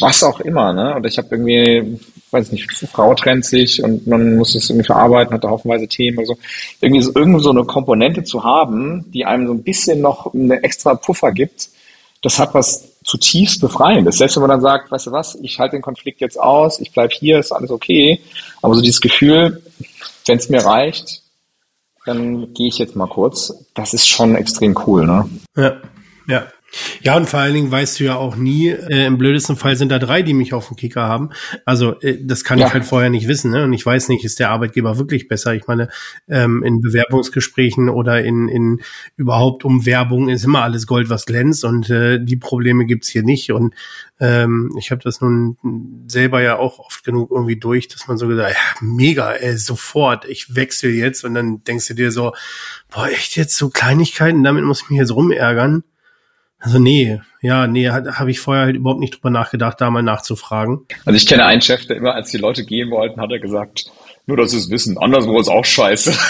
was 0.00 0.22
auch 0.22 0.40
immer, 0.40 0.72
ne? 0.72 0.94
Und 0.96 1.06
ich 1.06 1.16
habe 1.18 1.28
irgendwie, 1.30 2.00
weiß 2.30 2.52
nicht, 2.52 2.72
Frau 2.72 3.14
trennt 3.14 3.44
sich 3.44 3.82
und 3.82 4.06
man 4.06 4.36
muss 4.36 4.54
es 4.54 4.68
irgendwie 4.68 4.86
verarbeiten, 4.86 5.32
hat 5.34 5.44
da 5.44 5.50
haufenweise 5.50 5.86
Themen 5.86 6.18
oder 6.18 6.26
so. 6.26 6.38
Irgendwie 6.80 7.02
so, 7.02 7.12
irgendwo 7.14 7.38
so 7.38 7.50
eine 7.50 7.64
Komponente 7.64 8.24
zu 8.24 8.42
haben, 8.42 9.10
die 9.12 9.24
einem 9.24 9.46
so 9.46 9.52
ein 9.52 9.62
bisschen 9.62 10.00
noch 10.00 10.34
eine 10.34 10.62
extra 10.62 10.94
Puffer 10.94 11.32
gibt, 11.32 11.68
das 12.22 12.38
hat 12.38 12.54
was 12.54 12.96
zutiefst 13.04 13.60
Befreiendes. 13.60 14.18
Selbst 14.18 14.36
wenn 14.36 14.42
man 14.42 14.50
dann 14.50 14.60
sagt, 14.60 14.90
weißt 14.90 15.06
du 15.06 15.12
was, 15.12 15.36
ich 15.36 15.60
halte 15.60 15.76
den 15.76 15.82
Konflikt 15.82 16.20
jetzt 16.20 16.40
aus, 16.40 16.80
ich 16.80 16.92
bleib 16.92 17.12
hier, 17.12 17.38
ist 17.38 17.52
alles 17.52 17.70
okay. 17.70 18.20
Aber 18.62 18.74
so 18.74 18.80
dieses 18.80 19.00
Gefühl, 19.00 19.62
wenn 20.26 20.38
es 20.38 20.48
mir 20.48 20.64
reicht, 20.64 21.22
dann 22.06 22.54
gehe 22.54 22.68
ich 22.68 22.78
jetzt 22.78 22.96
mal 22.96 23.08
kurz. 23.08 23.66
Das 23.74 23.92
ist 23.92 24.06
schon 24.08 24.36
extrem 24.36 24.76
cool, 24.86 25.06
ne? 25.06 25.28
Ja, 25.56 25.76
ja. 26.26 26.46
Ja, 27.02 27.16
und 27.16 27.28
vor 27.28 27.40
allen 27.40 27.54
Dingen 27.54 27.70
weißt 27.70 28.00
du 28.00 28.04
ja 28.04 28.16
auch 28.16 28.36
nie, 28.36 28.68
äh, 28.68 29.06
im 29.06 29.18
blödesten 29.18 29.56
Fall 29.56 29.76
sind 29.76 29.90
da 29.90 29.98
drei, 29.98 30.22
die 30.22 30.34
mich 30.34 30.52
auf 30.52 30.68
dem 30.68 30.76
Kicker 30.76 31.02
haben. 31.02 31.30
Also 31.64 32.00
äh, 32.00 32.18
das 32.22 32.44
kann 32.44 32.58
ja. 32.58 32.66
ich 32.66 32.72
halt 32.72 32.84
vorher 32.84 33.10
nicht 33.10 33.28
wissen. 33.28 33.50
Ne? 33.50 33.64
Und 33.64 33.72
ich 33.72 33.84
weiß 33.84 34.08
nicht, 34.08 34.24
ist 34.24 34.38
der 34.38 34.50
Arbeitgeber 34.50 34.98
wirklich 34.98 35.28
besser? 35.28 35.54
Ich 35.54 35.66
meine, 35.66 35.88
ähm, 36.28 36.62
in 36.62 36.80
Bewerbungsgesprächen 36.80 37.88
oder 37.88 38.24
in, 38.24 38.48
in 38.48 38.80
überhaupt 39.16 39.64
um 39.64 39.86
Werbung 39.86 40.28
ist 40.28 40.44
immer 40.44 40.62
alles 40.62 40.86
Gold, 40.86 41.08
was 41.08 41.26
glänzt. 41.26 41.64
Und 41.64 41.90
äh, 41.90 42.18
die 42.22 42.36
Probleme 42.36 42.86
gibt's 42.86 43.08
hier 43.08 43.22
nicht. 43.22 43.52
Und 43.52 43.74
ähm, 44.18 44.74
ich 44.78 44.90
habe 44.90 45.02
das 45.02 45.20
nun 45.20 45.56
selber 46.06 46.42
ja 46.42 46.58
auch 46.58 46.78
oft 46.78 47.04
genug 47.04 47.30
irgendwie 47.30 47.56
durch, 47.56 47.88
dass 47.88 48.08
man 48.08 48.18
so 48.18 48.28
gesagt, 48.28 48.52
ja, 48.52 48.86
mega, 48.86 49.32
ey, 49.32 49.56
sofort, 49.56 50.24
ich 50.24 50.54
wechsle 50.54 50.90
jetzt. 50.90 51.24
Und 51.24 51.34
dann 51.34 51.62
denkst 51.64 51.88
du 51.88 51.94
dir 51.94 52.10
so, 52.10 52.32
boah, 52.90 53.08
echt 53.08 53.36
jetzt 53.36 53.56
so 53.56 53.68
Kleinigkeiten, 53.68 54.42
damit 54.42 54.64
muss 54.64 54.82
ich 54.82 54.90
mich 54.90 54.98
jetzt 54.98 55.14
rumärgern. 55.14 55.84
Also 56.66 56.80
nee, 56.80 57.20
ja, 57.42 57.68
nee, 57.68 57.88
habe 57.88 58.28
ich 58.28 58.40
vorher 58.40 58.64
halt 58.64 58.74
überhaupt 58.74 58.98
nicht 58.98 59.14
drüber 59.14 59.30
nachgedacht, 59.30 59.80
da 59.80 59.88
mal 59.88 60.02
nachzufragen. 60.02 60.84
Also 61.04 61.16
ich 61.16 61.24
kenne 61.24 61.46
einen 61.46 61.62
Chef, 61.62 61.86
der 61.86 61.96
immer, 61.96 62.14
als 62.14 62.32
die 62.32 62.38
Leute 62.38 62.64
gehen 62.64 62.90
wollten, 62.90 63.20
hat 63.20 63.30
er 63.30 63.38
gesagt, 63.38 63.84
nur 64.26 64.36
dass 64.36 64.50
sie 64.50 64.58
es 64.58 64.68
wissen, 64.68 64.98
anderswo 64.98 65.38
ist 65.38 65.46
auch 65.46 65.64
scheiße. 65.64 66.12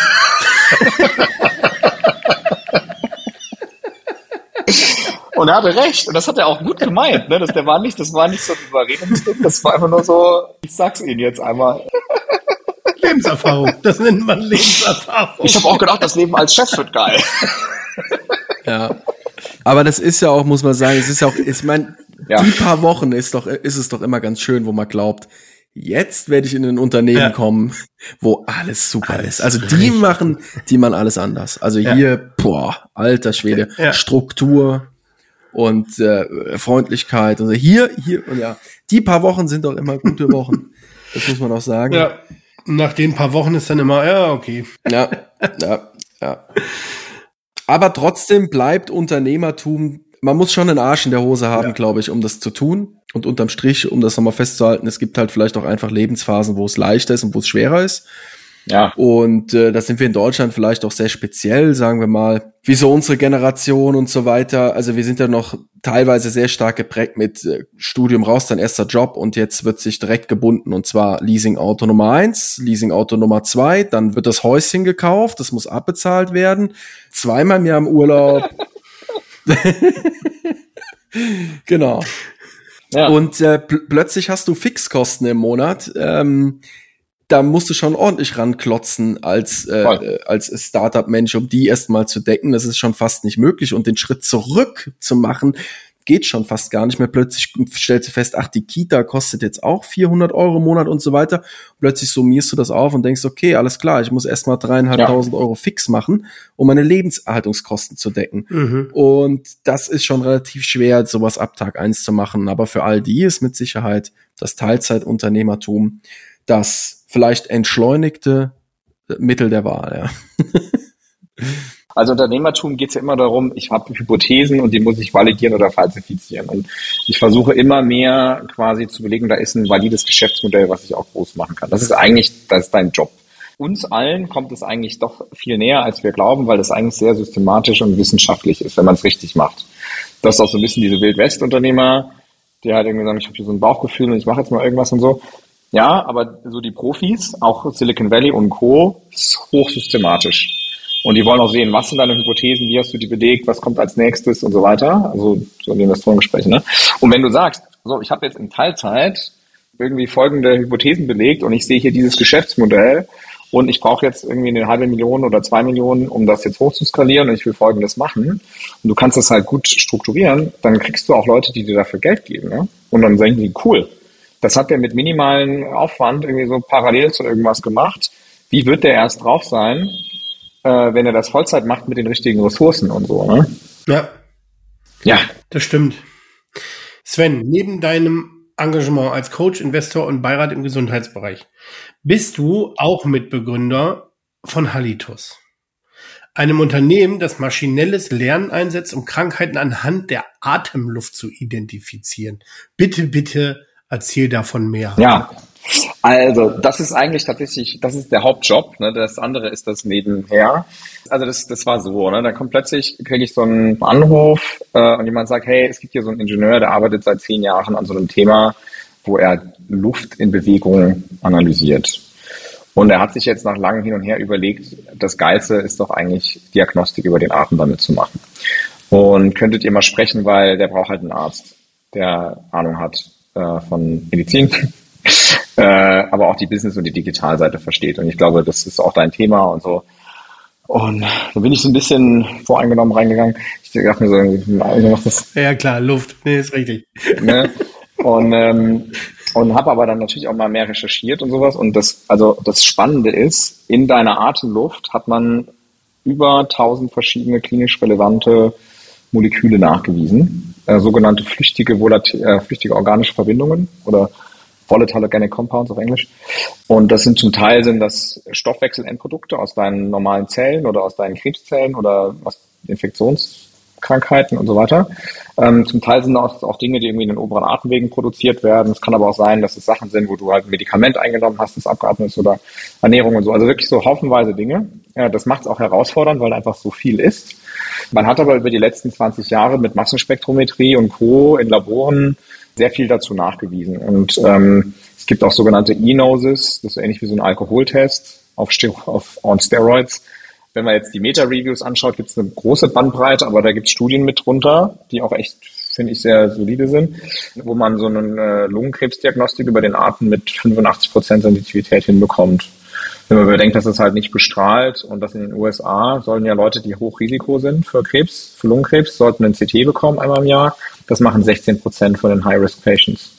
Und 5.36 5.48
er 5.48 5.54
hatte 5.54 5.74
recht. 5.74 6.06
Und 6.06 6.12
das 6.12 6.28
hat 6.28 6.36
er 6.36 6.48
auch 6.48 6.62
gut 6.62 6.80
gemeint. 6.80 7.30
Ne? 7.30 7.38
Das, 7.38 7.52
der 7.54 7.64
war 7.64 7.78
nicht, 7.78 7.98
das 7.98 8.12
war 8.12 8.28
nicht 8.28 8.42
so 8.42 8.52
ein 8.52 8.58
Überredungsding. 8.68 9.36
Das 9.42 9.64
war 9.64 9.72
einfach 9.72 9.88
nur 9.88 10.04
so, 10.04 10.48
ich 10.62 10.74
sag's 10.74 11.00
Ihnen 11.00 11.20
jetzt 11.20 11.40
einmal. 11.40 11.82
Lebenserfahrung. 13.00 13.72
Das 13.82 13.98
nennt 14.00 14.26
man 14.26 14.40
Lebenserfahrung. 14.40 15.46
Ich 15.46 15.56
habe 15.56 15.66
auch 15.66 15.78
gedacht, 15.78 16.02
das 16.02 16.14
Leben 16.14 16.36
als 16.36 16.54
Chef 16.54 16.76
wird 16.76 16.92
geil. 16.92 17.18
Ja. 18.64 18.96
Aber 19.64 19.84
das 19.84 19.98
ist 19.98 20.20
ja 20.20 20.30
auch, 20.30 20.44
muss 20.44 20.62
man 20.62 20.74
sagen, 20.74 20.98
es 20.98 21.08
ist 21.08 21.20
ja 21.20 21.28
auch, 21.28 21.36
ich 21.36 21.64
meine, 21.64 21.96
ja. 22.28 22.42
die 22.42 22.50
paar 22.50 22.82
Wochen 22.82 23.12
ist 23.12 23.34
doch, 23.34 23.46
ist 23.46 23.76
es 23.76 23.88
doch 23.88 24.02
immer 24.02 24.20
ganz 24.20 24.40
schön, 24.40 24.66
wo 24.66 24.72
man 24.72 24.88
glaubt, 24.88 25.28
jetzt 25.74 26.28
werde 26.28 26.46
ich 26.46 26.54
in 26.54 26.64
ein 26.64 26.78
Unternehmen 26.78 27.18
ja. 27.18 27.30
kommen, 27.30 27.72
wo 28.20 28.44
alles 28.46 28.90
super 28.90 29.14
alles 29.14 29.38
ist. 29.38 29.40
Also 29.42 29.58
die 29.58 29.90
machen, 29.90 30.38
die 30.70 30.78
machen 30.78 30.94
alles 30.94 31.18
anders. 31.18 31.58
Also 31.58 31.78
ja. 31.78 31.94
hier, 31.94 32.32
boah, 32.36 32.88
alter 32.94 33.32
Schwede, 33.32 33.68
Struktur 33.92 34.88
und 35.52 35.98
äh, 35.98 36.58
Freundlichkeit. 36.58 37.40
Also 37.40 37.52
hier, 37.52 37.90
hier 38.04 38.26
und 38.28 38.38
ja, 38.38 38.56
die 38.90 39.00
paar 39.00 39.22
Wochen 39.22 39.48
sind 39.48 39.64
doch 39.64 39.76
immer 39.76 39.98
gute 39.98 40.30
Wochen. 40.32 40.70
Das 41.14 41.28
muss 41.28 41.38
man 41.38 41.50
auch 41.52 41.62
sagen. 41.62 41.94
Ja. 41.94 42.18
Nach 42.66 42.92
den 42.92 43.14
paar 43.14 43.32
Wochen 43.32 43.54
ist 43.54 43.70
dann 43.70 43.78
immer, 43.78 44.04
ja, 44.04 44.32
okay. 44.32 44.66
Ja, 44.86 45.08
ja, 45.62 45.90
ja. 46.20 46.44
Aber 47.66 47.92
trotzdem 47.92 48.48
bleibt 48.48 48.90
Unternehmertum, 48.90 50.04
man 50.20 50.36
muss 50.36 50.52
schon 50.52 50.70
einen 50.70 50.78
Arsch 50.78 51.06
in 51.06 51.12
der 51.12 51.22
Hose 51.22 51.48
haben, 51.48 51.68
ja. 51.68 51.72
glaube 51.72 52.00
ich, 52.00 52.10
um 52.10 52.20
das 52.20 52.40
zu 52.40 52.50
tun. 52.50 53.00
Und 53.12 53.26
unterm 53.26 53.48
Strich, 53.48 53.90
um 53.90 54.00
das 54.00 54.16
nochmal 54.16 54.32
festzuhalten, 54.32 54.86
es 54.86 54.98
gibt 54.98 55.16
halt 55.18 55.30
vielleicht 55.30 55.56
auch 55.56 55.64
einfach 55.64 55.90
Lebensphasen, 55.90 56.56
wo 56.56 56.66
es 56.66 56.76
leichter 56.76 57.14
ist 57.14 57.24
und 57.24 57.34
wo 57.34 57.38
es 57.38 57.48
schwerer 57.48 57.82
ist. 57.82 58.06
Ja. 58.68 58.92
Und 58.96 59.54
äh, 59.54 59.70
da 59.70 59.80
sind 59.80 60.00
wir 60.00 60.08
in 60.08 60.12
Deutschland 60.12 60.52
vielleicht 60.52 60.84
auch 60.84 60.90
sehr 60.90 61.08
speziell, 61.08 61.74
sagen 61.74 62.00
wir 62.00 62.08
mal, 62.08 62.52
wie 62.64 62.74
so 62.74 62.92
unsere 62.92 63.16
Generation 63.16 63.94
und 63.94 64.10
so 64.10 64.24
weiter. 64.24 64.74
Also 64.74 64.96
wir 64.96 65.04
sind 65.04 65.20
ja 65.20 65.28
noch 65.28 65.56
teilweise 65.82 66.30
sehr 66.30 66.48
stark 66.48 66.74
geprägt 66.74 67.16
mit 67.16 67.44
äh, 67.44 67.64
Studium 67.76 68.24
raus, 68.24 68.46
dein 68.46 68.58
erster 68.58 68.84
Job 68.86 69.16
und 69.16 69.36
jetzt 69.36 69.64
wird 69.64 69.78
sich 69.78 70.00
direkt 70.00 70.26
gebunden 70.26 70.72
und 70.72 70.84
zwar 70.84 71.22
Leasing 71.22 71.58
Auto 71.58 71.86
Nummer 71.86 72.10
eins, 72.10 72.58
Leasing 72.60 72.90
Auto 72.90 73.16
Nummer 73.16 73.44
zwei, 73.44 73.84
dann 73.84 74.16
wird 74.16 74.26
das 74.26 74.42
Häuschen 74.42 74.82
gekauft, 74.82 75.38
das 75.38 75.52
muss 75.52 75.68
abbezahlt 75.68 76.32
werden, 76.32 76.74
zweimal 77.12 77.58
im 77.58 77.66
Jahr 77.66 77.78
im 77.78 77.86
Urlaub. 77.86 78.50
genau. 81.66 82.02
Ja. 82.92 83.08
Und 83.08 83.40
äh, 83.40 83.58
pl 83.58 83.80
plötzlich 83.88 84.30
hast 84.30 84.48
du 84.48 84.54
Fixkosten 84.54 85.26
im 85.26 85.36
Monat. 85.36 85.92
Ähm, 85.96 86.60
da 87.28 87.42
musst 87.42 87.68
du 87.68 87.74
schon 87.74 87.96
ordentlich 87.96 88.38
ranklotzen 88.38 89.22
als, 89.22 89.66
äh, 89.66 89.82
äh 89.82 90.18
als 90.26 90.52
Startup-Mensch, 90.54 91.34
um 91.34 91.48
die 91.48 91.66
erstmal 91.66 92.06
zu 92.06 92.20
decken. 92.20 92.52
Das 92.52 92.64
ist 92.64 92.78
schon 92.78 92.94
fast 92.94 93.24
nicht 93.24 93.38
möglich. 93.38 93.74
Und 93.74 93.86
den 93.86 93.96
Schritt 93.96 94.24
zurück 94.24 94.92
zu 95.00 95.16
machen, 95.16 95.56
geht 96.04 96.24
schon 96.24 96.44
fast 96.44 96.70
gar 96.70 96.86
nicht 96.86 97.00
mehr. 97.00 97.08
Plötzlich 97.08 97.52
stellst 97.74 98.08
du 98.08 98.12
fest, 98.12 98.36
ach, 98.38 98.46
die 98.46 98.64
Kita 98.64 99.02
kostet 99.02 99.42
jetzt 99.42 99.64
auch 99.64 99.82
400 99.84 100.32
Euro 100.32 100.58
im 100.58 100.62
Monat 100.62 100.86
und 100.86 101.02
so 101.02 101.12
weiter. 101.12 101.42
Plötzlich 101.80 102.10
summierst 102.10 102.52
du 102.52 102.56
das 102.56 102.70
auf 102.70 102.94
und 102.94 103.02
denkst, 103.02 103.24
okay, 103.24 103.56
alles 103.56 103.80
klar, 103.80 104.00
ich 104.00 104.12
muss 104.12 104.24
erstmal 104.24 104.56
dreieinhalbtausend 104.56 105.34
ja. 105.34 105.40
Euro 105.40 105.56
fix 105.56 105.88
machen, 105.88 106.26
um 106.54 106.68
meine 106.68 106.84
Lebenserhaltungskosten 106.84 107.96
zu 107.96 108.10
decken. 108.10 108.46
Mhm. 108.48 108.90
Und 108.92 109.48
das 109.64 109.88
ist 109.88 110.04
schon 110.04 110.22
relativ 110.22 110.62
schwer, 110.62 111.04
sowas 111.06 111.38
ab 111.38 111.56
Tag 111.56 111.76
eins 111.76 112.04
zu 112.04 112.12
machen. 112.12 112.48
Aber 112.48 112.68
für 112.68 112.84
all 112.84 113.02
die 113.02 113.24
ist 113.24 113.42
mit 113.42 113.56
Sicherheit 113.56 114.12
das 114.38 114.54
Teilzeitunternehmertum 114.54 116.00
das 116.46 116.95
vielleicht 117.06 117.46
entschleunigte 117.48 118.52
Mittel 119.18 119.50
der 119.50 119.64
Wahl, 119.64 120.10
ja. 120.38 120.54
Also 121.96 122.12
Unternehmertum 122.12 122.76
geht 122.76 122.90
es 122.90 122.94
ja 122.94 123.00
immer 123.00 123.16
darum, 123.16 123.52
ich 123.54 123.70
habe 123.70 123.94
Hypothesen 123.94 124.60
und 124.60 124.74
die 124.74 124.80
muss 124.80 124.98
ich 124.98 125.14
validieren 125.14 125.54
oder 125.54 125.70
falsifizieren. 125.70 126.46
Und 126.46 126.68
ich 127.06 127.18
versuche 127.18 127.54
immer 127.54 127.80
mehr 127.80 128.44
quasi 128.54 128.86
zu 128.86 129.02
belegen, 129.02 129.30
da 129.30 129.36
ist 129.36 129.54
ein 129.54 129.66
valides 129.66 130.04
Geschäftsmodell, 130.04 130.68
was 130.68 130.84
ich 130.84 130.94
auch 130.94 131.06
groß 131.12 131.36
machen 131.36 131.56
kann. 131.56 131.70
Das 131.70 131.80
ist 131.80 131.92
eigentlich, 131.92 132.48
das 132.48 132.66
ist 132.66 132.74
dein 132.74 132.90
Job. 132.90 133.10
Uns 133.56 133.86
allen 133.86 134.28
kommt 134.28 134.52
es 134.52 134.62
eigentlich 134.62 134.98
doch 134.98 135.24
viel 135.32 135.56
näher, 135.56 135.84
als 135.84 136.04
wir 136.04 136.12
glauben, 136.12 136.46
weil 136.46 136.58
das 136.58 136.70
eigentlich 136.70 136.96
sehr 136.96 137.14
systematisch 137.14 137.80
und 137.80 137.96
wissenschaftlich 137.96 138.60
ist, 138.60 138.76
wenn 138.76 138.84
man 138.84 138.96
es 138.96 139.04
richtig 139.04 139.34
macht. 139.34 139.64
Das 140.20 140.34
ist 140.34 140.40
auch 140.42 140.50
so 140.50 140.58
ein 140.58 140.60
bisschen 140.60 140.82
diese 140.82 141.00
Wildwest-Unternehmer, 141.00 142.12
die 142.62 142.74
halt 142.74 142.86
irgendwie 142.86 143.06
sagen, 143.06 143.18
ich 143.18 143.26
habe 143.26 143.36
hier 143.36 143.46
so 143.46 143.52
ein 143.52 143.60
Bauchgefühl 143.60 144.10
und 144.10 144.18
ich 144.18 144.26
mache 144.26 144.40
jetzt 144.42 144.50
mal 144.50 144.62
irgendwas 144.62 144.92
und 144.92 145.00
so. 145.00 145.22
Ja, 145.76 146.06
aber 146.06 146.38
so 146.44 146.62
die 146.62 146.70
Profis, 146.70 147.34
auch 147.42 147.70
Silicon 147.74 148.10
Valley 148.10 148.30
und 148.30 148.48
Co., 148.48 149.02
ist 149.12 149.38
hochsystematisch. 149.52 150.50
Und 151.04 151.16
die 151.16 151.24
wollen 151.26 151.38
auch 151.38 151.52
sehen, 151.52 151.70
was 151.70 151.90
sind 151.90 151.98
deine 151.98 152.16
Hypothesen, 152.16 152.66
wie 152.66 152.78
hast 152.78 152.94
du 152.94 152.98
die 152.98 153.06
belegt, 153.06 153.46
was 153.46 153.60
kommt 153.60 153.78
als 153.78 153.94
nächstes 153.94 154.42
und 154.42 154.52
so 154.52 154.62
weiter. 154.62 155.10
Also 155.12 155.36
so 155.62 155.74
die 155.74 155.82
Investorengespräche. 155.82 156.48
Ne? 156.48 156.62
Und 157.00 157.12
wenn 157.12 157.20
du 157.20 157.28
sagst, 157.28 157.62
so, 157.84 158.00
ich 158.00 158.10
habe 158.10 158.24
jetzt 158.24 158.38
in 158.38 158.48
Teilzeit 158.48 159.32
irgendwie 159.78 160.06
folgende 160.06 160.56
Hypothesen 160.56 161.06
belegt 161.06 161.42
und 161.42 161.52
ich 161.52 161.66
sehe 161.66 161.78
hier 161.78 161.92
dieses 161.92 162.16
Geschäftsmodell 162.16 163.06
und 163.50 163.68
ich 163.68 163.78
brauche 163.78 164.06
jetzt 164.06 164.24
irgendwie 164.24 164.48
eine 164.48 164.66
halbe 164.68 164.86
Million 164.86 165.24
oder 165.24 165.42
zwei 165.42 165.62
Millionen, 165.62 166.08
um 166.08 166.24
das 166.24 166.42
jetzt 166.44 166.58
hochzuskalieren 166.58 167.28
und 167.28 167.34
ich 167.34 167.44
will 167.44 167.52
folgendes 167.52 167.98
machen 167.98 168.40
und 168.82 168.88
du 168.88 168.94
kannst 168.94 169.18
das 169.18 169.30
halt 169.30 169.44
gut 169.44 169.68
strukturieren, 169.68 170.54
dann 170.62 170.78
kriegst 170.78 171.06
du 171.10 171.14
auch 171.14 171.26
Leute, 171.26 171.52
die 171.52 171.64
dir 171.64 171.74
dafür 171.76 172.00
Geld 172.00 172.24
geben. 172.24 172.48
Ne? 172.48 172.66
Und 172.88 173.02
dann 173.02 173.18
denken 173.18 173.42
die, 173.42 173.52
cool, 173.62 173.86
das 174.46 174.56
hat 174.56 174.70
der 174.70 174.78
mit 174.78 174.94
minimalen 174.94 175.64
Aufwand 175.64 176.24
irgendwie 176.24 176.46
so 176.46 176.60
parallel 176.60 177.12
zu 177.12 177.22
irgendwas 177.24 177.62
gemacht. 177.62 178.10
Wie 178.48 178.64
wird 178.64 178.84
der 178.84 178.94
erst 178.94 179.22
drauf 179.22 179.44
sein? 179.44 179.88
äh, 180.66 180.94
wenn 180.94 181.06
er 181.06 181.12
das 181.12 181.28
Vollzeit 181.28 181.64
macht 181.64 181.88
mit 181.88 181.96
den 181.96 182.08
richtigen 182.08 182.42
Ressourcen 182.42 182.90
und 182.90 183.06
so. 183.06 183.24
Ne? 183.30 183.46
Ja. 183.86 184.08
Ja. 185.04 185.20
Das 185.50 185.62
stimmt. 185.62 185.94
Sven, 187.04 187.42
neben 187.48 187.80
deinem 187.80 188.48
Engagement 188.56 189.12
als 189.12 189.30
Coach, 189.30 189.60
Investor 189.60 190.06
und 190.06 190.22
Beirat 190.22 190.52
im 190.52 190.64
Gesundheitsbereich, 190.64 191.46
bist 192.02 192.38
du 192.38 192.74
auch 192.78 193.04
Mitbegründer 193.04 194.10
von 194.44 194.74
Halitus. 194.74 195.38
Einem 196.34 196.58
Unternehmen, 196.60 197.20
das 197.20 197.38
maschinelles 197.38 198.10
Lernen 198.10 198.50
einsetzt, 198.50 198.92
um 198.92 199.04
Krankheiten 199.04 199.56
anhand 199.56 200.10
der 200.10 200.24
Atemluft 200.40 201.14
zu 201.14 201.30
identifizieren. 201.30 202.40
Bitte, 202.76 203.04
bitte 203.04 203.66
erzähl 203.88 204.28
davon 204.28 204.68
mehr. 204.68 204.94
Ja, 204.98 205.30
also, 206.02 206.50
das 206.50 206.80
ist 206.80 206.92
eigentlich 206.92 207.24
tatsächlich, 207.24 207.78
das 207.80 207.94
ist 207.94 208.12
der 208.12 208.22
Hauptjob. 208.22 208.78
Ne? 208.78 208.92
Das 208.92 209.18
andere 209.18 209.48
ist 209.48 209.66
das 209.66 209.84
nebenher. 209.84 210.64
Also 211.08 211.26
das, 211.26 211.46
das 211.46 211.66
war 211.66 211.80
so. 211.80 212.10
Ne? 212.10 212.22
Da 212.22 212.32
kommt 212.32 212.50
plötzlich, 212.50 212.98
kriege 213.04 213.24
ich 213.24 213.34
so 213.34 213.42
einen 213.42 213.82
Anruf 213.82 214.60
äh, 214.72 214.96
und 214.96 215.06
jemand 215.06 215.28
sagt, 215.28 215.46
hey, 215.46 215.66
es 215.66 215.80
gibt 215.80 215.92
hier 215.92 216.02
so 216.02 216.10
einen 216.10 216.20
Ingenieur, 216.20 216.60
der 216.60 216.70
arbeitet 216.70 217.04
seit 217.04 217.20
zehn 217.20 217.42
Jahren 217.42 217.74
an 217.74 217.86
so 217.86 217.94
einem 217.94 218.08
Thema, 218.08 218.54
wo 219.04 219.18
er 219.18 219.42
Luft 219.68 220.16
in 220.16 220.30
Bewegung 220.30 221.04
analysiert. 221.22 222.00
Und 222.74 222.90
er 222.90 223.00
hat 223.00 223.14
sich 223.14 223.24
jetzt 223.24 223.44
nach 223.44 223.56
langem 223.56 223.84
Hin 223.84 223.94
und 223.94 224.02
Her 224.02 224.18
überlegt, 224.18 224.76
das 224.94 225.16
Geilste 225.16 225.54
ist 225.56 225.80
doch 225.80 225.90
eigentlich 225.90 226.40
Diagnostik 226.54 227.06
über 227.06 227.18
den 227.18 227.32
Atem 227.32 227.56
damit 227.58 227.80
zu 227.80 227.92
machen. 227.92 228.20
Und 228.90 229.34
könntet 229.34 229.64
ihr 229.64 229.72
mal 229.72 229.82
sprechen, 229.82 230.24
weil 230.24 230.58
der 230.58 230.68
braucht 230.68 230.90
halt 230.90 231.00
einen 231.00 231.12
Arzt, 231.12 231.56
der 231.94 232.44
Ahnung 232.52 232.78
hat 232.78 233.15
äh, 233.36 233.60
von 233.68 234.08
Medizin 234.10 234.50
äh, 235.56 235.62
aber 235.62 236.28
auch 236.28 236.36
die 236.36 236.46
Business- 236.46 236.76
und 236.76 236.84
die 236.84 236.92
Digitalseite 236.92 237.58
versteht. 237.58 237.98
Und 237.98 238.08
ich 238.08 238.16
glaube, 238.16 238.42
das 238.42 238.66
ist 238.66 238.80
auch 238.80 238.92
dein 238.92 239.10
Thema 239.10 239.44
und 239.44 239.62
so. 239.62 239.84
Und 240.66 241.02
da 241.02 241.40
bin 241.40 241.52
ich 241.52 241.62
so 241.62 241.68
ein 241.68 241.72
bisschen 241.72 242.24
voreingenommen 242.44 242.96
reingegangen. 242.96 243.36
Ich 243.62 243.70
dachte 243.70 244.02
mir 244.02 244.08
so, 244.08 244.16
irgendwie 244.16 244.88
noch 244.88 245.02
das. 245.02 245.32
Ja, 245.34 245.54
klar, 245.54 245.80
Luft. 245.80 246.16
Nee, 246.24 246.38
ist 246.38 246.52
richtig. 246.52 246.86
Ne? 247.20 247.50
Und, 247.98 248.30
ähm, 248.34 248.92
und 249.32 249.54
habe 249.54 249.70
aber 249.70 249.86
dann 249.86 249.98
natürlich 249.98 250.28
auch 250.28 250.34
mal 250.34 250.50
mehr 250.50 250.68
recherchiert 250.68 251.22
und 251.22 251.30
sowas. 251.30 251.56
Und 251.56 251.74
das, 251.74 252.04
also 252.08 252.36
das 252.44 252.62
Spannende 252.62 253.10
ist, 253.10 253.64
in 253.68 253.86
deiner 253.86 254.20
Atemluft 254.20 254.92
hat 254.92 255.08
man 255.08 255.48
über 256.04 256.40
1000 256.40 256.92
verschiedene 256.92 257.40
klinisch 257.40 257.80
relevante 257.80 258.52
Moleküle 259.12 259.58
nachgewiesen, 259.58 260.54
äh, 260.66 260.78
sogenannte 260.80 261.24
flüchtige, 261.24 261.78
volatil, 261.78 262.22
äh, 262.24 262.40
flüchtige 262.40 262.74
organische 262.74 263.14
Verbindungen 263.14 263.68
oder 263.84 264.10
Volatile 264.68 265.02
Organic 265.02 265.30
Compounds 265.30 265.70
auf 265.70 265.78
Englisch. 265.78 266.08
Und 266.66 266.90
das 266.90 267.02
sind 267.02 267.18
zum 267.18 267.32
Teil 267.32 267.62
sind 267.62 267.78
das 267.78 268.20
Stoffwechselendprodukte 268.32 269.38
aus 269.38 269.54
deinen 269.54 269.90
normalen 269.90 270.28
Zellen 270.28 270.66
oder 270.66 270.82
aus 270.82 270.96
deinen 270.96 271.14
Krebszellen 271.14 271.74
oder 271.76 272.14
aus 272.24 272.40
Infektionskrankheiten 273.76 274.38
und 274.38 274.46
so 274.46 274.56
weiter. 274.56 274.88
Ähm, 275.38 275.66
zum 275.66 275.80
Teil 275.80 276.02
sind 276.02 276.14
das 276.14 276.42
auch 276.42 276.58
Dinge, 276.58 276.80
die 276.80 276.88
irgendwie 276.88 277.04
in 277.04 277.10
den 277.10 277.18
oberen 277.18 277.44
Atemwegen 277.44 277.90
produziert 277.90 278.42
werden. 278.42 278.72
Es 278.72 278.80
kann 278.80 278.94
aber 278.94 279.08
auch 279.08 279.16
sein, 279.16 279.42
dass 279.42 279.56
es 279.56 279.66
Sachen 279.66 279.90
sind, 279.90 280.08
wo 280.08 280.16
du 280.16 280.32
halt 280.32 280.46
ein 280.46 280.50
Medikament 280.50 280.96
eingenommen 280.96 281.38
hast, 281.38 281.56
das 281.56 281.66
abgeatmet 281.66 282.08
ist 282.08 282.18
oder 282.18 282.40
Ernährung 282.82 283.16
und 283.16 283.24
so. 283.24 283.32
Also 283.32 283.46
wirklich 283.46 283.68
so 283.68 283.84
haufenweise 283.84 284.34
Dinge. 284.34 284.68
Ja, 284.94 285.08
das 285.08 285.26
macht 285.26 285.42
es 285.42 285.46
auch 285.46 285.58
herausfordernd, 285.58 286.20
weil 286.20 286.32
einfach 286.32 286.54
so 286.54 286.70
viel 286.70 287.00
ist. 287.00 287.36
Man 287.92 288.06
hat 288.06 288.18
aber 288.18 288.34
über 288.34 288.50
die 288.50 288.58
letzten 288.58 288.90
20 288.90 289.28
Jahre 289.30 289.58
mit 289.58 289.74
Massenspektrometrie 289.74 290.76
und 290.76 290.88
Co. 290.88 291.36
in 291.36 291.48
Laboren 291.48 292.16
sehr 292.56 292.70
viel 292.70 292.88
dazu 292.88 293.12
nachgewiesen. 293.12 293.76
Und 293.76 294.18
ähm, 294.24 294.74
es 294.96 295.04
gibt 295.04 295.22
auch 295.22 295.32
sogenannte 295.32 295.74
E-Noses, 295.74 296.60
das 296.62 296.76
ist 296.76 296.82
ähnlich 296.82 297.02
wie 297.02 297.06
so 297.06 297.14
ein 297.14 297.20
Alkoholtest 297.20 298.20
auf, 298.36 298.50
auf 298.86 299.18
on 299.22 299.38
Steroids. 299.38 300.02
Wenn 300.56 300.64
man 300.64 300.72
jetzt 300.72 300.94
die 300.94 301.00
Meta-Reviews 301.00 301.60
anschaut, 301.60 301.98
gibt 301.98 302.08
es 302.08 302.16
eine 302.16 302.30
große 302.30 302.68
Bandbreite, 302.68 303.26
aber 303.26 303.42
da 303.42 303.52
gibt 303.52 303.66
es 303.66 303.72
Studien 303.72 304.04
mit 304.04 304.22
drunter, 304.24 304.78
die 304.90 305.02
auch 305.02 305.12
echt, 305.12 305.36
finde 305.74 305.92
ich, 305.92 306.00
sehr 306.00 306.30
solide 306.30 306.66
sind, 306.66 306.96
wo 307.34 307.54
man 307.54 307.76
so 307.76 307.84
eine 307.84 308.46
Lungenkrebsdiagnostik 308.46 309.48
über 309.48 309.60
den 309.60 309.74
Atem 309.74 310.08
mit 310.08 310.30
85 310.30 310.92
Prozent 310.92 311.22
Sensitivität 311.24 311.84
hinbekommt. 311.84 312.48
Wenn 313.10 313.18
man 313.18 313.26
bedenkt, 313.26 313.54
dass 313.54 313.66
es 313.66 313.78
halt 313.78 313.92
nicht 313.92 314.12
bestrahlt 314.12 314.82
und 314.82 315.00
dass 315.00 315.14
in 315.14 315.20
den 315.20 315.34
USA 315.34 316.00
sollen 316.02 316.24
ja 316.24 316.32
Leute, 316.32 316.62
die 316.62 316.74
Hochrisiko 316.74 317.38
sind 317.38 317.66
für 317.66 317.82
Krebs, 317.82 318.34
für 318.38 318.48
Lungenkrebs, 318.48 318.96
sollten 318.96 319.26
ein 319.26 319.34
CT 319.34 319.66
bekommen 319.66 319.98
einmal 319.98 320.22
im 320.22 320.26
Jahr. 320.26 320.56
Das 320.86 321.00
machen 321.00 321.22
16 321.22 321.60
Prozent 321.60 321.98
von 321.98 322.08
den 322.08 322.24
High-Risk-Patients. 322.24 323.10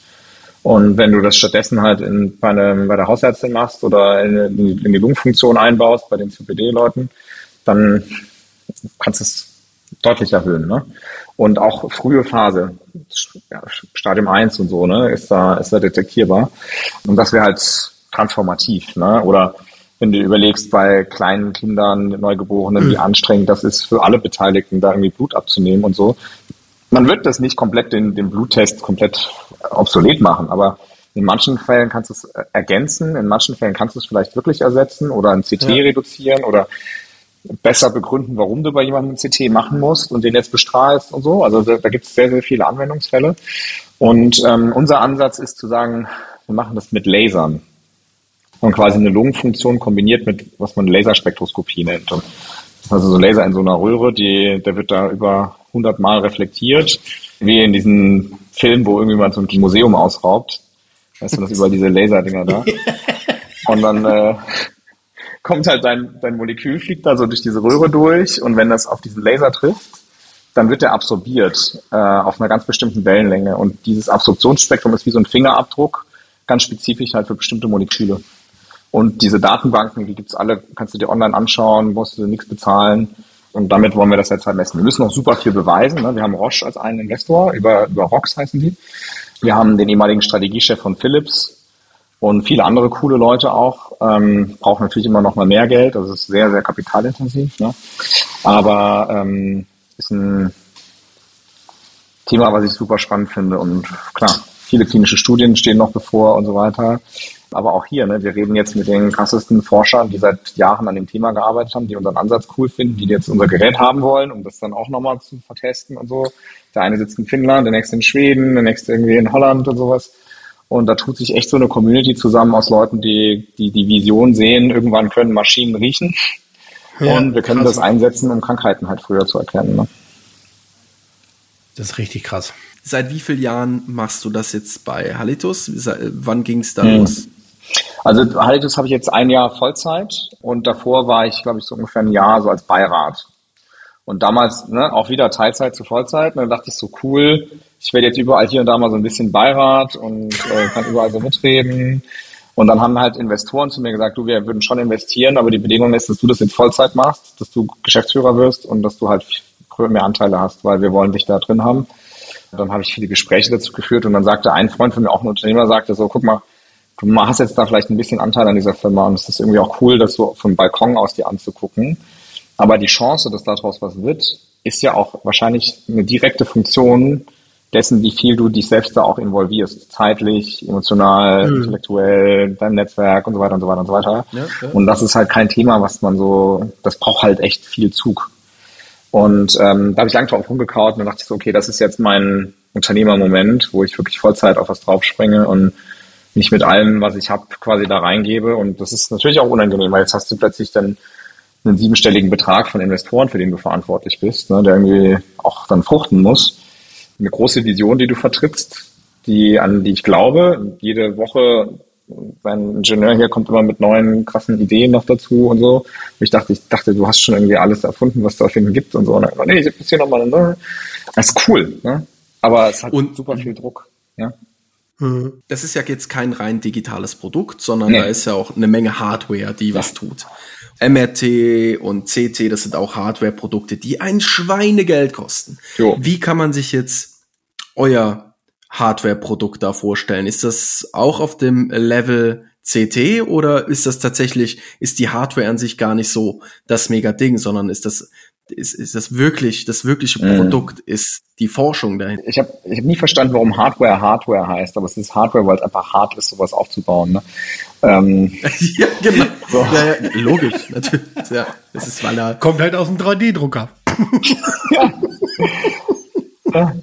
Und 0.68 0.98
wenn 0.98 1.12
du 1.12 1.22
das 1.22 1.34
stattdessen 1.34 1.80
halt 1.80 2.02
in, 2.02 2.38
bei, 2.38 2.50
eine, 2.50 2.74
bei 2.86 2.96
der 2.96 3.06
Hausärztin 3.06 3.52
machst 3.52 3.82
oder 3.82 4.22
in, 4.22 4.36
in 4.84 4.92
die 4.92 4.98
Lungenfunktion 4.98 5.56
einbaust 5.56 6.10
bei 6.10 6.18
den 6.18 6.30
CPD-Leuten, 6.30 7.08
dann 7.64 8.04
kannst 8.98 9.20
du 9.20 9.24
es 9.24 9.48
deutlich 10.02 10.34
erhöhen. 10.34 10.68
Ne? 10.68 10.84
Und 11.36 11.58
auch 11.58 11.90
frühe 11.90 12.22
Phase, 12.22 12.76
ja, 13.50 13.62
Stadium 13.94 14.28
1 14.28 14.60
und 14.60 14.68
so, 14.68 14.86
ne, 14.86 15.10
ist 15.10 15.30
da, 15.30 15.54
ist 15.54 15.72
da 15.72 15.80
detektierbar. 15.80 16.50
Und 17.06 17.16
das 17.16 17.32
wäre 17.32 17.44
halt 17.44 17.62
transformativ. 18.12 18.94
Ne? 18.94 19.22
Oder 19.22 19.54
wenn 20.00 20.12
du 20.12 20.18
überlegst, 20.18 20.70
bei 20.70 21.04
kleinen 21.04 21.54
Kindern, 21.54 22.08
Neugeborenen, 22.08 22.90
wie 22.90 22.96
mhm. 22.96 23.00
anstrengend 23.00 23.48
das 23.48 23.64
ist 23.64 23.86
für 23.86 24.02
alle 24.02 24.18
Beteiligten, 24.18 24.82
da 24.82 24.90
irgendwie 24.90 25.12
Blut 25.12 25.34
abzunehmen 25.34 25.84
und 25.84 25.96
so 25.96 26.14
man 26.90 27.06
wird 27.06 27.26
das 27.26 27.38
nicht 27.40 27.56
komplett 27.56 27.92
den, 27.92 28.14
den 28.14 28.30
Bluttest 28.30 28.82
komplett 28.82 29.30
obsolet 29.70 30.20
machen, 30.20 30.48
aber 30.50 30.78
In 31.14 31.24
manchen 31.24 31.58
Fällen 31.58 31.88
kannst 31.88 32.10
du 32.10 32.14
es 32.14 32.24
äh, 32.24 32.44
ergänzen, 32.52 33.16
in 33.16 33.26
manchen 33.26 33.56
Fällen 33.56 33.74
kannst 33.74 33.96
du 33.96 33.98
es 33.98 34.06
vielleicht 34.06 34.36
wirklich 34.36 34.60
ersetzen 34.60 35.10
oder 35.10 35.30
ein 35.30 35.42
CT 35.42 35.62
ja. 35.62 35.82
reduzieren 35.82 36.44
oder 36.44 36.68
besser 37.62 37.90
begründen, 37.90 38.36
warum 38.36 38.62
du 38.62 38.72
bei 38.72 38.82
jemandem 38.82 39.14
ein 39.14 39.16
CT 39.16 39.50
machen 39.50 39.80
musst 39.80 40.12
und 40.12 40.22
den 40.22 40.34
jetzt 40.34 40.52
bestrahlst 40.52 41.12
und 41.12 41.22
so. 41.22 41.44
Also 41.44 41.62
da, 41.62 41.78
da 41.78 41.88
gibt 41.88 42.04
es 42.04 42.14
sehr, 42.14 42.30
sehr 42.30 42.42
viele 42.42 42.66
Anwendungsfälle. 42.66 43.36
Und 43.98 44.42
ähm, 44.46 44.72
unser 44.72 45.00
Ansatz 45.00 45.38
ist 45.38 45.58
zu 45.58 45.66
sagen, 45.66 46.06
wir 46.46 46.54
machen 46.54 46.74
das 46.74 46.92
mit 46.92 47.06
Lasern. 47.06 47.62
Und 48.60 48.72
quasi 48.72 48.98
eine 48.98 49.10
Lungenfunktion 49.10 49.78
kombiniert 49.78 50.26
mit, 50.26 50.46
was 50.58 50.76
man 50.76 50.88
Laserspektroskopie 50.88 51.84
nennt. 51.84 52.10
Und 52.10 52.22
also 52.90 53.08
so 53.08 53.16
ein 53.16 53.22
Laser 53.22 53.44
in 53.44 53.52
so 53.52 53.60
einer 53.60 53.78
Röhre, 53.78 54.12
die, 54.12 54.60
der 54.64 54.76
wird 54.76 54.90
da 54.90 55.10
über 55.10 55.57
100 55.68 55.98
Mal 55.98 56.20
reflektiert, 56.20 56.98
wie 57.40 57.60
in 57.60 57.72
diesen 57.72 58.38
Film, 58.52 58.84
wo 58.86 58.98
irgendjemand 58.98 59.34
so 59.34 59.40
ein 59.40 59.60
Museum 59.60 59.94
ausraubt. 59.94 60.60
Weißt 61.20 61.36
du, 61.36 61.42
das 61.42 61.50
über 61.52 61.68
diese 61.68 61.88
Laserdinger 61.88 62.44
da. 62.44 62.64
Und 63.66 63.82
dann 63.82 64.04
äh, 64.04 64.34
kommt 65.42 65.66
halt 65.66 65.84
dein, 65.84 66.18
dein 66.20 66.36
Molekül, 66.36 66.78
fliegt 66.78 67.06
da 67.06 67.16
so 67.16 67.26
durch 67.26 67.42
diese 67.42 67.62
Röhre 67.62 67.90
durch 67.90 68.40
und 68.42 68.56
wenn 68.56 68.68
das 68.70 68.86
auf 68.86 69.00
diesen 69.00 69.22
Laser 69.22 69.50
trifft, 69.50 70.00
dann 70.54 70.70
wird 70.70 70.82
der 70.82 70.92
absorbiert 70.92 71.82
äh, 71.90 71.96
auf 71.96 72.40
einer 72.40 72.48
ganz 72.48 72.64
bestimmten 72.64 73.04
Wellenlänge. 73.04 73.56
Und 73.56 73.86
dieses 73.86 74.08
Absorptionsspektrum 74.08 74.92
ist 74.94 75.06
wie 75.06 75.10
so 75.10 75.18
ein 75.18 75.26
Fingerabdruck, 75.26 76.06
ganz 76.46 76.64
spezifisch 76.64 77.14
halt 77.14 77.28
für 77.28 77.34
bestimmte 77.34 77.68
Moleküle. 77.68 78.20
Und 78.90 79.22
diese 79.22 79.38
Datenbanken, 79.38 80.06
die 80.06 80.14
gibt's 80.14 80.34
alle, 80.34 80.62
kannst 80.74 80.94
du 80.94 80.98
dir 80.98 81.10
online 81.10 81.34
anschauen, 81.34 81.92
musst 81.92 82.18
du 82.18 82.26
nichts 82.26 82.48
bezahlen. 82.48 83.14
Und 83.52 83.70
damit 83.70 83.96
wollen 83.96 84.10
wir 84.10 84.16
das 84.16 84.28
jetzt 84.28 84.46
halt 84.46 84.56
messen. 84.56 84.78
Wir 84.78 84.84
müssen 84.84 85.02
noch 85.02 85.10
super 85.10 85.36
viel 85.36 85.52
beweisen. 85.52 86.02
Ne? 86.02 86.14
Wir 86.14 86.22
haben 86.22 86.34
Roche 86.34 86.66
als 86.66 86.76
einen 86.76 87.00
Investor, 87.00 87.52
über, 87.52 87.86
über 87.86 88.04
ROX 88.04 88.36
heißen 88.36 88.60
die. 88.60 88.76
Wir 89.40 89.54
haben 89.54 89.78
den 89.78 89.88
ehemaligen 89.88 90.22
Strategiechef 90.22 90.80
von 90.80 90.96
Philips 90.96 91.58
und 92.20 92.42
viele 92.42 92.64
andere 92.64 92.90
coole 92.90 93.16
Leute 93.16 93.52
auch. 93.52 93.92
Ähm, 94.00 94.56
brauchen 94.60 94.82
natürlich 94.82 95.06
immer 95.06 95.22
noch 95.22 95.36
mal 95.36 95.46
mehr 95.46 95.66
Geld. 95.66 95.94
Das 95.94 96.08
ist 96.10 96.26
sehr, 96.26 96.50
sehr 96.50 96.62
kapitalintensiv. 96.62 97.58
Ne? 97.60 97.74
Aber 98.44 99.08
ähm, 99.10 99.66
ist 99.96 100.10
ein 100.10 100.52
Thema, 102.26 102.52
was 102.52 102.64
ich 102.64 102.72
super 102.72 102.98
spannend 102.98 103.30
finde. 103.30 103.58
Und 103.58 103.86
klar, 104.14 104.38
viele 104.60 104.84
klinische 104.84 105.16
Studien 105.16 105.56
stehen 105.56 105.78
noch 105.78 105.92
bevor 105.92 106.36
und 106.36 106.44
so 106.44 106.54
weiter. 106.54 107.00
Aber 107.52 107.72
auch 107.72 107.86
hier, 107.86 108.06
ne, 108.06 108.22
wir 108.22 108.34
reden 108.34 108.54
jetzt 108.54 108.76
mit 108.76 108.88
den 108.88 109.10
krassesten 109.10 109.62
Forschern, 109.62 110.10
die 110.10 110.18
seit 110.18 110.56
Jahren 110.56 110.86
an 110.86 110.94
dem 110.94 111.06
Thema 111.06 111.32
gearbeitet 111.32 111.74
haben, 111.74 111.88
die 111.88 111.96
unseren 111.96 112.16
Ansatz 112.16 112.46
cool 112.58 112.68
finden, 112.68 112.98
die 112.98 113.06
jetzt 113.06 113.28
unser 113.28 113.46
Gerät 113.46 113.78
haben 113.78 114.02
wollen, 114.02 114.30
um 114.30 114.44
das 114.44 114.58
dann 114.58 114.74
auch 114.74 114.88
nochmal 114.88 115.18
zu 115.20 115.38
vertesten 115.46 115.96
und 115.96 116.08
so. 116.08 116.30
Der 116.74 116.82
eine 116.82 116.98
sitzt 116.98 117.18
in 117.18 117.26
Finnland, 117.26 117.64
der 117.64 117.72
nächste 117.72 117.96
in 117.96 118.02
Schweden, 118.02 118.54
der 118.54 118.62
nächste 118.62 118.92
irgendwie 118.92 119.16
in 119.16 119.32
Holland 119.32 119.66
und 119.66 119.76
sowas. 119.76 120.12
Und 120.68 120.86
da 120.86 120.94
tut 120.94 121.16
sich 121.16 121.34
echt 121.34 121.48
so 121.48 121.56
eine 121.56 121.68
Community 121.68 122.14
zusammen 122.14 122.54
aus 122.54 122.68
Leuten, 122.68 123.00
die 123.00 123.48
die, 123.56 123.70
die 123.70 123.88
Vision 123.88 124.34
sehen, 124.34 124.70
irgendwann 124.70 125.08
können 125.08 125.32
Maschinen 125.32 125.74
riechen. 125.74 126.14
Ja, 127.00 127.16
und 127.16 127.34
wir 127.34 127.42
können 127.42 127.62
krass. 127.62 127.76
das 127.76 127.82
einsetzen, 127.82 128.30
um 128.30 128.40
Krankheiten 128.40 128.88
halt 128.88 129.00
früher 129.00 129.24
zu 129.24 129.38
erkennen. 129.38 129.76
Ne? 129.76 129.88
Das 131.76 131.90
ist 131.90 131.98
richtig 131.98 132.24
krass. 132.24 132.52
Seit 132.82 133.10
wie 133.10 133.20
vielen 133.20 133.40
Jahren 133.40 133.82
machst 133.86 134.24
du 134.24 134.30
das 134.30 134.52
jetzt 134.52 134.84
bei 134.84 135.14
Halitus? 135.14 135.70
Wann 135.74 136.44
ging 136.44 136.60
es 136.60 136.74
da 136.74 136.82
hm. 136.82 137.06
Also 138.04 138.40
Halitus 138.40 138.76
habe 138.76 138.86
ich 138.86 138.92
jetzt 138.92 139.12
ein 139.12 139.30
Jahr 139.30 139.50
Vollzeit 139.50 140.30
und 140.40 140.66
davor 140.66 141.08
war 141.08 141.26
ich, 141.26 141.42
glaube 141.42 141.58
ich, 141.58 141.64
so 141.64 141.74
ungefähr 141.74 142.02
ein 142.02 142.12
Jahr 142.12 142.40
so 142.42 142.50
als 142.50 142.62
Beirat. 142.62 143.26
Und 144.04 144.22
damals 144.22 144.68
ne, 144.68 144.92
auch 144.92 145.10
wieder 145.10 145.30
Teilzeit 145.30 145.76
zu 145.76 145.84
Vollzeit. 145.84 146.34
Und 146.34 146.40
dann 146.40 146.50
dachte 146.50 146.68
ich 146.68 146.74
so, 146.74 146.90
cool, 147.02 147.46
ich 147.78 147.92
werde 147.92 148.06
jetzt 148.06 148.18
überall 148.18 148.48
hier 148.48 148.60
und 148.60 148.66
da 148.66 148.78
mal 148.78 148.90
so 148.90 148.96
ein 148.96 149.02
bisschen 149.02 149.30
Beirat 149.30 149.96
und 149.96 150.32
äh, 150.50 150.68
kann 150.72 150.86
überall 150.86 151.10
so 151.10 151.20
mitreden. 151.20 152.02
Und 152.54 152.66
dann 152.68 152.80
haben 152.80 152.98
halt 152.98 153.16
Investoren 153.16 153.70
zu 153.70 153.80
mir 153.80 153.92
gesagt, 153.92 154.16
du, 154.16 154.26
wir 154.26 154.46
würden 154.46 154.62
schon 154.62 154.78
investieren, 154.78 155.36
aber 155.36 155.50
die 155.50 155.58
Bedingung 155.58 155.92
ist, 155.94 156.08
dass 156.08 156.18
du 156.18 156.26
das 156.26 156.40
in 156.40 156.48
Vollzeit 156.48 156.94
machst, 156.94 157.40
dass 157.40 157.50
du 157.50 157.66
Geschäftsführer 157.82 158.36
wirst 158.36 158.64
und 158.66 158.82
dass 158.82 158.98
du 158.98 159.08
halt 159.08 159.24
mehr 159.78 160.02
Anteile 160.02 160.40
hast, 160.40 160.64
weil 160.64 160.82
wir 160.82 160.90
wollen 160.90 161.12
dich 161.12 161.24
da 161.24 161.38
drin 161.38 161.62
haben. 161.62 161.86
Dann 162.50 162.72
habe 162.72 162.82
ich 162.82 162.92
viele 162.92 163.06
Gespräche 163.06 163.50
dazu 163.50 163.72
geführt 163.72 164.06
und 164.06 164.14
dann 164.14 164.24
sagte 164.24 164.52
ein 164.52 164.70
Freund 164.70 164.94
von 164.94 165.02
mir, 165.02 165.10
auch 165.10 165.22
ein 165.22 165.28
Unternehmer, 165.28 165.66
sagte 165.66 165.94
so, 165.94 166.08
guck 166.08 166.24
mal, 166.24 166.42
du 167.00 167.14
hast 167.20 167.40
jetzt 167.40 167.56
da 167.56 167.66
vielleicht 167.66 167.90
ein 167.90 167.96
bisschen 167.96 168.20
Anteil 168.20 168.48
an 168.48 168.56
dieser 168.56 168.74
Firma 168.74 169.06
und 169.06 169.14
es 169.14 169.28
ist 169.28 169.40
irgendwie 169.40 169.58
auch 169.58 169.80
cool, 169.80 169.98
das 169.98 170.14
so 170.14 170.34
vom 170.34 170.56
Balkon 170.56 170.96
aus 170.96 171.14
dir 171.14 171.28
anzugucken. 171.28 171.96
Aber 172.56 172.76
die 172.76 172.86
Chance, 172.86 173.30
dass 173.30 173.44
daraus 173.44 173.80
was 173.80 174.00
wird, 174.02 174.22
ist 174.64 174.82
ja 174.82 174.94
auch 174.94 175.24
wahrscheinlich 175.24 175.82
eine 175.88 176.04
direkte 176.04 176.44
Funktion 176.44 177.26
dessen, 177.72 178.02
wie 178.02 178.10
viel 178.10 178.34
du 178.34 178.48
dich 178.48 178.68
selbst 178.68 178.96
da 178.96 179.02
auch 179.02 179.18
involvierst. 179.18 179.92
Zeitlich, 179.92 180.66
emotional, 180.66 181.48
mhm. 181.48 181.56
intellektuell, 181.56 182.56
dein 182.58 182.74
Netzwerk 182.74 183.26
und 183.26 183.34
so 183.34 183.40
weiter 183.40 183.54
und 183.54 183.60
so 183.60 183.68
weiter 183.68 183.80
und 183.80 183.86
so 183.86 183.92
weiter. 183.92 184.26
Ja, 184.32 184.46
ja. 184.62 184.68
Und 184.72 184.86
das 184.86 185.02
ist 185.02 185.14
halt 185.14 185.28
kein 185.28 185.48
Thema, 185.48 185.80
was 185.80 186.02
man 186.02 186.16
so, 186.16 186.72
das 186.82 186.98
braucht 186.98 187.22
halt 187.22 187.40
echt 187.40 187.64
viel 187.64 187.92
Zug. 187.92 188.30
Und 189.10 189.56
ähm, 189.60 189.94
da 189.94 190.00
habe 190.00 190.08
ich 190.08 190.14
lange 190.14 190.26
drauf 190.26 190.48
rumgekaut 190.48 190.94
und 190.94 190.98
dann 190.98 191.06
dachte 191.06 191.20
ich 191.22 191.26
so, 191.26 191.34
okay, 191.34 191.52
das 191.52 191.68
ist 191.68 191.78
jetzt 191.78 191.98
mein 191.98 192.54
Unternehmermoment, 192.74 193.70
wo 193.72 193.84
ich 193.84 193.96
wirklich 193.96 194.18
Vollzeit 194.18 194.58
auf 194.58 194.68
was 194.68 194.80
draufspringe 194.80 195.46
und 195.46 195.72
mich 196.34 196.50
mit 196.50 196.62
allem, 196.62 197.00
was 197.00 197.16
ich 197.16 197.30
habe, 197.30 197.46
quasi 197.60 197.86
da 197.86 197.98
reingebe. 197.98 198.56
Und 198.56 198.80
das 198.80 198.92
ist 198.92 199.10
natürlich 199.10 199.40
auch 199.40 199.50
unangenehm, 199.50 199.90
weil 199.92 200.02
jetzt 200.02 200.14
hast 200.14 200.30
du 200.30 200.36
plötzlich 200.36 200.72
dann 200.72 200.96
einen 201.64 201.78
siebenstelligen 201.78 202.30
Betrag 202.30 202.68
von 202.68 202.80
Investoren, 202.80 203.28
für 203.28 203.38
den 203.38 203.50
du 203.50 203.56
verantwortlich 203.56 204.20
bist, 204.20 204.50
ne, 204.50 204.62
der 204.62 204.74
irgendwie 204.74 205.18
auch 205.38 205.66
dann 205.66 205.82
fruchten 205.82 206.22
muss. 206.22 206.58
Eine 207.18 207.30
große 207.30 207.64
Vision, 207.64 207.98
die 207.98 208.06
du 208.06 208.14
vertrittst, 208.14 208.92
die, 209.26 209.58
an 209.58 209.82
die 209.82 209.92
ich 209.92 210.02
glaube. 210.02 210.76
Jede 210.80 211.16
Woche, 211.16 211.68
sein 212.42 212.76
Ingenieur 212.76 213.16
hier 213.16 213.28
kommt 213.28 213.48
immer 213.48 213.62
mit 213.62 213.80
neuen 213.80 214.24
krassen 214.24 214.60
Ideen 214.60 214.92
noch 214.92 215.04
dazu 215.04 215.48
und 215.48 215.58
so. 215.58 215.84
Ich 216.20 216.30
dachte, 216.30 216.52
ich 216.52 216.68
dachte, 216.68 216.94
du 216.94 217.06
hast 217.06 217.20
schon 217.20 217.34
irgendwie 217.34 217.56
alles 217.56 217.84
erfunden, 217.84 218.22
was 218.22 218.34
es 218.34 218.38
da 218.38 218.48
Fall 218.48 218.62
gibt 218.72 218.94
und 218.94 219.06
so. 219.06 219.16
Und 219.16 219.22
dann, 219.22 219.32
nee, 219.46 219.58
ich 219.58 219.66
habe 219.66 219.76
jetzt 219.78 219.88
hier 219.88 219.98
nochmal 219.98 220.22
eine, 220.22 220.56
das 221.14 221.28
ist 221.28 221.48
cool, 221.48 221.76
ne? 221.82 222.06
Aber 222.40 222.70
es 222.70 222.82
hat 222.84 222.92
und, 222.92 223.16
super 223.16 223.36
viel 223.36 223.52
Druck, 223.52 223.88
ja. 224.16 224.32
Mhm. 224.98 225.42
Das 225.48 225.64
ist 225.64 225.74
ja 225.74 225.82
jetzt 225.82 226.08
kein 226.08 226.32
rein 226.32 226.60
digitales 226.60 227.14
Produkt, 227.14 227.60
sondern 227.60 227.92
nee. 227.92 227.98
da 227.98 228.04
ist 228.04 228.24
ja 228.24 228.34
auch 228.34 228.56
eine 228.56 228.66
Menge 228.66 228.98
Hardware, 228.98 229.54
die 229.54 229.70
ja. 229.70 229.74
was 229.74 229.94
tut. 229.94 230.26
MRT 230.80 231.80
und 231.80 232.08
CT, 232.08 232.52
das 232.52 232.62
sind 232.62 232.76
auch 232.76 232.94
Hardware-Produkte, 232.94 233.76
die 233.76 234.00
ein 234.00 234.20
Schweinegeld 234.20 235.12
kosten. 235.12 235.58
Jo. 235.76 235.96
Wie 236.00 236.20
kann 236.20 236.36
man 236.36 236.52
sich 236.52 236.72
jetzt 236.72 237.22
euer 237.74 238.34
Hardware-Produkt 238.70 239.62
da 239.62 239.72
vorstellen? 239.72 240.26
Ist 240.26 240.44
das 240.44 240.90
auch 240.92 241.20
auf 241.20 241.36
dem 241.36 241.70
Level 241.70 242.44
CT 242.68 243.22
oder 243.22 243.66
ist 243.66 243.86
das 243.86 243.98
tatsächlich, 243.98 244.60
ist 244.78 244.98
die 244.98 245.08
Hardware 245.08 245.48
an 245.48 245.58
sich 245.58 245.78
gar 245.78 245.94
nicht 245.94 246.10
so 246.10 246.42
das 246.66 246.90
mega 246.90 247.12
Ding, 247.12 247.38
sondern 247.38 247.70
ist 247.70 247.86
das 247.86 248.10
ist, 248.52 248.74
ist 248.74 248.94
das 248.94 249.16
wirklich, 249.16 249.64
das 249.64 249.84
wirkliche 249.84 250.24
mhm. 250.24 250.38
Produkt 250.38 250.80
ist 250.80 251.22
die 251.38 251.48
Forschung 251.48 251.98
dahinter. 251.98 252.24
Ich 252.26 252.38
habe 252.38 252.52
ich 252.64 252.78
hab 252.78 252.84
nie 252.84 252.96
verstanden, 252.96 253.34
warum 253.34 253.56
Hardware 253.56 254.00
Hardware 254.00 254.46
heißt, 254.46 254.76
aber 254.76 254.86
es 254.86 254.96
ist 254.96 255.14
Hardware, 255.14 255.46
weil 255.46 255.56
es 255.56 255.62
einfach 255.62 255.92
hart 255.92 256.16
ist, 256.16 256.30
sowas 256.30 256.52
aufzubauen. 256.52 257.12
Ne? 257.12 257.22
Ähm, 257.82 258.32
ja, 258.78 258.86
genau. 259.02 259.26
So. 259.48 259.60
Ja, 259.60 259.86
ja, 259.86 259.94
logisch, 260.14 260.70
natürlich. 260.70 261.06
Ja, 261.30 261.46
das 261.72 261.86
ist, 261.86 262.02
weil 262.02 262.18
er 262.18 262.34
Kommt 262.34 262.60
halt 262.60 262.74
aus 262.74 262.88
dem 262.88 262.96
3D-Drucker. 262.96 263.68
ja. 264.70 264.92
ja. 266.52 266.74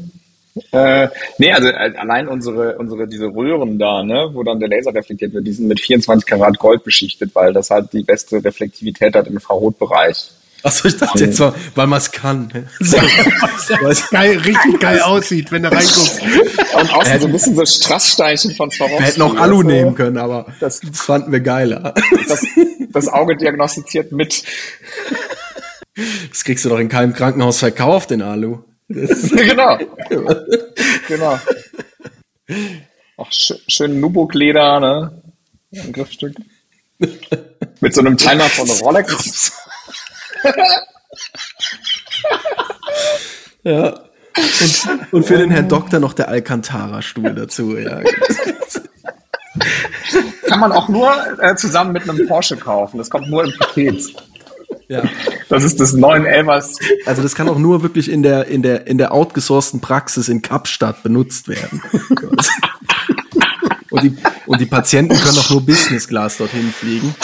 Äh, 0.71 1.09
nee, 1.37 1.51
also 1.51 1.67
äh, 1.67 1.93
allein 1.97 2.29
unsere, 2.29 2.77
unsere, 2.77 3.07
diese 3.07 3.25
Röhren 3.25 3.77
da, 3.77 4.03
ne, 4.03 4.29
wo 4.31 4.43
dann 4.43 4.59
der 4.59 4.69
Laser 4.69 4.93
reflektiert 4.93 5.33
wird, 5.33 5.45
die 5.45 5.51
sind 5.51 5.67
mit 5.67 5.81
24 5.81 6.25
Karat 6.25 6.59
Gold 6.59 6.83
beschichtet, 6.85 7.35
weil 7.35 7.51
das 7.51 7.71
halt 7.71 7.91
die 7.91 8.03
beste 8.03 8.43
Reflektivität 8.43 9.15
hat 9.15 9.27
im 9.27 9.33
Infrarotbereich. 9.33 10.31
Achso, 10.65 10.87
ich 10.87 10.97
dachte 10.97 11.25
jetzt 11.25 11.39
mal, 11.39 11.53
weil 11.75 11.85
man 11.85 11.97
es 11.99 12.11
kann. 12.11 12.51
So, 12.79 12.97
geil, 14.09 14.39
richtig 14.39 14.79
geil 14.79 14.99
aussieht, 14.99 15.51
wenn 15.51 15.61
du 15.61 15.71
reinguckst. 15.71 16.21
Und 16.73 16.91
außen 16.91 17.19
so 17.19 17.27
ein 17.27 17.31
bisschen 17.31 17.55
so 17.55 17.63
Strasssteinchen 17.63 18.55
von 18.55 18.71
Swarovski. 18.71 18.99
Wir 18.99 19.05
hätten 19.05 19.21
auch 19.21 19.35
Alu 19.35 19.57
so. 19.57 19.67
nehmen 19.67 19.93
können, 19.93 20.17
aber 20.17 20.47
das, 20.59 20.79
das 20.79 21.01
fanden 21.01 21.31
wir 21.31 21.41
geiler. 21.41 21.93
Das, 22.27 22.43
das 22.89 23.07
Auge 23.07 23.37
diagnostiziert 23.37 24.11
mit. 24.11 24.43
Das 26.31 26.43
kriegst 26.43 26.65
du 26.65 26.69
doch 26.69 26.79
in 26.79 26.89
keinem 26.89 27.13
Krankenhaus 27.13 27.59
verkauft, 27.59 28.09
den 28.09 28.23
Alu. 28.23 28.63
genau. 28.87 29.77
genau. 31.07 31.39
Auch 33.17 33.31
schön 33.31 33.99
Nubuk-Leder, 33.99 34.79
ne? 34.79 35.21
Ein 35.75 35.93
Griffstück. 35.93 36.35
Mit 37.81 37.93
so 37.93 38.01
einem 38.01 38.17
Timer 38.17 38.45
von 38.45 38.67
Rolex. 38.67 39.53
ja. 43.63 43.99
Und, 44.37 45.13
und, 45.13 45.25
für 45.25 45.37
den 45.37 45.49
Herrn 45.49 45.69
Doktor 45.69 45.99
noch 45.99 46.13
der 46.13 46.27
Alcantara-Stuhl 46.27 47.33
dazu, 47.33 47.77
ja. 47.77 48.01
Kann 50.47 50.59
man 50.59 50.73
auch 50.73 50.89
nur 50.89 51.13
äh, 51.39 51.55
zusammen 51.55 51.93
mit 51.93 52.09
einem 52.09 52.27
Porsche 52.27 52.57
kaufen. 52.57 52.97
Das 52.97 53.09
kommt 53.09 53.29
nur 53.29 53.45
im 53.45 53.53
Paket. 53.57 54.13
Ja. 54.87 55.03
Das 55.49 55.63
ist 55.63 55.79
das 55.79 55.93
911. 55.93 56.77
Also 57.05 57.23
das 57.23 57.35
kann 57.35 57.49
auch 57.49 57.57
nur 57.57 57.81
wirklich 57.81 58.11
in 58.11 58.23
der, 58.23 58.47
in 58.47 58.61
der, 58.61 58.87
in 58.87 58.97
der 58.97 59.13
outgesourcten 59.13 59.79
Praxis 59.79 60.27
in 60.27 60.41
Kapstadt 60.41 61.03
benutzt 61.03 61.47
werden. 61.47 61.81
Und 63.89 64.03
die, 64.03 64.17
und 64.45 64.59
die 64.59 64.65
Patienten 64.65 65.17
können 65.17 65.37
auch 65.37 65.49
nur 65.49 65.65
Business 65.65 66.07
Class 66.07 66.37
dorthin 66.37 66.71
fliegen. 66.71 67.15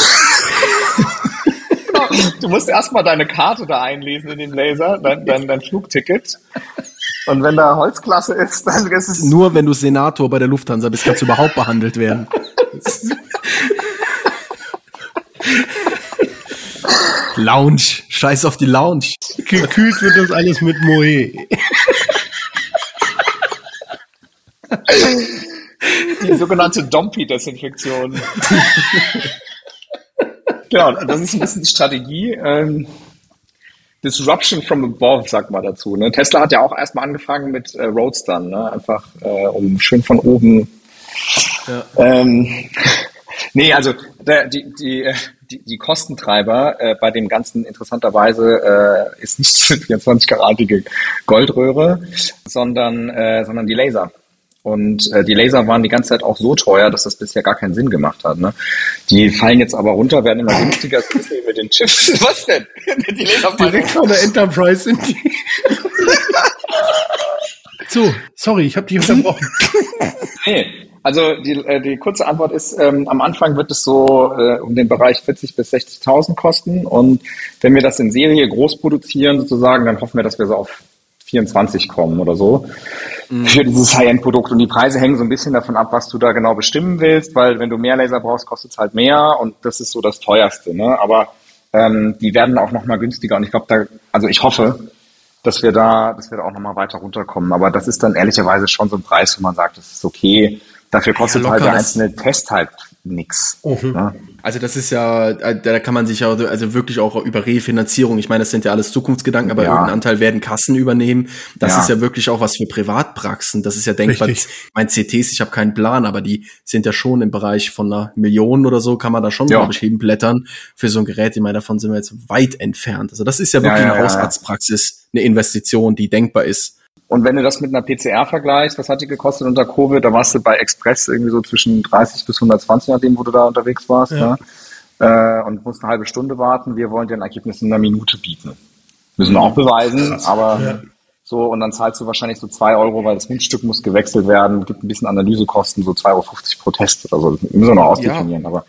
Du 2.42 2.50
musst 2.50 2.70
erstmal 2.70 3.04
deine 3.04 3.26
Karte 3.26 3.66
da 3.66 3.82
einlesen 3.82 4.32
in 4.32 4.40
den 4.40 4.52
Laser, 4.52 4.98
dein, 4.98 5.26
dein, 5.26 5.48
dein 5.48 5.62
Flugticket. 5.62 6.38
Und 7.28 7.44
wenn 7.44 7.56
da 7.56 7.76
Holzklasse 7.76 8.34
ist, 8.34 8.66
dann 8.66 8.92
ist 8.92 9.08
es. 9.10 9.24
Nur 9.24 9.54
wenn 9.54 9.66
du 9.66 9.74
Senator 9.74 10.30
bei 10.30 10.40
der 10.40 10.48
Lufthansa 10.48 10.90
bist, 10.90 11.04
kannst 11.04 11.22
du 11.22 11.26
überhaupt 11.26 11.56
behandelt 11.56 11.98
werden. 11.98 12.28
Lounge. 17.36 17.82
Scheiß 18.10 18.46
auf 18.46 18.58
die 18.58 18.66
Lounge. 18.66 19.14
Gekühlt 19.38 20.02
wird 20.02 20.18
das 20.18 20.32
alles 20.32 20.62
mit 20.62 20.80
Moe. 20.82 21.32
Die 26.24 26.38
sogenannte 26.38 26.84
Dompi-Desinfektion. 26.84 28.22
Genau, 30.72 30.92
das 30.94 31.22
ist 31.22 31.34
ein 31.36 31.40
bisschen 31.40 31.62
die 31.62 31.68
Strategie. 31.68 32.34
Ähm, 32.34 32.88
Disruption 34.04 34.64
from 34.64 34.84
above, 34.84 35.30
sagt 35.30 35.52
man 35.52 35.64
dazu. 35.64 35.96
Ne? 35.96 36.12
Tesla 36.12 36.42
hat 36.42 36.52
ja 36.52 36.62
auch 36.62 36.76
erstmal 36.76 37.06
angefangen 37.06 37.52
mit 37.52 37.76
äh, 37.76 37.84
Roadstern, 37.84 38.50
ne? 38.50 38.72
einfach 38.72 39.06
äh, 39.22 39.48
um 39.48 39.80
schön 39.80 40.02
von 40.02 40.18
oben. 40.20 40.68
Ja. 41.68 41.86
Ähm, 41.98 42.48
nee, 43.54 43.72
also 43.72 43.94
der, 44.20 44.48
die, 44.48 44.74
die, 44.74 45.14
die, 45.52 45.60
die 45.60 45.78
Kostentreiber 45.78 46.78
äh, 46.80 46.96
bei 47.00 47.12
dem 47.12 47.28
Ganzen 47.28 47.64
interessanterweise 47.64 49.14
äh, 49.20 49.22
ist 49.22 49.38
nicht 49.38 49.70
die 49.70 49.76
24-karatige 49.76 50.84
Goldröhre, 51.28 52.02
sondern, 52.48 53.10
äh, 53.10 53.46
sondern 53.46 53.68
die 53.68 53.76
Laser. 53.76 54.12
Und 54.64 55.12
äh, 55.12 55.24
die 55.24 55.34
Laser 55.34 55.66
waren 55.66 55.82
die 55.82 55.90
ganze 55.90 56.10
Zeit 56.10 56.24
auch 56.24 56.38
so 56.38 56.56
teuer, 56.56 56.92
dass 56.92 57.04
das 57.04 57.16
bisher 57.16 57.42
gar 57.42 57.56
keinen 57.56 57.74
Sinn 57.74 57.90
gemacht 57.90 58.24
hat. 58.24 58.38
Ne? 58.38 58.54
Die 59.10 59.30
fallen 59.30 59.60
jetzt 59.60 59.74
aber 59.74 59.92
runter, 59.92 60.24
werden 60.24 60.42
immer 60.42 60.58
günstiger. 60.60 61.02
Das 61.02 61.10
ist 61.16 61.32
mit 61.48 61.58
den 61.58 61.70
Chips. 61.70 62.14
Was 62.22 62.46
denn? 62.46 62.68
Die 63.18 63.26
Laser 63.26 63.56
Direkt 63.58 63.90
von 63.90 64.08
der 64.08 64.22
Enterprise 64.22 64.84
sind 64.84 65.00
die. 65.08 65.18
so, 67.90 68.14
sorry, 68.36 68.68
ich 68.68 68.78
habe 68.78 68.88
die 68.88 69.00
unterbrochen. 69.00 69.48
nee, 70.46 70.68
also 71.04 71.36
die, 71.38 71.54
äh, 71.54 71.82
die 71.82 71.98
kurze 71.98 72.28
Antwort 72.28 72.52
ist, 72.52 72.78
ähm, 72.80 73.08
am 73.08 73.22
Anfang 73.22 73.56
wird 73.56 73.72
es 73.72 73.84
so 73.84 74.34
äh, 74.38 74.60
um 74.60 74.76
den 74.76 74.88
Bereich 74.88 75.18
40.000 75.18 75.56
bis 75.56 75.74
60.000 75.74 76.36
kosten. 76.36 76.86
Und 76.86 77.22
wenn 77.62 77.74
wir 77.74 77.82
das 77.82 78.00
in 78.00 78.12
Serie 78.12 78.48
groß 78.48 78.80
produzieren 78.80 79.40
sozusagen, 79.40 79.86
dann 79.86 80.00
hoffen 80.00 80.18
wir, 80.18 80.24
dass 80.24 80.38
wir 80.38 80.46
so 80.46 80.56
auf 80.56 80.84
24 81.32 81.88
kommen 81.88 82.20
oder 82.20 82.36
so 82.36 82.68
mhm. 83.30 83.46
für 83.46 83.64
dieses 83.64 83.98
High-End-Produkt. 83.98 84.52
Und 84.52 84.60
die 84.60 84.68
Preise 84.68 85.00
hängen 85.00 85.18
so 85.18 85.24
ein 85.24 85.30
bisschen 85.30 85.54
davon 85.54 85.78
ab, 85.78 85.92
was 85.92 86.10
du 86.10 86.18
da 86.18 86.34
genau 86.34 86.54
bestimmen 86.54 87.00
willst, 87.00 87.34
weil 87.36 87.60
wenn 87.60 87.70
du 87.70 87.78
mehr 87.78 87.96
Laser 87.96 88.20
brauchst, 88.20 88.46
kostet 88.46 88.72
es 88.72 88.78
halt 88.78 88.94
mehr 88.94 89.38
und 89.40 89.56
das 89.64 89.80
ist 89.80 89.92
so 89.92 90.02
das 90.02 90.20
teuerste. 90.20 90.76
Ne? 90.76 91.00
Aber 91.00 91.30
ähm, 91.74 92.18
die 92.20 92.34
werden 92.34 92.58
auch 92.58 92.72
nochmal 92.72 93.00
günstiger 93.00 93.38
und 93.38 93.44
ich 93.44 93.52
glaube, 93.52 93.66
da, 93.70 93.86
also 94.12 94.28
ich 94.28 94.44
hoffe, 94.44 94.92
dass 95.44 95.64
wir 95.64 95.72
da, 95.72 96.14
dass 96.14 96.30
wir 96.30 96.38
da 96.38 96.44
auch 96.44 96.52
nochmal 96.52 96.76
weiter 96.76 97.00
runterkommen. 97.00 97.52
Aber 97.54 97.72
das 97.72 97.88
ist 97.88 98.04
dann 98.04 98.16
ehrlicherweise 98.16 98.68
schon 98.68 98.90
so 98.90 98.98
ein 98.98 99.02
Preis, 99.02 99.38
wo 99.40 99.42
man 99.42 99.56
sagt, 99.56 99.78
das 99.78 99.92
ist 99.92 100.06
okay. 100.06 100.62
Dafür 100.92 101.14
kostet 101.14 101.44
ja, 101.44 101.52
halt 101.52 101.64
der 101.64 101.74
einzelne 101.74 102.14
Test 102.14 102.52
halt 102.52 102.70
nix. 103.04 103.58
Mhm. 103.64 103.92
Ne? 103.92 104.16
Also 104.44 104.60
das 104.60 104.76
ist 104.76 104.90
ja, 104.90 105.30
äh, 105.30 105.60
da 105.60 105.80
kann 105.80 105.94
man 105.94 106.06
sich 106.06 106.22
ja 106.22 106.32
also 106.32 106.74
wirklich 106.74 107.00
auch 107.00 107.16
über 107.16 107.46
Refinanzierung, 107.46 108.18
ich 108.18 108.30
meine, 108.30 108.42
das 108.42 108.52
sind 108.52 108.66
ja 108.66 108.72
alles 108.72 108.92
Zukunftsgedanken, 108.92 109.52
aber 109.52 109.64
ja. 109.64 109.70
irgendeinen 109.70 109.94
Anteil 109.94 110.20
werden 110.20 110.42
Kassen 110.42 110.76
übernehmen. 110.76 111.30
Das 111.58 111.74
ja. 111.74 111.82
ist 111.82 111.90
ja 111.90 112.02
wirklich 112.02 112.30
auch 112.30 112.40
was 112.40 112.58
für 112.58 112.66
Privatpraxen. 112.66 113.64
Das 113.64 113.76
ist 113.76 113.86
ja 113.86 113.94
denkbar. 113.94 114.28
Richtig. 114.28 114.52
Mein 114.74 114.88
CTs, 114.88 115.32
ich 115.32 115.42
habe 115.42 115.52
keinen 115.52 115.74
Plan, 115.74 116.06
aber 116.06 116.22
die 116.22 116.48
sind 116.64 116.86
ja 116.86 116.94
schon 116.94 117.22
im 117.22 117.32
Bereich 117.32 117.72
von 117.72 117.92
einer 117.92 118.12
Million 118.16 118.66
oder 118.66 118.80
so, 118.80 118.98
kann 118.98 119.12
man 119.12 119.24
da 119.24 119.32
schon, 119.32 119.48
ja. 119.48 119.58
glaube 119.58 119.74
ich, 119.74 119.80
hinblättern 119.80 120.46
für 120.76 120.90
so 120.90 121.00
ein 121.00 121.06
Gerät. 121.06 121.36
Ich 121.36 121.42
meine, 121.42 121.54
davon 121.54 121.80
sind 121.80 121.92
wir 121.92 121.98
jetzt 121.98 122.30
weit 122.30 122.60
entfernt. 122.60 123.12
Also 123.12 123.24
das 123.24 123.40
ist 123.40 123.54
ja 123.54 123.64
wirklich 123.64 123.86
eine 123.86 123.98
Hausarztpraxis, 123.98 125.08
eine 125.14 125.24
Investition, 125.24 125.96
die 125.96 126.10
denkbar 126.10 126.46
ist. 126.46 126.78
Und 127.12 127.26
wenn 127.26 127.36
du 127.36 127.44
das 127.44 127.60
mit 127.60 127.76
einer 127.76 127.82
PCR 127.82 128.26
vergleichst, 128.26 128.78
was 128.78 128.88
hat 128.88 129.02
die 129.02 129.06
gekostet 129.06 129.46
unter 129.46 129.66
Covid? 129.66 130.02
Da 130.02 130.14
warst 130.14 130.34
du 130.34 130.40
bei 130.40 130.56
Express 130.56 131.10
irgendwie 131.10 131.30
so 131.30 131.42
zwischen 131.42 131.84
30 131.84 132.26
bis 132.26 132.38
120, 132.38 132.88
nachdem, 132.88 133.18
wo 133.18 133.24
du 133.24 133.32
da 133.32 133.44
unterwegs 133.44 133.90
warst. 133.90 134.14
Ja. 134.14 134.38
Ne? 134.98 135.42
Äh, 135.42 135.46
und 135.46 135.66
musst 135.66 135.84
eine 135.84 135.92
halbe 135.92 136.06
Stunde 136.06 136.38
warten. 136.38 136.78
Wir 136.78 136.90
wollen 136.90 137.10
dir 137.10 137.16
ein 137.16 137.22
Ergebnis 137.22 137.62
in 137.62 137.68
einer 137.68 137.80
Minute 137.80 138.18
bieten. 138.18 138.56
Müssen 139.18 139.34
wir 139.34 139.42
auch 139.42 139.54
beweisen, 139.54 140.08
Krass. 140.08 140.26
aber 140.26 140.60
ja. 140.62 140.80
so, 141.26 141.48
und 141.48 141.60
dann 141.60 141.74
zahlst 141.74 142.00
du 142.00 142.06
wahrscheinlich 142.06 142.40
so 142.40 142.48
zwei 142.48 142.78
Euro, 142.78 143.04
weil 143.04 143.16
das 143.16 143.28
Mundstück 143.28 143.64
muss 143.64 143.84
gewechselt 143.84 144.26
werden, 144.30 144.64
gibt 144.64 144.82
ein 144.82 144.88
bisschen 144.88 145.10
Analysekosten, 145.10 145.84
so 145.84 145.92
2,50 145.92 146.06
Euro 146.06 146.24
pro 146.64 146.72
Test 146.72 147.12
oder 147.12 147.22
so. 147.22 147.32
Das 147.32 147.42
müssen 147.42 147.68
wir 147.68 147.76
noch 147.76 147.88
ausdefinieren, 147.88 148.44
ja. 148.44 148.48
aber. 148.48 148.64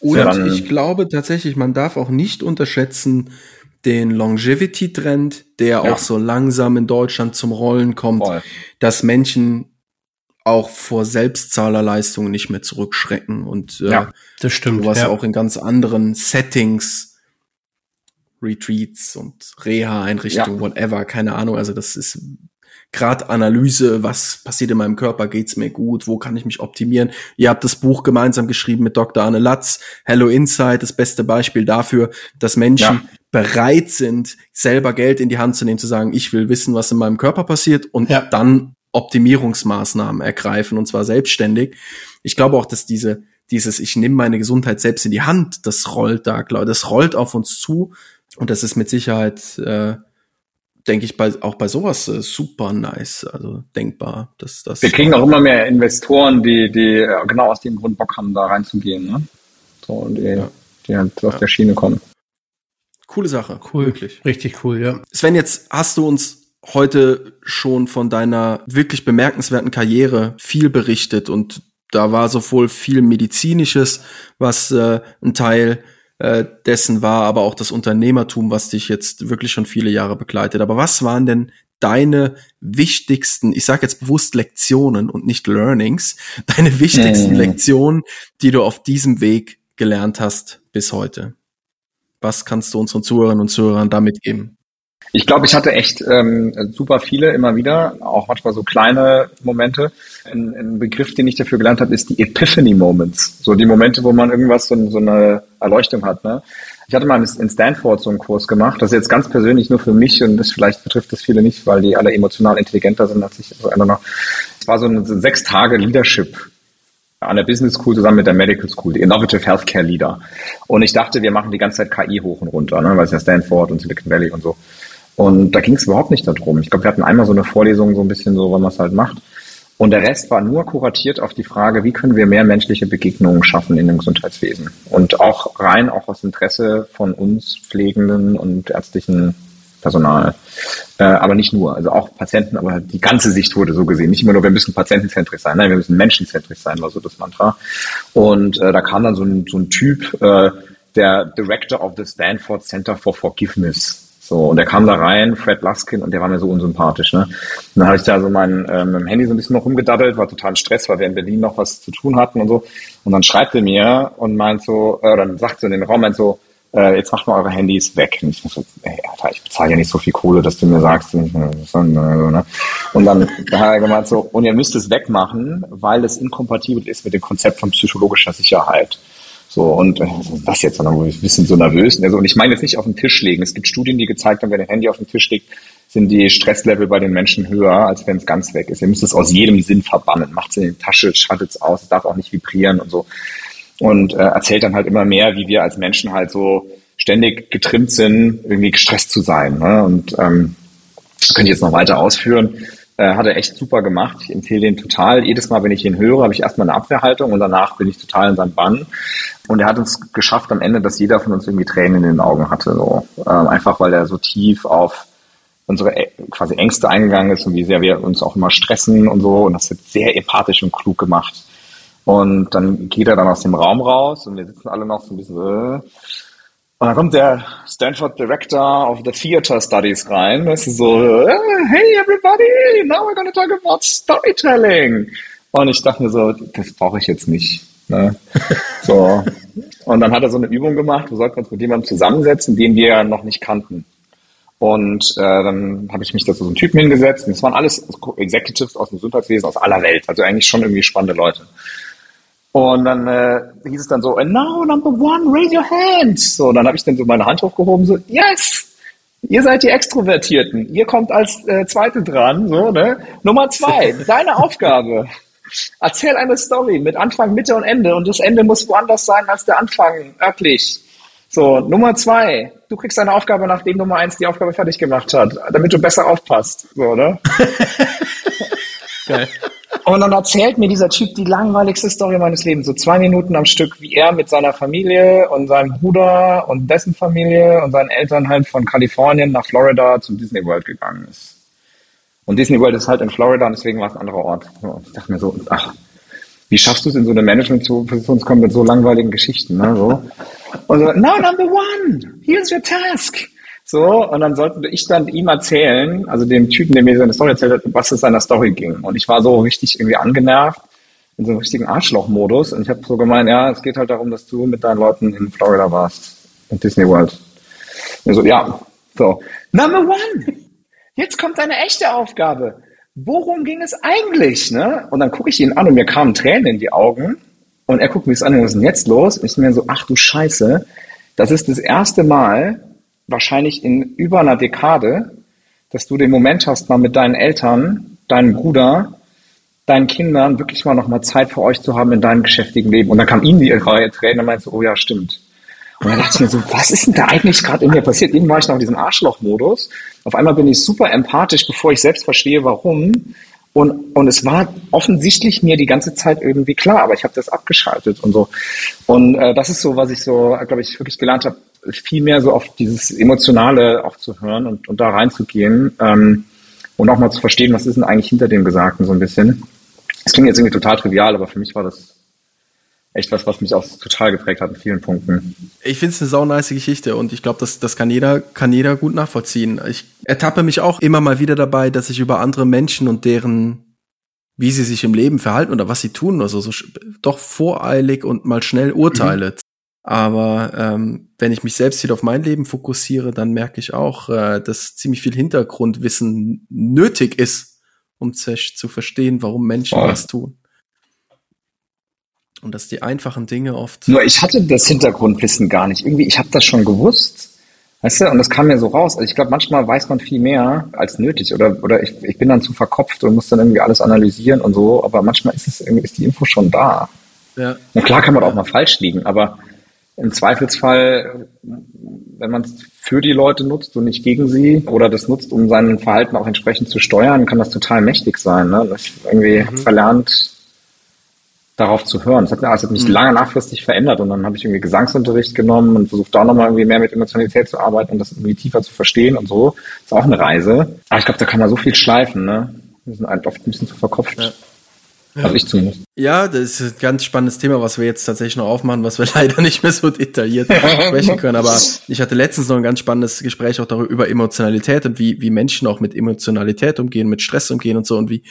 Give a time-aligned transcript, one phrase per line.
[0.00, 3.30] Und ich glaube tatsächlich, man darf auch nicht unterschätzen,
[3.84, 5.80] den Longevity-Trend, der ja.
[5.82, 8.42] auch so langsam in Deutschland zum Rollen kommt, Voll.
[8.78, 9.76] dass Menschen
[10.44, 14.84] auch vor Selbstzahlerleistungen nicht mehr zurückschrecken und äh, ja, das stimmt.
[14.86, 15.08] Was ja.
[15.08, 17.16] auch in ganz anderen Settings,
[18.40, 20.60] Retreats und Reha-Einrichtungen, ja.
[20.60, 21.56] whatever, keine Ahnung.
[21.56, 22.20] Also das ist
[22.92, 27.10] gerade Analyse, was passiert in meinem Körper, geht's mir gut, wo kann ich mich optimieren.
[27.36, 29.24] Ihr habt das Buch gemeinsam geschrieben mit Dr.
[29.24, 33.17] Anne Latz, Hello Insight, das beste Beispiel dafür, dass Menschen ja.
[33.30, 36.90] Bereit sind, selber Geld in die Hand zu nehmen, zu sagen, ich will wissen, was
[36.90, 38.22] in meinem Körper passiert und ja.
[38.22, 41.76] dann Optimierungsmaßnahmen ergreifen und zwar selbstständig.
[42.22, 45.94] Ich glaube auch, dass diese dieses ich nehme meine Gesundheit selbst in die Hand, das
[45.94, 47.92] rollt da, glaube das rollt auf uns zu
[48.36, 49.96] und das ist mit Sicherheit äh,
[50.88, 54.34] denke ich, bei, auch bei sowas äh, super nice, also denkbar.
[54.38, 57.98] Dass, dass Wir kriegen auch immer mehr Investoren, die, die äh, genau aus dem Grund
[57.98, 59.06] Bock haben, da reinzugehen.
[59.06, 59.22] Ne?
[59.86, 60.50] So, und die, ja.
[60.86, 61.38] die halt aus ja.
[61.38, 62.00] der Schiene kommen.
[63.08, 63.58] Coole Sache.
[63.72, 63.86] Cool.
[63.86, 64.24] Wirklich.
[64.24, 65.02] Richtig cool, ja.
[65.10, 71.62] Sven, jetzt hast du uns heute schon von deiner wirklich bemerkenswerten Karriere viel berichtet und
[71.90, 74.02] da war sowohl viel medizinisches,
[74.38, 75.82] was äh, ein Teil
[76.18, 80.60] äh, dessen war aber auch das Unternehmertum, was dich jetzt wirklich schon viele Jahre begleitet.
[80.60, 86.80] Aber was waren denn deine wichtigsten, ich sage jetzt bewusst Lektionen und nicht Learnings, deine
[86.80, 87.38] wichtigsten äh.
[87.38, 88.02] Lektionen,
[88.42, 91.37] die du auf diesem Weg gelernt hast bis heute?
[92.20, 94.58] Was kannst du unseren Zuhörern und Zuhörern damit geben?
[95.12, 99.90] Ich glaube, ich hatte echt ähm, super viele immer wieder, auch manchmal so kleine Momente.
[100.30, 103.38] Ein, ein Begriff, den ich dafür gelernt habe, ist die Epiphany Moments.
[103.42, 106.24] So die Momente, wo man irgendwas so, so eine Erleuchtung hat.
[106.24, 106.42] Ne?
[106.88, 108.82] Ich hatte mal in Stanford so einen Kurs gemacht.
[108.82, 111.66] Das ist jetzt ganz persönlich nur für mich und das vielleicht betrifft das viele nicht,
[111.66, 113.54] weil die alle emotional intelligenter sind als ich.
[113.64, 114.00] Also noch.
[114.60, 116.50] Es war so ein sechs Tage Leadership
[117.20, 120.20] an der Business School zusammen mit der Medical School, die Innovative Healthcare Leader.
[120.68, 122.96] Und ich dachte, wir machen die ganze Zeit KI hoch und runter, ne?
[122.96, 124.56] weil es ja Stanford und Silicon Valley und so.
[125.16, 126.60] Und da ging es überhaupt nicht darum.
[126.60, 128.78] Ich glaube, wir hatten einmal so eine Vorlesung, so ein bisschen so, wenn man es
[128.78, 129.20] halt macht.
[129.78, 133.42] Und der Rest war nur kuratiert auf die Frage, wie können wir mehr menschliche Begegnungen
[133.42, 134.70] schaffen in dem Gesundheitswesen.
[134.88, 139.34] Und auch rein, auch aus Interesse von uns Pflegenden und ärztlichen
[139.80, 140.34] Personal.
[140.98, 144.10] Äh, aber nicht nur, also auch Patienten, aber die ganze Sicht wurde so gesehen.
[144.10, 147.18] Nicht immer nur, wir müssen patientenzentrisch sein, nein, wir müssen menschenzentrisch sein, war so das
[147.18, 147.56] Mantra.
[148.14, 150.50] Und äh, da kam dann so ein, so ein Typ, äh,
[150.94, 154.04] der Director of the Stanford Center for Forgiveness.
[154.20, 157.14] So, und der kam da rein, Fred Luskin, und der war mir so unsympathisch.
[157.14, 157.22] Ne?
[157.22, 160.28] Und dann habe ich da so mein äh, Handy so ein bisschen noch rumgedaddelt, war
[160.28, 162.64] total in Stress, weil wir in Berlin noch was zu tun hatten und so.
[163.04, 166.02] Und dann schreibt er mir und meint so, äh, dann sagt so in den Raum,
[166.02, 166.38] meint so,
[166.74, 168.18] äh, jetzt macht mal eure Handys weg.
[168.22, 170.80] Und ich so, ey, Alter, ich bezahle ja nicht so viel Kohle, dass du mir
[170.80, 171.14] sagst.
[171.14, 171.50] Und ne?
[172.94, 177.04] dann da hat er gemeint so, und ihr müsst es wegmachen, weil es inkompatibel ist
[177.04, 178.98] mit dem Konzept von psychologischer Sicherheit.
[179.48, 180.06] So, und äh,
[180.44, 180.78] was jetzt?
[180.78, 182.02] Und dann wurde ich ein bisschen so nervös.
[182.02, 183.42] Also, und ich meine jetzt nicht auf den Tisch legen.
[183.42, 185.48] Es gibt Studien, die gezeigt haben, wenn ein Handy auf den Tisch liegt,
[185.88, 188.82] sind die Stresslevel bei den Menschen höher, als wenn es ganz weg ist.
[188.82, 190.34] Ihr müsst es aus jedem Sinn verbannen.
[190.34, 193.06] Macht es in die Tasche, schaltet es aus, es darf auch nicht vibrieren und so
[193.80, 197.90] und äh, erzählt dann halt immer mehr, wie wir als Menschen halt so ständig getrimmt
[197.90, 199.58] sind, irgendwie gestresst zu sein.
[199.58, 199.84] Ne?
[199.84, 200.56] Und ähm,
[201.34, 202.66] könnte ich jetzt noch weiter ausführen.
[202.96, 204.16] Äh, hat er echt super gemacht.
[204.22, 205.24] Ich empfehle den total.
[205.24, 207.98] Jedes Mal, wenn ich ihn höre, habe ich erstmal eine Abwehrhaltung und danach bin ich
[207.98, 208.86] total in seinem Bann.
[209.46, 212.20] Und er hat uns geschafft am Ende, dass jeder von uns irgendwie Tränen in den
[212.20, 212.74] Augen hatte.
[212.74, 213.06] So.
[213.18, 215.06] Ähm, einfach weil er so tief auf
[215.66, 219.20] unsere äh, quasi Ängste eingegangen ist und wie sehr wir uns auch immer stressen und
[219.20, 219.44] so.
[219.44, 221.44] Und das wird sehr empathisch und klug gemacht.
[222.08, 225.12] Und dann geht er dann aus dem Raum raus und wir sitzen alle noch so
[225.12, 225.36] ein bisschen.
[225.36, 225.74] Äh.
[226.78, 230.46] Und dann kommt der Stanford Director of the Theater Studies rein.
[230.46, 235.06] Das ist so, äh, hey everybody, now we're gonna talk about storytelling.
[235.50, 237.66] Und ich dachte mir so, das brauche ich jetzt nicht.
[237.88, 238.16] Ne?
[238.84, 239.22] So.
[239.84, 242.74] Und dann hat er so eine Übung gemacht, wir sollten uns mit jemandem zusammensetzen, den
[242.74, 243.84] wir noch nicht kannten.
[244.58, 247.26] Und äh, dann habe ich mich da so einen Typen hingesetzt.
[247.26, 247.86] Und es waren alles
[248.16, 250.04] Executives aus dem Gesundheitswesen aus aller Welt.
[250.06, 251.42] Also eigentlich schon irgendwie spannende Leute.
[252.52, 256.36] Und dann äh, hieß es dann so, and now number one, raise your hands.
[256.36, 258.66] So, dann habe ich dann so meine Hand hochgehoben, so, yes,
[259.22, 262.98] ihr seid die Extrovertierten, ihr kommt als äh, Zweite dran, so, ne?
[263.22, 265.06] Nummer zwei, deine Aufgabe.
[265.80, 269.44] Erzähl eine Story mit Anfang, Mitte und Ende und das Ende muss woanders sein als
[269.44, 270.80] der Anfang, örtlich.
[271.30, 275.34] So, Nummer zwei, du kriegst deine Aufgabe, nachdem Nummer eins die Aufgabe fertig gemacht hat,
[275.52, 277.18] damit du besser aufpasst, so, ne?
[279.06, 279.28] Geil.
[279.88, 283.46] Und dann erzählt mir dieser Typ die langweiligste Story meines Lebens, so zwei Minuten am
[283.46, 288.28] Stück, wie er mit seiner Familie und seinem Bruder und dessen Familie und seinen Eltern
[288.28, 291.36] halt von Kalifornien nach Florida zum Disney World gegangen ist.
[292.26, 294.44] Und Disney World ist halt in Florida und deswegen war es ein anderer Ort.
[294.60, 295.72] Und ich dachte mir so, ach,
[296.50, 299.74] wie schaffst du es in so eine Management-Position zu kommen mit so langweiligen Geschichten, ne,
[299.74, 300.02] so.
[300.66, 303.26] Und so, no, number one, here's your task.
[303.70, 307.32] So, und dann sollte ich dann ihm erzählen, also dem Typen, der mir seine Story
[307.32, 308.76] erzählt hat, was es seiner Story ging.
[308.80, 310.62] Und ich war so richtig irgendwie angenervt,
[311.18, 312.54] in so einem richtigen Arschloch-Modus.
[312.54, 315.12] Und ich habe so gemeint, ja, es geht halt darum, dass du mit deinen Leuten
[315.12, 316.16] in Florida warst,
[316.48, 317.14] in Disney World.
[318.04, 318.58] Und so, ja,
[318.96, 319.20] so.
[319.52, 320.36] Number one!
[320.94, 322.62] Jetzt kommt deine echte Aufgabe.
[322.94, 324.50] Worum ging es eigentlich?
[324.50, 324.88] Ne?
[324.90, 327.18] Und dann gucke ich ihn an und mir kamen Tränen in die Augen.
[327.66, 329.18] Und er guckt mich an, was ist denn jetzt los?
[329.18, 330.64] Und ich mir so, ach du Scheiße,
[331.16, 332.64] das ist das erste Mal,
[333.08, 335.16] wahrscheinlich in über einer Dekade,
[335.70, 338.94] dass du den Moment hast, mal mit deinen Eltern, deinem Bruder,
[339.66, 342.90] deinen Kindern wirklich mal nochmal Zeit für euch zu haben in deinem geschäftigen Leben.
[342.90, 345.20] Und dann kam ihm die Reihe Tränen und meinte so, oh ja, stimmt.
[345.80, 348.14] Und dann dachte ich mir so, was ist denn da eigentlich gerade in mir passiert?
[348.14, 349.70] Eben war ich noch in diesem Arschloch-Modus.
[350.04, 353.14] Auf einmal bin ich super empathisch, bevor ich selbst verstehe, warum.
[353.52, 357.28] Und, und es war offensichtlich mir die ganze Zeit irgendwie klar, aber ich habe das
[357.28, 358.28] abgeschaltet und so.
[358.86, 361.36] Und äh, das ist so, was ich so, glaube ich, wirklich gelernt habe,
[361.70, 366.24] viel mehr so auf dieses Emotionale auch zu hören und, und da reinzugehen ähm,
[366.76, 369.42] und auch mal zu verstehen, was ist denn eigentlich hinter dem Gesagten so ein bisschen.
[370.04, 371.94] Es klingt jetzt irgendwie total trivial, aber für mich war das
[372.94, 375.34] echt was, was mich auch total geprägt hat in vielen Punkten.
[375.62, 378.76] Ich finde es eine saunice Geschichte und ich glaube, das, das kann jeder, kann jeder
[378.76, 379.60] gut nachvollziehen.
[379.68, 383.64] Ich ertappe mich auch immer mal wieder dabei, dass ich über andere Menschen und deren
[384.38, 386.52] wie sie sich im Leben verhalten oder was sie tun, also so
[387.02, 389.30] doch voreilig und mal schnell urteile.
[389.30, 389.36] Mhm.
[389.90, 394.10] Aber ähm, wenn ich mich selbst wieder auf mein Leben fokussiere, dann merke ich auch,
[394.10, 397.62] äh, dass ziemlich viel Hintergrundwissen nötig ist,
[397.96, 399.88] um zu verstehen, warum Menschen Voll.
[399.88, 400.36] was tun.
[402.42, 403.88] Und dass die einfachen Dinge oft.
[403.88, 405.86] Nur ich hatte das Hintergrundwissen gar nicht.
[405.86, 407.38] Irgendwie, ich habe das schon gewusst.
[407.80, 408.94] Weißt du, und das kam mir so raus.
[408.98, 411.32] Also ich glaube, manchmal weiß man viel mehr als nötig.
[411.32, 414.52] Oder, oder ich, ich bin dann zu verkopft und muss dann irgendwie alles analysieren und
[414.52, 416.90] so, aber manchmal ist es irgendwie, ist die Info schon da.
[417.36, 417.56] Ja.
[417.72, 419.38] Und klar kann man auch mal falsch liegen, aber
[419.98, 425.08] im Zweifelsfall, wenn man es für die Leute nutzt und nicht gegen sie oder das
[425.08, 428.48] nutzt, um sein Verhalten auch entsprechend zu steuern, kann das total mächtig sein.
[428.50, 428.68] Ne?
[428.76, 429.56] Ich irgendwie mhm.
[429.58, 430.32] verlernt,
[431.56, 432.24] darauf zu hören.
[432.24, 432.92] Das hat, das hat mich mhm.
[432.92, 436.64] lange nachfristig verändert und dann habe ich irgendwie Gesangsunterricht genommen und versucht da nochmal irgendwie
[436.64, 439.56] mehr mit Emotionalität zu arbeiten und das irgendwie tiefer zu verstehen und so.
[439.56, 440.78] Das ist auch eine Reise.
[440.88, 442.54] Aber ich glaube, da kann man so viel schleifen, ne?
[442.84, 444.18] Wir sind halt oft ein bisschen zu verkopft.
[444.18, 444.30] Ja.
[445.22, 445.80] Also ich zumindest.
[445.96, 449.06] Ja, das ist ein ganz spannendes Thema, was wir jetzt tatsächlich noch aufmachen, was wir
[449.14, 450.46] leider nicht mehr so detailliert
[450.86, 451.36] sprechen können.
[451.36, 451.58] Aber
[451.88, 455.30] ich hatte letztens noch ein ganz spannendes Gespräch auch darüber über Emotionalität und wie, wie
[455.30, 458.22] Menschen auch mit Emotionalität umgehen, mit Stress umgehen und so und wie,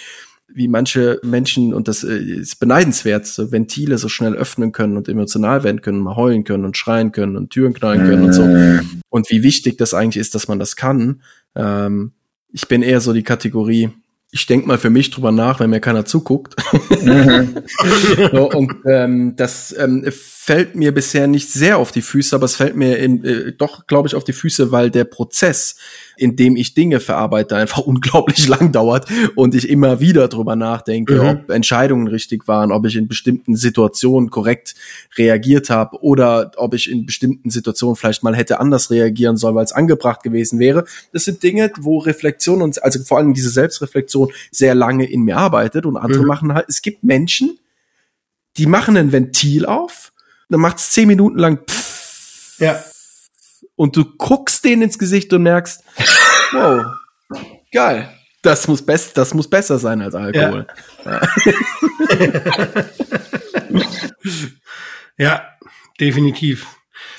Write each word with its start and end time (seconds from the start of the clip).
wie 0.47 0.67
manche 0.67 1.19
Menschen, 1.23 1.73
und 1.73 1.87
das 1.87 2.03
äh, 2.03 2.17
ist 2.17 2.59
beneidenswert, 2.59 3.27
so 3.27 3.51
Ventile 3.51 3.97
so 3.97 4.07
schnell 4.07 4.33
öffnen 4.33 4.71
können 4.71 4.97
und 4.97 5.09
emotional 5.09 5.63
werden 5.63 5.81
können, 5.81 5.99
mal 5.99 6.15
heulen 6.15 6.43
können 6.43 6.65
und 6.65 6.77
schreien 6.77 7.11
können 7.11 7.35
und 7.35 7.49
Türen 7.49 7.73
knallen 7.73 8.05
können 8.05 8.23
und 8.23 8.33
so. 8.33 8.45
Mm. 8.45 9.01
Und 9.09 9.29
wie 9.29 9.43
wichtig 9.43 9.77
das 9.77 9.93
eigentlich 9.93 10.21
ist, 10.21 10.35
dass 10.35 10.47
man 10.47 10.57
das 10.57 10.75
kann. 10.75 11.21
Ähm, 11.55 12.13
ich 12.51 12.67
bin 12.67 12.81
eher 12.81 13.01
so 13.01 13.13
die 13.13 13.23
Kategorie, 13.23 13.89
ich 14.37 14.45
denke 14.45 14.67
mal 14.67 14.77
für 14.77 14.91
mich 14.91 15.09
drüber 15.09 15.31
nach, 15.31 15.59
wenn 15.59 15.71
mir 15.71 15.79
keiner 15.79 16.05
zuguckt. 16.05 16.55
Mhm. 17.01 17.55
so, 18.31 18.51
und 18.51 18.71
ähm, 18.85 19.35
das 19.35 19.75
ähm, 19.77 20.03
fällt 20.47 20.75
mir 20.75 20.93
bisher 20.93 21.27
nicht 21.27 21.51
sehr 21.51 21.77
auf 21.77 21.91
die 21.91 22.01
Füße, 22.01 22.33
aber 22.33 22.45
es 22.45 22.55
fällt 22.55 22.77
mir 22.77 22.97
in, 22.99 23.21
äh, 23.25 23.51
doch, 23.51 23.85
glaube 23.85 24.07
ich, 24.07 24.15
auf 24.15 24.23
die 24.23 24.31
Füße, 24.31 24.71
weil 24.71 24.89
der 24.89 25.03
Prozess 25.03 25.75
in 26.15 26.37
dem 26.37 26.55
ich 26.55 26.73
Dinge 26.73 27.01
verarbeite, 27.01 27.57
einfach 27.57 27.79
unglaublich 27.85 28.47
lang 28.47 28.71
dauert 28.71 29.07
und 29.35 29.55
ich 29.55 29.67
immer 29.67 29.99
wieder 29.99 30.29
drüber 30.29 30.55
nachdenke, 30.55 31.15
mhm. 31.15 31.27
ob 31.27 31.49
Entscheidungen 31.49 32.07
richtig 32.07 32.47
waren, 32.47 32.71
ob 32.71 32.85
ich 32.85 32.95
in 32.95 33.09
bestimmten 33.09 33.57
Situationen 33.57 34.29
korrekt 34.29 34.75
reagiert 35.17 35.69
habe 35.69 36.01
oder 36.01 36.51
ob 36.55 36.73
ich 36.73 36.89
in 36.89 37.05
bestimmten 37.05 37.49
Situationen 37.49 37.97
vielleicht 37.97 38.23
mal 38.23 38.33
hätte 38.33 38.61
anders 38.61 38.89
reagieren 38.89 39.35
sollen, 39.35 39.55
weil 39.55 39.65
es 39.65 39.73
angebracht 39.73 40.23
gewesen 40.23 40.59
wäre. 40.59 40.85
Das 41.11 41.25
sind 41.25 41.43
Dinge, 41.43 41.71
wo 41.77 41.97
Reflexion 41.97 42.61
und 42.61 42.81
also 42.81 43.03
vor 43.03 43.17
allem 43.17 43.33
diese 43.33 43.49
Selbstreflexion 43.49 44.31
sehr 44.49 44.75
lange 44.75 45.09
in 45.09 45.23
mir 45.23 45.35
arbeitet 45.35 45.85
und 45.85 45.97
andere 45.97 46.21
mhm. 46.21 46.27
machen 46.27 46.53
halt, 46.53 46.67
es 46.69 46.81
gibt 46.81 47.03
Menschen, 47.03 47.59
die 48.55 48.65
machen 48.65 48.95
ein 48.95 49.11
Ventil 49.11 49.65
auf, 49.65 50.13
dann 50.49 50.61
macht 50.61 50.77
es 50.77 50.91
zehn 50.91 51.07
Minuten 51.07 51.37
lang 51.37 51.59
pff, 51.67 52.59
ja 52.59 52.83
und 53.77 53.95
du 53.95 54.03
guckst 54.03 54.65
denen 54.65 54.81
ins 54.81 54.99
Gesicht 54.99 55.31
und 55.31 55.43
merkst, 55.43 55.83
wow, 56.51 56.85
geil. 57.71 58.09
Das 58.41 58.67
muss, 58.67 58.85
best, 58.85 59.17
das 59.17 59.33
muss 59.33 59.49
besser 59.49 59.79
sein 59.79 60.01
als 60.01 60.15
Alkohol. 60.15 60.67
Ja, 61.05 61.21
ja 65.17 65.47
definitiv. 65.99 66.67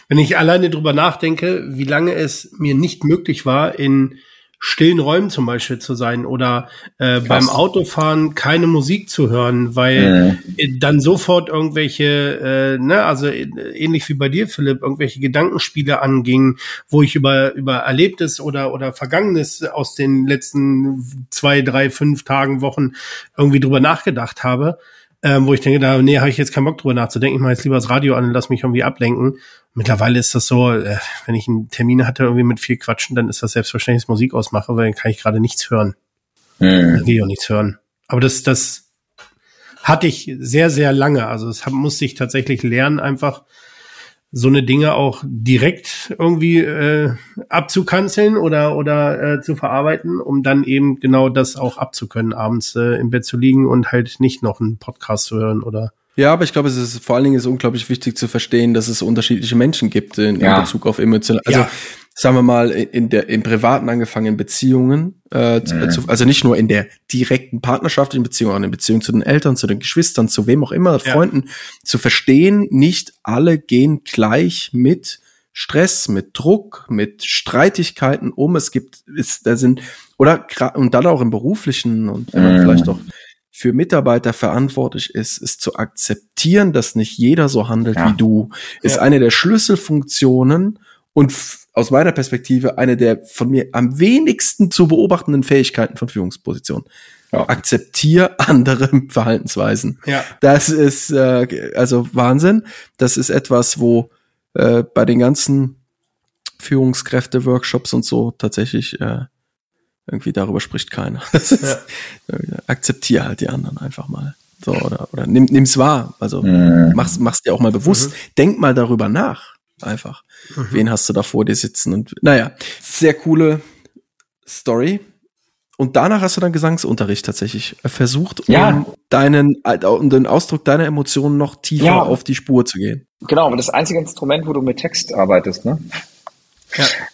Wenn 0.09 0.19
ich 0.19 0.39
alleine 0.39 0.71
drüber 0.71 0.93
nachdenke, 0.93 1.65
wie 1.69 1.85
lange 1.85 2.15
es 2.15 2.53
mir 2.59 2.75
nicht 2.75 3.05
möglich 3.05 3.45
war, 3.47 3.79
in 3.79 4.19
stillen 4.59 4.99
Räumen 4.99 5.31
zum 5.31 5.47
Beispiel 5.47 5.79
zu 5.79 5.95
sein 5.95 6.27
oder 6.27 6.69
äh, 6.99 7.21
beim 7.21 7.49
Autofahren 7.49 8.35
keine 8.35 8.67
Musik 8.67 9.09
zu 9.09 9.31
hören, 9.31 9.77
weil 9.77 10.41
mhm. 10.57 10.81
dann 10.81 11.01
sofort 11.01 11.49
irgendwelche, 11.49 12.77
äh, 12.77 12.79
ne, 12.83 13.05
also 13.05 13.29
ähnlich 13.29 14.09
wie 14.09 14.15
bei 14.15 14.29
dir, 14.29 14.49
Philipp, 14.49 14.83
irgendwelche 14.83 15.21
Gedankenspiele 15.21 16.03
angingen, 16.03 16.59
wo 16.89 17.03
ich 17.03 17.15
über 17.15 17.55
über 17.55 17.77
Erlebtes 17.77 18.41
oder 18.41 18.73
oder 18.73 18.93
Vergangenes 18.93 19.63
aus 19.63 19.95
den 19.95 20.27
letzten 20.27 21.27
zwei, 21.31 21.63
drei, 21.63 21.91
fünf 21.91 22.25
Tagen, 22.25 22.61
Wochen 22.61 22.93
irgendwie 23.37 23.61
drüber 23.61 23.81
nachgedacht 23.81 24.43
habe 24.43 24.79
ähm, 25.23 25.47
wo 25.47 25.55
ich 25.55 25.61
denke, 25.61 25.81
da 25.81 26.01
nee, 26.01 26.19
habe 26.19 26.31
ich 26.31 26.37
jetzt 26.37 26.53
keinen 26.53 26.65
Bock 26.65 26.79
drüber 26.79 26.95
nachzudenken. 26.95 27.37
Ich 27.37 27.43
mache 27.43 27.53
jetzt 27.53 27.65
lieber 27.65 27.75
das 27.75 27.91
Radio 27.91 28.15
an 28.15 28.25
und 28.25 28.33
lass 28.33 28.51
mich 28.51 28.63
irgendwie 28.63 28.85
ablenken. 28.85 29.39
Mittlerweile 29.75 30.19
ist 30.19 30.35
das 30.35 30.47
so, 30.47 30.73
äh, 30.73 30.97
wenn 31.27 31.35
ich 31.35 31.49
einen 31.49 31.71
Termin 31.71 32.07
hatte 32.07 32.25
irgendwie 32.25 32.45
mit 32.45 32.61
viel 32.61 32.77
Quatschen, 32.77 33.17
dann 33.17 33.29
ist 33.29 33.43
das 33.43 33.53
selbstverständlich, 33.53 34.05
dass 34.05 34.09
Musik 34.09 34.35
ausmache, 34.35 34.77
weil 34.77 34.87
dann 34.87 34.95
kann 34.95 35.11
ich 35.11 35.21
gerade 35.21 35.41
nichts 35.41 35.71
hören. 35.71 35.97
Hm. 36.59 36.95
Dann 36.97 37.05
gehe 37.05 37.17
ich 37.17 37.23
auch 37.23 37.27
nichts 37.27 37.49
hören. 37.49 37.79
Aber 38.07 38.21
das, 38.21 38.43
das 38.43 38.91
hatte 39.83 40.07
ich 40.07 40.31
sehr, 40.39 40.71
sehr 40.71 40.93
lange. 40.93 41.27
Also 41.27 41.47
das 41.47 41.67
hab, 41.67 41.73
musste 41.73 42.05
ich 42.05 42.15
tatsächlich 42.15 42.63
lernen, 42.63 43.01
einfach 43.01 43.43
so 44.31 44.49
eine 44.49 44.63
Dinge 44.63 44.95
auch 44.95 45.25
direkt 45.27 46.15
irgendwie 46.19 46.59
äh, 46.59 47.13
abzukanzeln 47.49 48.37
oder 48.37 48.77
oder 48.77 49.35
äh, 49.37 49.41
zu 49.41 49.57
verarbeiten, 49.57 50.21
um 50.21 50.43
dann 50.43 50.65
eben 50.65 51.01
genau 51.01 51.29
das 51.29 51.57
auch 51.57 51.79
abzukönnen, 51.79 52.35
abends 52.35 52.77
äh, 52.77 53.01
im 53.01 53.11
Bett 53.11 53.25
zu 53.25 53.39
liegen 53.39 53.67
und 53.67 53.91
halt 53.91 54.17
nicht 54.21 54.43
noch 54.43 54.61
einen 54.61 54.77
Podcast 54.77 55.27
zu 55.27 55.37
hören 55.37 55.63
oder 55.63 55.93
ja, 56.17 56.33
aber 56.33 56.43
ich 56.43 56.53
glaube, 56.53 56.69
es 56.69 56.77
ist 56.77 57.05
vor 57.05 57.15
allen 57.15 57.27
Dingen 57.27 57.37
ist 57.37 57.47
unglaublich 57.47 57.89
wichtig 57.89 58.19
zu 58.19 58.27
verstehen, 58.27 58.75
dass 58.75 58.89
es 58.89 59.03
unterschiedliche 59.03 59.55
Menschen 59.55 59.89
gibt 59.89 60.19
in, 60.19 60.41
ja. 60.41 60.57
in 60.57 60.63
Bezug 60.65 60.85
auf 60.85 60.99
emotional. 60.99 61.41
Also 61.47 61.61
ja. 61.61 61.71
Sagen 62.21 62.35
wir 62.35 62.43
mal 62.43 62.73
in 62.73 63.11
der 63.11 63.29
im 63.29 63.45
privaten 63.45 63.89
angefangenen 63.89 64.37
Beziehungen, 64.37 65.23
äh, 65.31 65.61
mhm. 65.61 65.91
zu, 65.91 66.09
also 66.09 66.25
nicht 66.25 66.43
nur 66.43 66.57
in 66.57 66.67
der 66.67 66.89
direkten 67.13 67.61
partnerschaftlichen 67.61 68.25
Beziehung, 68.25 68.51
sondern 68.51 68.65
in 68.65 68.71
Beziehung 68.73 69.03
zu 69.03 69.13
den 69.13 69.23
Eltern, 69.23 69.57
zu 69.57 69.69
den 69.69 69.79
Geschwistern, 69.79 70.29
zu 70.29 70.49
wem 70.49 70.65
auch 70.65 70.73
immer, 70.73 70.99
ja. 70.99 71.13
Freunden, 71.13 71.45
zu 71.85 71.97
verstehen, 71.97 72.67
nicht 72.71 73.13
alle 73.23 73.57
gehen 73.57 74.03
gleich 74.03 74.71
mit 74.73 75.21
Stress, 75.53 76.09
mit 76.09 76.31
Druck, 76.33 76.87
mit 76.89 77.25
Streitigkeiten 77.25 78.33
um. 78.33 78.57
Es 78.57 78.73
gibt, 78.73 79.05
ist, 79.07 79.47
da 79.47 79.55
sind 79.55 79.81
oder 80.17 80.45
und 80.75 80.95
dann 80.95 81.07
auch 81.07 81.21
im 81.21 81.31
beruflichen 81.31 82.09
und 82.09 82.33
wenn 82.33 82.43
man 82.43 82.57
mhm. 82.57 82.63
vielleicht 82.63 82.89
auch 82.89 82.99
für 83.53 83.73
Mitarbeiter 83.73 84.33
verantwortlich 84.33 85.15
ist, 85.15 85.39
ist 85.39 85.61
zu 85.61 85.77
akzeptieren, 85.77 86.73
dass 86.73 86.97
nicht 86.97 87.17
jeder 87.17 87.49
so 87.49 87.69
handelt 87.69 87.97
ja. 87.97 88.11
wie 88.11 88.17
du, 88.17 88.49
ist 88.83 88.97
ja. 88.97 89.03
eine 89.03 89.21
der 89.21 89.31
Schlüsselfunktionen 89.31 90.81
und 91.13 91.33
aus 91.79 91.91
meiner 91.91 92.13
Perspektive 92.13 92.77
eine 92.77 92.97
der 92.97 93.25
von 93.25 93.49
mir 93.51 93.69
am 93.73 93.99
wenigsten 93.99 94.71
zu 94.71 94.89
beobachtenden 94.89 95.43
Fähigkeiten 95.43 95.97
von 95.97 96.09
Führungspositionen. 96.09 96.85
Ja. 97.33 97.49
Akzeptier 97.49 98.35
andere 98.39 99.03
Verhaltensweisen. 99.09 99.99
Ja. 100.07 100.25
Das 100.41 100.69
ist 100.69 101.11
äh, 101.11 101.73
also 101.77 102.09
Wahnsinn. 102.13 102.65
Das 102.97 103.17
ist 103.17 103.31
etwas, 103.31 103.79
wo 103.79 104.11
äh, 104.55 104.83
bei 104.83 105.05
den 105.05 105.19
ganzen 105.19 105.77
Führungskräfte-Workshops 106.59 107.93
und 107.93 108.05
so 108.05 108.33
tatsächlich 108.33 109.01
äh, 109.01 109.21
irgendwie 110.07 110.33
darüber 110.33 110.61
spricht 110.61 110.91
keiner. 110.91 111.23
Ja. 112.29 112.59
Akzeptier 112.67 113.25
halt 113.25 113.41
die 113.41 113.49
anderen 113.49 113.79
einfach 113.79 114.09
mal. 114.09 114.35
So, 114.63 114.73
oder, 114.73 115.09
oder 115.13 115.27
nimm, 115.27 115.45
nimm's 115.45 115.79
wahr. 115.79 116.15
Also 116.21 116.43
mhm. 116.43 116.93
mach's, 116.95 117.19
mach's 117.19 117.41
dir 117.41 117.55
auch 117.55 117.61
mal 117.61 117.73
bewusst. 117.73 118.11
Mhm. 118.11 118.15
Denk 118.37 118.59
mal 118.59 118.75
darüber 118.75 119.09
nach. 119.09 119.58
Einfach. 119.83 120.25
Mhm. 120.55 120.69
Wen 120.71 120.91
hast 120.91 121.09
du 121.09 121.13
da 121.13 121.23
vor 121.23 121.45
dir 121.45 121.55
sitzen? 121.55 121.95
Und 121.95 122.15
naja, 122.23 122.53
sehr 122.81 123.15
coole 123.15 123.61
Story. 124.47 125.01
Und 125.77 125.95
danach 125.95 126.21
hast 126.23 126.37
du 126.37 126.41
dann 126.41 126.53
Gesangsunterricht 126.53 127.25
tatsächlich 127.25 127.77
versucht, 127.85 128.49
ja. 128.49 128.71
um 128.71 128.87
deinen, 129.11 129.63
um 129.85 130.11
den 130.11 130.27
Ausdruck 130.27 130.65
deiner 130.65 130.85
Emotionen 130.85 131.37
noch 131.37 131.55
tiefer 131.55 131.85
ja. 131.85 132.03
auf 132.03 132.25
die 132.25 132.35
Spur 132.35 132.65
zu 132.65 132.79
gehen. 132.79 133.07
Genau, 133.21 133.47
aber 133.47 133.57
das 133.57 133.71
einzige 133.71 134.01
Instrument, 134.01 134.45
wo 134.47 134.53
du 134.53 134.61
mit 134.61 134.79
Text 134.79 135.15
arbeitest, 135.15 135.65
ne? 135.65 135.79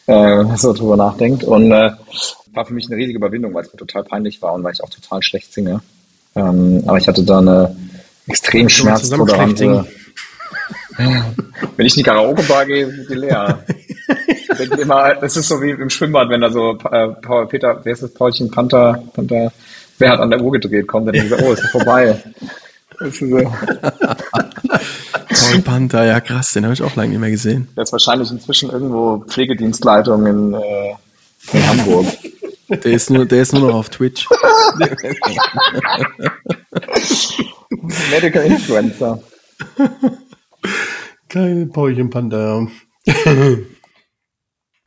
Ja. 0.06 0.40
Äh, 0.40 0.56
so 0.56 0.72
drüber 0.72 0.96
nachdenkt. 0.96 1.44
Und 1.44 1.72
äh, 1.72 1.90
war 2.54 2.64
für 2.64 2.72
mich 2.72 2.86
eine 2.86 2.96
riesige 2.96 3.18
Überwindung, 3.18 3.52
weil 3.52 3.64
es 3.64 3.72
mir 3.72 3.78
total 3.78 4.04
peinlich 4.04 4.40
war 4.40 4.54
und 4.54 4.64
weil 4.64 4.72
ich 4.72 4.82
auch 4.82 4.90
total 4.90 5.22
schlecht 5.22 5.52
singe. 5.52 5.80
Ähm, 6.34 6.82
aber 6.86 6.98
ich 6.98 7.06
hatte 7.06 7.22
da 7.22 7.38
eine 7.38 7.76
extrem 8.26 8.68
schmerztolerante. 8.68 9.86
wenn 11.76 11.86
ich 11.86 11.94
in 11.96 11.98
die 11.98 12.02
Karaoke-Bar 12.02 12.66
gehe, 12.66 12.86
ist 12.86 13.10
die 13.10 13.14
leer. 13.14 13.64
immer, 14.80 15.14
das 15.14 15.36
ist 15.36 15.48
so 15.48 15.60
wie 15.60 15.70
im 15.70 15.90
Schwimmbad, 15.90 16.28
wenn 16.28 16.40
da 16.40 16.50
so 16.50 16.78
äh, 16.90 17.08
Paul, 17.20 17.46
Peter, 17.46 17.80
wer 17.82 17.92
ist 17.92 18.02
das, 18.02 18.12
Paulchen 18.12 18.50
Panther, 18.50 19.02
Panther, 19.14 19.52
wer 19.98 20.10
hat 20.10 20.20
an 20.20 20.30
der 20.30 20.40
Uhr 20.40 20.52
gedreht, 20.52 20.86
kommt, 20.86 21.08
dann 21.08 21.14
denke 21.14 21.34
ich 21.34 21.40
so, 21.40 21.46
oh, 21.46 21.52
ist 21.52 21.66
vorbei. 21.70 22.22
Das 22.98 23.08
ist 23.08 23.18
so. 23.18 23.52
Paul 25.50 25.62
Panther, 25.64 26.04
ja 26.04 26.20
krass, 26.20 26.52
den 26.52 26.64
habe 26.64 26.74
ich 26.74 26.82
auch 26.82 26.94
lange 26.96 27.10
nicht 27.10 27.20
mehr 27.20 27.30
gesehen. 27.30 27.68
Der 27.76 27.84
ist 27.84 27.92
wahrscheinlich 27.92 28.30
inzwischen 28.30 28.70
irgendwo 28.70 29.24
Pflegedienstleitung 29.26 30.26
in, 30.26 30.54
äh, 30.54 30.94
in 31.52 31.68
Hamburg. 31.68 32.06
Der 32.68 32.92
ist 32.92 33.10
nur, 33.10 33.26
der 33.26 33.42
ist 33.42 33.52
nur 33.52 33.68
noch 33.68 33.74
auf 33.74 33.90
Twitch. 33.90 34.26
Medical 38.10 38.44
Influencer. 38.44 39.20
Keine 41.34 41.66
Paulchen-Panda. 41.66 42.68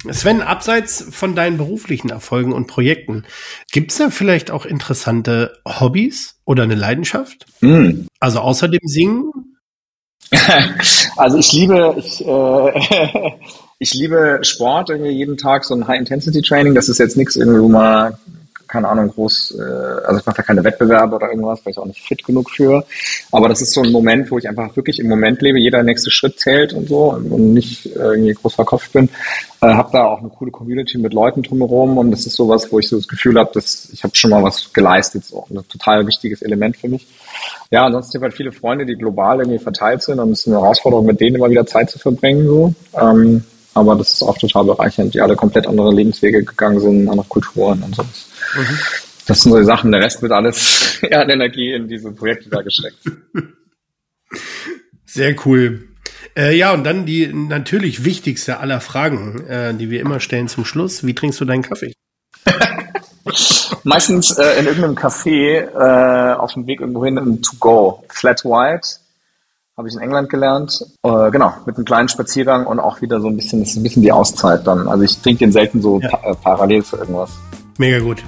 Sven, 0.10 0.42
abseits 0.42 1.06
von 1.12 1.36
deinen 1.36 1.58
beruflichen 1.58 2.10
Erfolgen 2.10 2.54
und 2.54 2.68
Projekten, 2.68 3.26
gibt 3.74 3.92
es 3.92 3.98
da 3.98 4.10
vielleicht 4.10 4.50
auch 4.50 4.66
interessante 4.66 5.58
Hobbys 5.68 6.40
oder 6.46 6.64
eine 6.64 6.76
Leidenschaft? 6.76 7.48
Mm. 7.60 8.06
Also 8.22 8.40
außer 8.40 8.70
dem 8.70 8.80
Singen? 8.84 9.30
Also 11.18 11.38
ich 11.38 11.52
liebe, 11.52 11.96
ich, 11.98 12.26
äh, 12.26 13.32
ich 13.80 13.94
liebe 13.94 14.40
Sport, 14.44 14.90
irgendwie 14.90 15.12
jeden 15.12 15.36
Tag 15.36 15.66
so 15.66 15.76
ein 15.76 15.86
High-Intensity-Training. 15.86 16.76
Das 16.76 16.88
ist 16.88 17.00
jetzt 17.00 17.18
nichts 17.18 17.36
irgendwie, 17.36 17.62
wo 17.62 17.68
man 17.68 18.14
keine 18.68 18.90
Ahnung, 18.90 19.10
groß, 19.10 19.58
äh, 19.60 19.62
also 20.06 20.20
ich 20.20 20.26
mache 20.26 20.38
da 20.38 20.44
keine 20.44 20.64
Wettbewerbe 20.64 21.16
oder 21.16 21.30
irgendwas, 21.30 21.66
weil 21.66 21.72
ich 21.72 21.78
auch 21.78 21.86
nicht 21.86 22.02
fit 22.02 22.24
genug 22.24 22.50
für. 22.50 22.84
Aber 23.32 23.50
das 23.50 23.62
ist 23.62 23.74
so 23.74 23.82
ein 23.82 23.92
Moment, 23.92 24.30
wo 24.32 24.38
ich 24.38 24.48
einfach 24.48 24.76
wirklich 24.76 25.00
im 25.00 25.08
Moment 25.08 25.42
lebe, 25.42 25.60
jeder 25.60 25.84
nächste 25.84 26.12
Schritt 26.12 26.40
zählt 26.40 26.74
und 26.74 26.90
so 26.90 27.14
und 27.14 27.54
nicht 27.54 27.86
irgendwie 27.96 28.34
groß 28.34 28.56
verkopft 28.56 28.94
bin. 28.94 29.10
Äh, 29.62 29.74
habe 29.74 29.90
da 29.92 30.06
auch 30.06 30.20
eine 30.20 30.30
coole 30.30 30.52
Community 30.52 30.98
mit 30.98 31.14
Leuten 31.14 31.42
drumherum 31.42 31.98
und 31.98 32.12
das 32.12 32.26
ist 32.26 32.36
sowas, 32.36 32.72
wo 32.72 32.80
ich 32.80 32.88
so 32.88 32.98
das 32.98 33.08
Gefühl 33.08 33.40
habe, 33.40 33.50
dass 33.54 33.90
ich 33.92 34.04
habe 34.04 34.16
schon 34.16 34.30
mal 34.30 34.44
was 34.44 34.72
geleistet, 34.72 35.26
so 35.26 35.46
ein 35.50 35.68
total 35.68 36.06
wichtiges 36.06 36.42
Element 36.42 36.78
für 36.78 36.90
mich. 36.90 37.08
Ja, 37.72 37.86
ansonsten 37.86 38.18
habe 38.18 38.28
ich 38.28 38.32
halt 38.32 38.38
viele 38.38 38.52
Freunde, 38.52 38.86
die 38.86 38.96
global 38.96 39.40
irgendwie 39.40 39.60
verteilt 39.60 40.04
sind 40.04 40.20
und 40.20 40.32
es 40.32 40.42
ist 40.42 40.48
eine 40.48 40.62
Herausforderung, 40.62 41.06
mit 41.06 41.20
denen 41.20 41.38
immer 41.38 41.50
wieder 41.50 41.66
Zeit 41.66 41.90
zu 41.90 42.00
verbringen. 42.00 42.46
So. 42.46 42.74
Ähm, 43.00 43.44
aber 43.78 43.96
das 43.96 44.14
ist 44.14 44.24
auch 44.24 44.38
total 44.38 44.66
bereichernd, 44.66 45.14
die 45.14 45.22
alle 45.22 45.36
komplett 45.36 45.68
andere 45.68 45.94
Lebenswege 45.94 46.44
gegangen 46.44 46.80
sind, 46.80 47.10
andere 47.10 47.28
Kulturen 47.28 47.84
und 47.84 47.96
so. 47.96 48.04
Mhm. 48.58 48.80
Das 49.28 49.42
sind 49.42 49.52
so 49.52 49.60
die 49.60 49.66
Sachen, 49.66 49.92
der 49.92 50.02
Rest 50.02 50.22
wird 50.22 50.32
alles 50.32 51.00
an 51.12 51.30
Energie 51.30 51.74
in 51.74 51.88
diese 51.88 52.12
Projekte 52.12 52.50
da 52.50 52.62
gesteckt. 52.62 52.98
Sehr 55.06 55.36
cool. 55.46 55.90
Äh, 56.36 56.56
ja, 56.56 56.74
und 56.74 56.84
dann 56.84 57.06
die 57.06 57.34
natürlich 57.34 58.04
wichtigste 58.04 58.60
aller 58.60 58.80
Fragen, 58.80 59.46
äh, 59.48 59.74
die 59.74 59.90
wir 59.90 60.00
immer 60.00 60.20
stellen 60.20 60.48
zum 60.48 60.66
Schluss. 60.66 61.06
Wie 61.06 61.16
trinkst 61.16 61.42
du 61.42 61.46
deinen 61.46 61.64
Kaffee? 61.64 61.94
Meistens 63.84 64.38
äh, 64.38 64.60
in 64.60 64.68
irgendeinem 64.68 64.96
Café 64.96 65.62
äh, 65.62 66.34
auf 66.36 66.54
dem 66.54 66.68
Weg 66.68 66.80
irgendwo 66.80 67.04
hin 67.04 67.18
im 67.18 67.42
To-Go. 67.42 68.04
Flat 68.10 68.46
White 68.46 69.00
habe 69.76 69.88
ich 69.88 69.96
in 69.96 70.02
England 70.02 70.30
gelernt. 70.30 70.86
Äh, 71.04 71.32
genau, 71.32 71.54
mit 71.66 71.76
einem 71.76 71.86
kleinen 71.86 72.10
Spaziergang 72.10 72.66
und 72.66 72.80
auch 72.80 73.02
wieder 73.02 73.20
so 73.20 73.28
ein 73.28 73.36
bisschen, 73.36 73.60
das 73.60 73.70
ist 73.70 73.78
ein 73.78 73.84
bisschen 73.84 74.02
die 74.02 74.12
Auszeit 74.12 74.66
dann. 74.66 74.88
Also 74.88 75.04
ich 75.04 75.20
trinke 75.20 75.40
den 75.40 75.52
selten 75.52 75.82
so 75.82 76.00
ja. 76.00 76.10
pa 76.10 76.32
äh, 76.32 76.36
parallel 76.36 76.84
zu 76.84 76.98
irgendwas. 76.98 77.32
Mega 77.78 78.00
gut. 78.00 78.24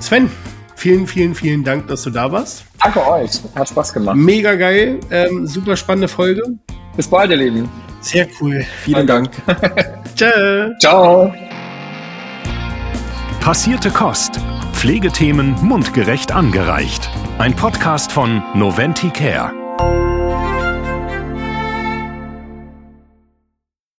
Sven, 0.00 0.30
vielen, 0.76 1.06
vielen, 1.06 1.34
vielen 1.34 1.64
Dank, 1.64 1.88
dass 1.88 2.02
du 2.02 2.10
da 2.10 2.30
warst. 2.30 2.64
Danke 2.82 3.06
euch, 3.06 3.30
hat 3.54 3.68
Spaß 3.68 3.92
gemacht. 3.92 4.16
Mega 4.16 4.54
geil, 4.54 5.00
ähm, 5.10 5.46
super 5.46 5.76
spannende 5.76 6.08
Folge. 6.08 6.42
Bis 6.96 7.08
bald, 7.08 7.30
ihr 7.30 7.36
Lieben. 7.36 7.68
Sehr 8.00 8.28
cool. 8.40 8.64
Vielen 8.82 9.06
Dank. 9.06 9.30
Ciao. 10.14 10.70
Ciao. 10.80 11.34
Passierte 13.40 13.90
Kost. 13.90 14.40
Pflegethemen 14.72 15.56
mundgerecht 15.62 16.32
angereicht. 16.32 17.10
Ein 17.38 17.54
Podcast 17.54 18.12
von 18.12 18.42
Noventi 18.54 19.10
Care. 19.10 19.52